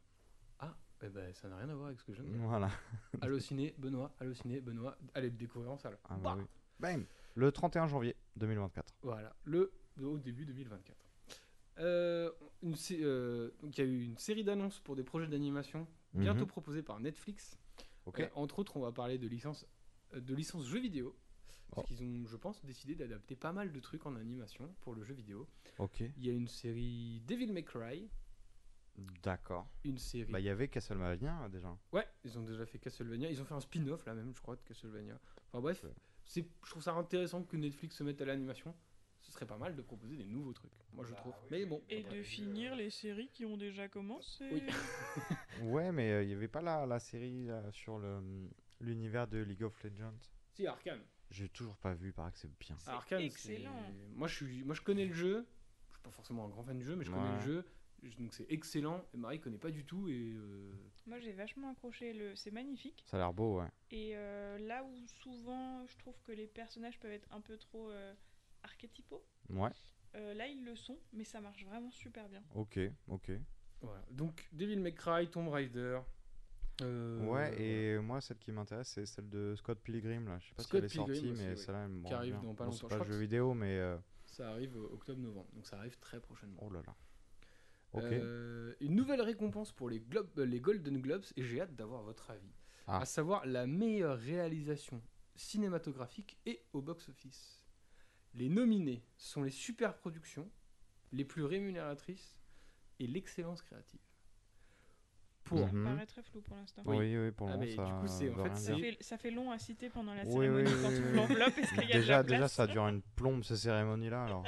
[0.59, 2.47] Ah, eh ben, ça n'a rien à voir avec ce que je viens de dire.
[2.49, 2.71] Voilà.
[3.21, 4.97] Allociné, Benoît, Allociné, Benoît.
[5.15, 5.99] Allez le découvrir en salle.
[6.09, 6.45] Ah bah Bah oui.
[6.81, 7.05] Bam
[7.35, 8.95] Le 31 janvier 2024.
[9.03, 9.73] Voilà, le
[10.03, 11.06] au début 2024.
[11.79, 12.31] Euh,
[12.63, 16.41] une euh, donc il y a eu une série d'annonces pour des projets d'animation bientôt
[16.41, 16.47] Mhm.
[16.47, 17.59] proposés par Netflix.
[18.19, 19.67] Euh, entre autres, on va parler de licences
[20.15, 21.15] de licences jeux vidéo.
[21.71, 21.89] Parce Oh.
[21.89, 25.13] qu'ils ont, je pense, décidé d'adapter pas mal de trucs en animation pour le jeu
[25.15, 25.49] vidéo.
[25.79, 26.01] Ok.
[26.01, 28.09] Il y a une série Devil May Cry,
[29.23, 29.67] D'accord.
[29.85, 30.31] une série.
[30.33, 31.77] Bah il y avait Castlevania euh, déjà.
[31.93, 33.31] Ouais, ils ont déjà fait Castlevania.
[33.31, 35.19] Ils ont fait un spin-off là même, je crois, de Castlevania.
[35.49, 35.91] Enfin bref, Ouais.
[36.25, 38.75] c'est, je trouve ça intéressant que Netflix se mette à l'animation.
[39.27, 41.35] Ce serait pas mal de proposer des nouveaux trucs, moi je trouve.
[41.51, 41.83] Mais bon.
[41.89, 44.49] Et de finir les séries qui ont déjà commencé.
[44.53, 44.63] Oui.
[45.63, 48.21] Ouais, mais euh, il y avait pas la, la série là, sur le
[48.81, 50.13] l'univers de League of Legends?
[50.53, 51.01] Si, Arkane.
[51.31, 52.77] J'ai toujours pas vu, paraît que c'est bien.
[52.87, 53.83] Arkane, excellent.
[54.15, 54.63] Moi je, suis...
[54.63, 55.47] moi je connais le jeu.
[55.89, 57.67] Je suis pas forcément un grand fan du jeu, mais je connais le jeu.
[58.03, 59.03] Je- Donc c'est excellent.
[59.13, 60.09] Et Marie connaît pas du tout.
[60.09, 60.71] Et euh,
[61.07, 62.13] Moi, j'ai vachement accroché.
[62.13, 62.37] Le...
[62.37, 63.03] C'est magnifique.
[63.07, 63.69] Ça a l'air beau, ouais.
[63.91, 67.91] Et euh, là où souvent je trouve que les personnages peuvent être un peu trop
[67.91, 68.15] euh,
[68.67, 69.71] archétypaux, Ouais.
[70.17, 72.43] euh, là ils le sont, mais ça marche vraiment super bien.
[72.55, 72.79] Ok,
[73.09, 73.31] ok.
[73.81, 74.05] voilà.
[74.11, 76.01] Donc Devil May Cry, Tomb Raider.
[76.83, 80.29] euh, Ouais, et moi, celle qui m'intéresse, c'est celle de Scott Pilgrim.
[80.29, 80.39] Là.
[80.39, 81.57] Je sais pas Scott si elle est sortie, mais oui.
[81.57, 82.43] celle-là, elle me Qui arrive bien.
[82.43, 82.89] dans pas Bon, longtemps.
[82.91, 83.79] C'est pas jeu vidéo, mais.
[83.79, 85.49] euh, Ça arrive octobre-novembre.
[85.55, 86.59] Donc ça arrive très prochainement.
[86.63, 86.95] Oh là là.
[87.93, 88.03] Ok.
[88.05, 92.53] Euh, une nouvelle récompense pour les Golden Globes et j'ai hâte d'avoir votre avis.
[92.87, 92.99] Ah.
[93.01, 95.01] À savoir la meilleure réalisation
[95.35, 97.56] cinématographique et au box-office.
[98.37, 100.49] Les nominés sont les super productions,
[101.13, 102.37] les plus rémunératrices
[103.01, 104.01] et l'excellence créative.
[105.45, 105.85] Pour Ça me Mhm.
[105.85, 106.83] paraît très flou pour l'instant.
[106.87, 107.85] Oui, oui, pour le Ah, moment, mais ça.
[107.85, 110.13] du coup, c'est- en veut fait, rien Ça fait, ça fait long à citer pendant
[110.13, 111.13] la Oui, cérémonie oui, quand oui, tu oui.
[111.13, 111.59] l'enveloppe.
[111.59, 114.25] Est-ce qu'il y a de déjà, la déjà, ça dure une plombe ces cérémonies-là.
[114.25, 114.45] Alors.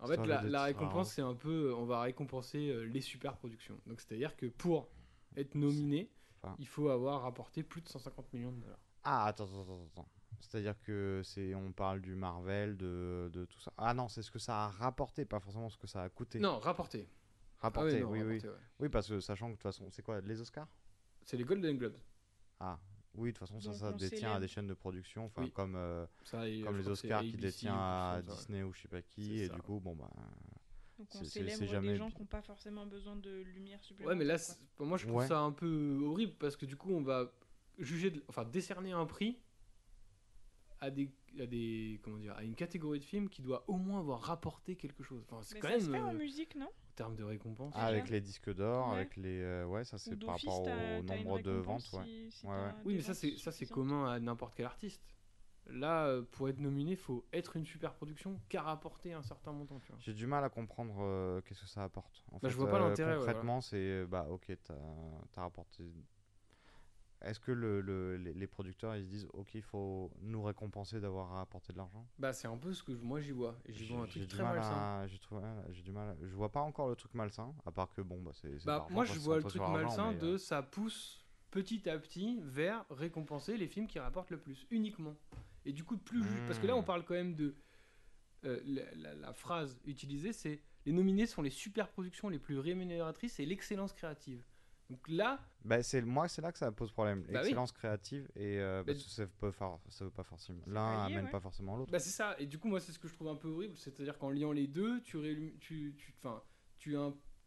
[0.00, 3.78] En fait, la, récompense, c'est un peu, on va récompenser euh, les super productions.
[3.86, 4.88] Donc, c'est-à-dire que pour
[5.36, 6.10] être nominé,
[6.42, 6.54] Enfin.
[6.58, 8.78] il faut avoir rapporté plus de 150 millions de dollars.
[9.04, 10.08] Ah, attends, attends, attends, attends.
[10.40, 13.72] C'est-à-dire que c'est, on parle du Marvel, de, de tout ça.
[13.76, 16.38] Ah non, c'est ce que ça a rapporté, pas forcément ce que ça a coûté.
[16.38, 17.08] Non, rapporté.
[17.58, 18.48] rapporté, Ah ouais, non, oui, oui.
[18.48, 18.54] ouais.
[18.80, 20.68] Oui, parce que sachant que de toute façon, c'est quoi, les Oscars?
[21.24, 21.98] C'est les Golden Globes.
[22.60, 22.78] Ah,
[23.14, 25.50] oui, de toute façon, ça, ça détient à des chaînes de production, enfin, Oui.
[25.52, 28.22] comme, euh, Ça, comme les Oscars qui détient à ouais.
[28.22, 29.54] Disney ou je sais pas qui, et ça.
[29.54, 30.10] du coup, bon, bah.
[30.98, 34.18] Donc on célèbre jamais des gens qui n'ont pas forcément besoin de lumière Ouais, supplémentaire.
[34.18, 34.36] mais là,
[34.80, 35.28] moi, je trouve Ouais.
[35.28, 37.32] ça un peu horrible parce que du coup, on va
[37.78, 39.38] juger, de- enfin, décerner un prix
[40.80, 44.00] à des, à des, comment dire, à une catégorie de films qui doit au moins
[44.00, 45.24] avoir rapporté quelque chose.
[45.28, 47.74] Enfin, c'est quand ça même se fait en euh, musique, non en termes de récompense.
[47.76, 48.98] Ah, avec les disques d'or, Ouais.
[48.98, 49.40] avec les.
[49.40, 52.04] euh, ouais, ça c'est par rapport au nombre de ventes, ouais.
[52.04, 52.72] si- si Ouais, t'as ouais.
[52.72, 55.02] des Oui, mais ça, c'est ça, c'est commun à n'importe quel artiste.
[55.70, 59.52] Là, euh, pour être nominé, faut être une super production qui a rapporté un certain
[59.52, 59.78] montant.
[59.80, 59.98] Tu vois.
[60.00, 62.24] J'ai du mal à comprendre euh, qu'est-ce que ça apporte.
[62.32, 65.40] En Bah, je fait, vois pas euh, l'intérêt, ouais, Concrètement, c'est bah ok, t'as as
[65.42, 65.84] rapporté.
[67.20, 71.30] Est-ce que le, le- les, producteurs ils se disent ok, il faut nous récompenser d'avoir
[71.30, 72.06] rapporté de l'argent?
[72.18, 73.58] Bah, c'est un peu ce que moi j'y vois.
[73.68, 75.06] J'y vois un truc très mal malsain.
[75.08, 75.18] J'ai
[75.74, 76.16] j'ai du mal.
[76.22, 78.64] Je vois pas encore le truc malsain, à part que bon bah c'est.
[78.64, 82.84] Bah, moi, je vois le truc malsain de euh, ça pousse petit à petit vers
[82.90, 85.16] récompenser les films qui rapportent le plus, uniquement.
[85.64, 86.22] Et du coup, plus.
[86.22, 86.86] ju- Parce que là, on Hmm.
[86.86, 87.54] parle quand même de.
[88.44, 92.58] euh, la, la- la phrase utilisée, c'est les nominés sont les super productions les plus
[92.58, 94.42] rémunératrices et l'excellence créative.
[94.88, 97.22] Donc là, Bah, c'est moi, c'est là que ça pose problème.
[97.22, 97.48] Bah oui.
[97.48, 99.24] Excellence créative et euh, Bah, parce que ça
[100.04, 100.62] veut pas forcément.
[100.66, 101.30] L'un amène ouais.
[101.30, 101.90] pas forcément l'autre.
[101.92, 103.76] Bah c'est ça, et du coup moi c'est ce que je trouve un peu horrible,
[103.76, 106.14] c'est-à-dire qu'en liant les deux, tu, rélu- tu, tu,
[106.78, 106.96] tu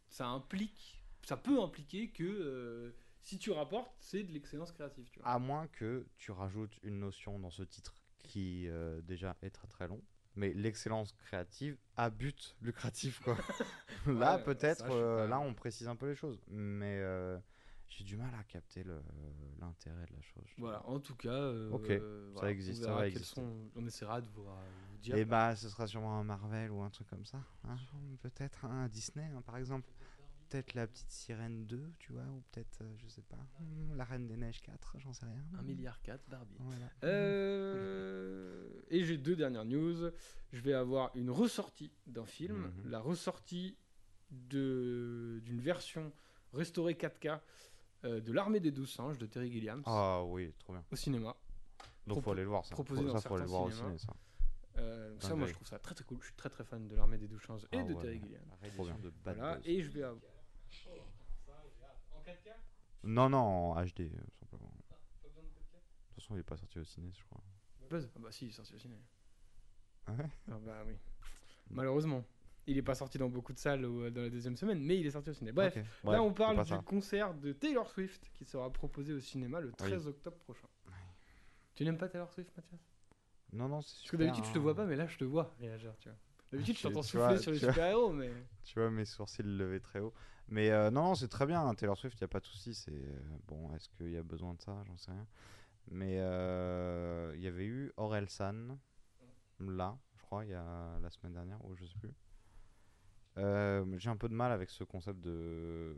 [0.08, 2.92] ça implique, ça peut impliquer que euh,
[3.22, 5.28] si tu rapportes, c'est de l'excellence créative, tu vois.
[5.28, 9.66] À moins que tu rajoutes une notion dans ce titre qui euh, déjà est très
[9.68, 10.00] très long.
[10.36, 13.36] Mais l'excellence créative à but lucratif quoi.
[14.06, 16.40] là Ouais, peut-être, euh, là on précise un peu les choses.
[16.48, 17.38] Mais euh,
[17.88, 18.84] j'ai du mal à capter
[19.60, 20.44] l'intérêt de la chose.
[20.58, 21.86] Voilà, en tout cas, euh, ok,
[22.32, 24.46] voilà, ça existe, on ça sont- on essaiera de vous,
[25.00, 25.16] dire.
[25.16, 27.40] Et bah ce sera sûrement un Marvel ou un truc comme ça.
[27.68, 27.76] hein,
[28.22, 29.88] peut-être un Disney hein, par exemple.
[30.52, 34.04] Peut-être la petite sirène 2, tu vois, ou peut-être, euh, je sais pas, hmm, la
[34.04, 35.42] Reine des Neiges 4, j'en sais rien.
[35.58, 36.56] 1 milliard 4 Barbie.
[36.58, 36.90] Voilà.
[37.04, 40.10] Euh, et j'ai deux dernières news.
[40.52, 42.90] Je vais avoir une ressortie d'un film, Mhm.
[42.90, 43.78] la ressortie
[44.30, 46.12] de- d'une version
[46.52, 47.40] restaurée 4K
[48.04, 50.84] euh, de L'Armée des Douze Singes de Terry Gilliams Ah oui, trop bien.
[50.90, 51.34] au cinéma.
[52.06, 52.74] Donc faut aller le voir ça.
[52.74, 53.88] Proposé dans ça, faut aller le voir au cinémas.
[53.96, 54.12] ciné, ça.
[54.78, 56.18] Euh, moi, je trouve ça très très cool.
[56.20, 58.20] Je suis très très fan de L'Armée des Douze Singes et Ah de ouais, Terry
[59.24, 60.31] Bad Voilà, et je vais avoir.
[63.04, 63.38] Non, non,
[63.72, 64.08] en HD, euh,
[64.38, 64.70] simplement.
[64.70, 67.40] De toute façon, il est pas sorti au ciné, je crois.
[67.90, 68.96] Buzz Ah bah si, il est sorti au ciné.
[70.06, 70.30] Ah ouais?
[70.50, 70.94] Ah bah oui.
[71.70, 72.24] Malheureusement.
[72.68, 74.96] Il est pas sorti dans beaucoup de salles ou, euh, dans la deuxième semaine, mais
[75.00, 75.50] il est sorti au ciné.
[75.50, 76.12] Bref, Ok.
[76.12, 76.78] là on parle pas du ça.
[76.78, 80.68] concert de Taylor Swift qui sera proposé au cinéma le 13 octobre prochain.
[81.74, 82.80] Tu n'aimes pas Taylor Swift, Mathias?
[83.52, 84.62] Non, non, c'est Parce que super, d'habitude je te hein.
[84.62, 86.18] vois pas, mais là je te vois réagir, tu vois.
[86.52, 88.30] D'habitude je Tu- t'entends souffler vois- sur les super-héros, mais.
[88.64, 90.14] Tu vois mes sourcils levés très haut.
[90.48, 91.66] Mais euh, non, non, c'est très bien.
[91.66, 92.74] hein, Taylor Swift, il n'y a pas de souci.
[92.74, 93.74] C'est euh, bon.
[93.74, 94.82] Est-ce qu'il y a besoin de ça?
[94.86, 95.26] J'en sais rien.
[95.90, 98.78] Mais euh, il y avait eu Orelsan
[99.60, 102.12] là, je crois, il y a la semaine dernière ou je sais plus.
[103.38, 105.96] Euh, J'ai un peu de mal avec ce concept de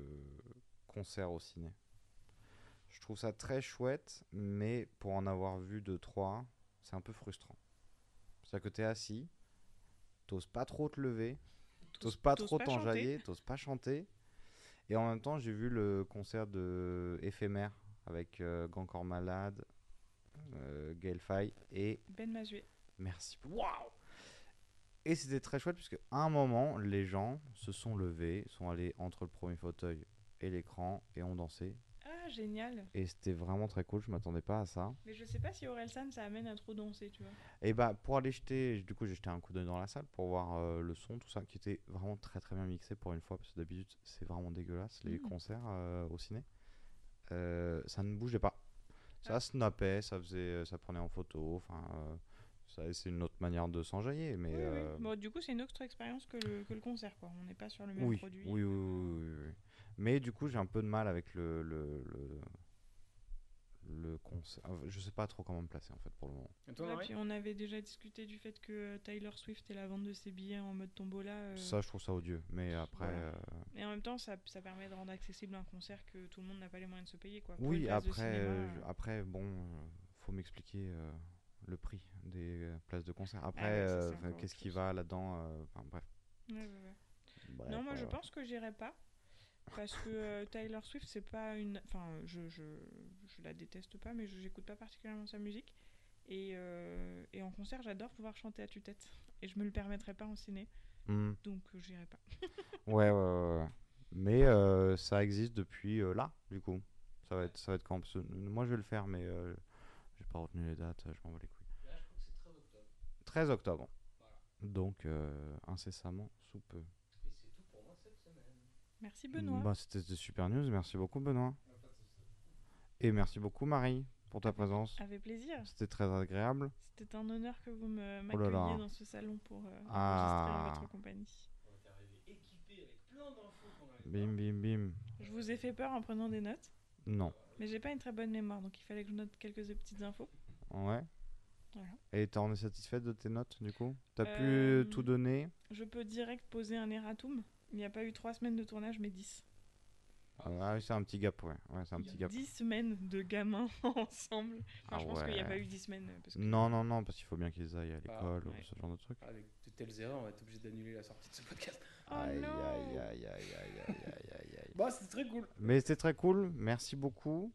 [0.87, 1.73] concert au ciné.
[2.91, 6.47] Je trouve ça très chouette, mais pour en avoir vu deux trois,
[6.83, 7.57] c'est un peu frustrant.
[8.43, 9.29] C'est-à-dire que t'es assis,
[10.27, 11.39] t'oses pas trop te lever,
[12.01, 14.07] t'oses pas trop t'enjailler, t'oses pas chanter.
[14.91, 17.73] Et en même temps, j'ai vu le concert de Éphémère
[18.07, 19.65] avec euh, Grand Corps Malade,
[20.55, 22.65] euh, Gaël Faye et Ben Mazué.
[22.99, 23.39] Merci.
[23.49, 23.91] Waouh
[25.05, 28.95] Et c'était très chouette puisque à un moment, les gens se sont levés, sont allés
[28.99, 30.05] entre le premier fauteuil
[30.41, 31.77] et l'écran et ont dansé.
[32.25, 32.87] Ah, génial.
[32.95, 34.95] Et c'était vraiment très cool, je m'attendais pas à ça.
[35.05, 37.33] Mais je sais pas si Orelsan ça amène à trop danser, tu vois.
[37.61, 40.07] Et bah pour aller jeter, du coup j'ai jeté un coup d'œil dans la salle
[40.13, 43.13] pour voir euh, le son, tout ça, qui était vraiment très très bien mixé pour
[43.13, 45.29] une fois, parce que d'habitude c'est vraiment dégueulasse les Mhm.
[45.29, 46.43] concerts euh, au ciné.
[47.33, 48.59] Euh, ça ne bougeait pas.
[49.23, 49.41] Ça Ah.
[49.41, 52.19] snappait, ça faisait, ça prenait en photo, enfin
[52.91, 54.61] c'est une autre manière de s'enjailler, mais Oui, oui.
[54.63, 57.31] euh, Bon, du coup, c'est une autre expérience que le, que le concert, quoi.
[57.41, 58.43] On n'est pas sur le même oui, produit.
[58.47, 59.53] oui, oui, oui.
[59.99, 62.41] Mais du coup j'ai un peu de mal avec le le, le,
[63.87, 64.63] le concert.
[64.87, 66.51] Je sais pas trop comment me placer en fait pour le moment.
[66.69, 69.75] Et toi, Ouais, puis on avait déjà discuté du fait que euh, Tyler Swift et
[69.75, 71.33] la vente de ses billets en mode tombola.
[71.33, 73.07] euh, Ça je trouve ça odieux, mais après.
[73.07, 73.29] voilà.
[73.29, 73.33] euh,
[73.77, 76.47] Et en même temps, ça, ça permet de rendre accessible un concert que tout le
[76.47, 77.57] monde n'a pas les moyens de se payer, quoi.
[77.57, 79.67] Pour Oui, après, cinéma, je- après bon,
[80.21, 81.13] faut m'expliquer euh,
[81.67, 83.45] le prix des places de concert.
[83.45, 86.05] Après, Ah ouais, euh, encore qu'est-ce qui va là-dedans Enfin bref.
[86.49, 86.95] ouais, ouais, ouais.
[87.51, 88.95] Bref, non, moi je pense que j'irai pas.
[89.77, 91.81] Parce que euh, Tyler Swift, c'est pas une.
[91.85, 92.63] Enfin, je, je,
[93.27, 95.75] je la déteste pas, mais je j'écoute pas particulièrement sa musique.
[96.27, 99.11] Et, euh, et en concert, j'adore pouvoir chanter à tue-tête.
[99.43, 100.69] Et je me le permettrai pas en ciné.
[101.07, 101.33] Hmm.
[101.45, 102.19] Donc euh, j'irai pas.
[102.87, 103.69] Ouais, ouais, ouais, ouais.
[104.13, 106.83] Mais euh, ça existe depuis euh, là, du coup.
[107.29, 108.01] Ça va être, ça va être quand?
[108.01, 109.55] Que Moi, je vais le faire, mais euh,
[110.19, 111.03] j'ai pas retenu les dates.
[111.07, 111.67] Je m'en bats les couilles.
[113.25, 113.89] 13 octobre.
[114.63, 116.83] Donc euh, incessamment sous peu.
[119.05, 119.61] Merci Benoît.
[119.61, 120.67] Bah, C'était de super news.
[120.71, 121.55] Merci beaucoup, Benoît.
[123.01, 124.99] Et merci beaucoup, Marie, pour ta présence.
[124.99, 125.61] Avec plaisir.
[125.67, 126.71] C'était très agréable.
[126.97, 130.65] C'était un honneur que vous me Oh m'accueilliez dans ce salon pour euh, enregistrer Ah.
[130.67, 131.27] en votre compagnie.
[134.07, 134.93] Bim, bim, bim.
[135.21, 136.71] Je vous ai fait peur en prenant des notes,
[137.07, 137.31] Non.
[137.59, 140.01] mais j'ai pas une très bonne mémoire, donc il fallait que je note quelques petites
[140.03, 140.31] infos.
[140.71, 141.05] Ouais.
[141.75, 141.91] Voilà.
[142.13, 143.97] Et t'en es satisfaite de tes notes du coup?
[144.15, 147.43] T'as Euh, pu tout donner Je peux direct poser un erratum.
[147.75, 149.45] Il n'y a pas eu 3 semaines de tournage, mais 10.
[150.45, 151.55] Ah oui, c'est un petit gap, ouais.
[151.71, 152.31] ouais c'est un petit gap.
[152.31, 154.59] 10 semaines de gamins ensemble.
[154.87, 155.49] Enfin, Ah je pense qu'il n'y a ouais.
[155.49, 156.09] pas eu 10 semaines.
[156.09, 156.41] euh, Parce que...
[156.41, 158.63] Non, non, non, parce qu'il faut bien qu'ils aillent à Bah, l'école ou ouais.
[158.63, 159.19] ce genre de truc.
[159.23, 161.81] Avec de telles erreurs, on va être obligé d'annuler la sortie de ce podcast.
[162.11, 163.55] Oh aïe, non aïe, aïe, aïe, aïe,
[163.89, 164.73] aïe, aïe, aïe, aïe.
[164.77, 165.49] Bah, c'était très cool.
[165.59, 167.53] Mais c'était très cool, merci beaucoup.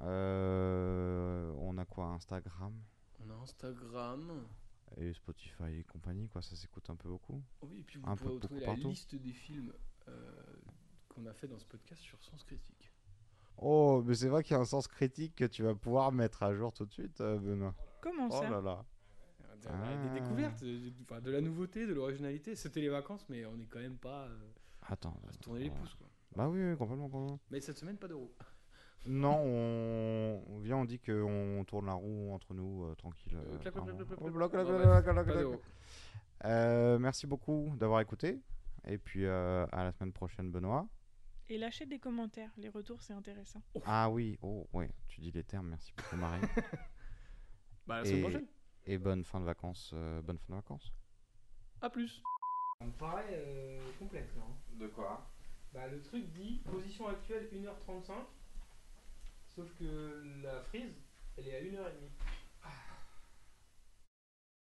[0.00, 2.74] Euh, on a quoi Instagram?
[3.24, 4.46] On a Instagram.
[4.96, 7.42] Et Spotify et compagnie, quoi, ça s'écoute un peu beaucoup.
[7.62, 8.88] Oui, et puis vous un pouvez peu retrouver la partout.
[8.88, 9.72] liste des films
[10.08, 10.42] euh,
[11.08, 12.92] qu'on a fait dans ce podcast sur Sens Critique.
[13.58, 16.42] Oh, mais c'est vrai qu'il y a un sens critique que tu vas pouvoir mettre
[16.42, 17.74] à jour tout de suite, euh, Benoît.
[18.00, 18.84] Comment Oh ça là là.
[19.60, 19.96] Des, Ah.
[20.14, 22.54] des découvertes, euh, de la nouveauté, de l'originalité.
[22.56, 24.38] C'était les vacances, mais on est quand même pas euh,
[24.82, 25.20] Attends.
[25.28, 25.94] à se tourner les pouces.
[25.96, 26.06] Quoi.
[26.34, 27.40] Bah oui, oui, complètement, complètement.
[27.50, 28.32] Mais cette semaine, pas d'euros.
[29.06, 30.42] Non, on...
[30.46, 33.34] on vient, on dit qu'on tourne la roue entre nous, euh, tranquille.
[33.34, 33.58] Euh,
[36.42, 38.40] Oh, merci beaucoup d'avoir écouté.
[38.86, 40.88] Et puis euh, à la semaine prochaine, Benoît.
[41.48, 42.50] Et lâchez des commentaires.
[42.56, 43.62] Les retours, c'est intéressant.
[43.84, 46.40] Ah oui, oh ouais, tu dis les termes, merci beaucoup Marie.
[47.86, 48.46] Bah, à la semaine et, prochaine.
[48.86, 50.92] et bonne fin de vacances, euh, bonne fin de vacances.
[51.80, 52.22] A plus.
[52.80, 54.44] Me paraît euh, complexe là.
[54.78, 55.28] De quoi?
[55.72, 58.12] Bah, le truc dit position actuelle 1h35.
[59.54, 60.94] Sauf que la frise,
[61.36, 62.39] elle est à 1h30.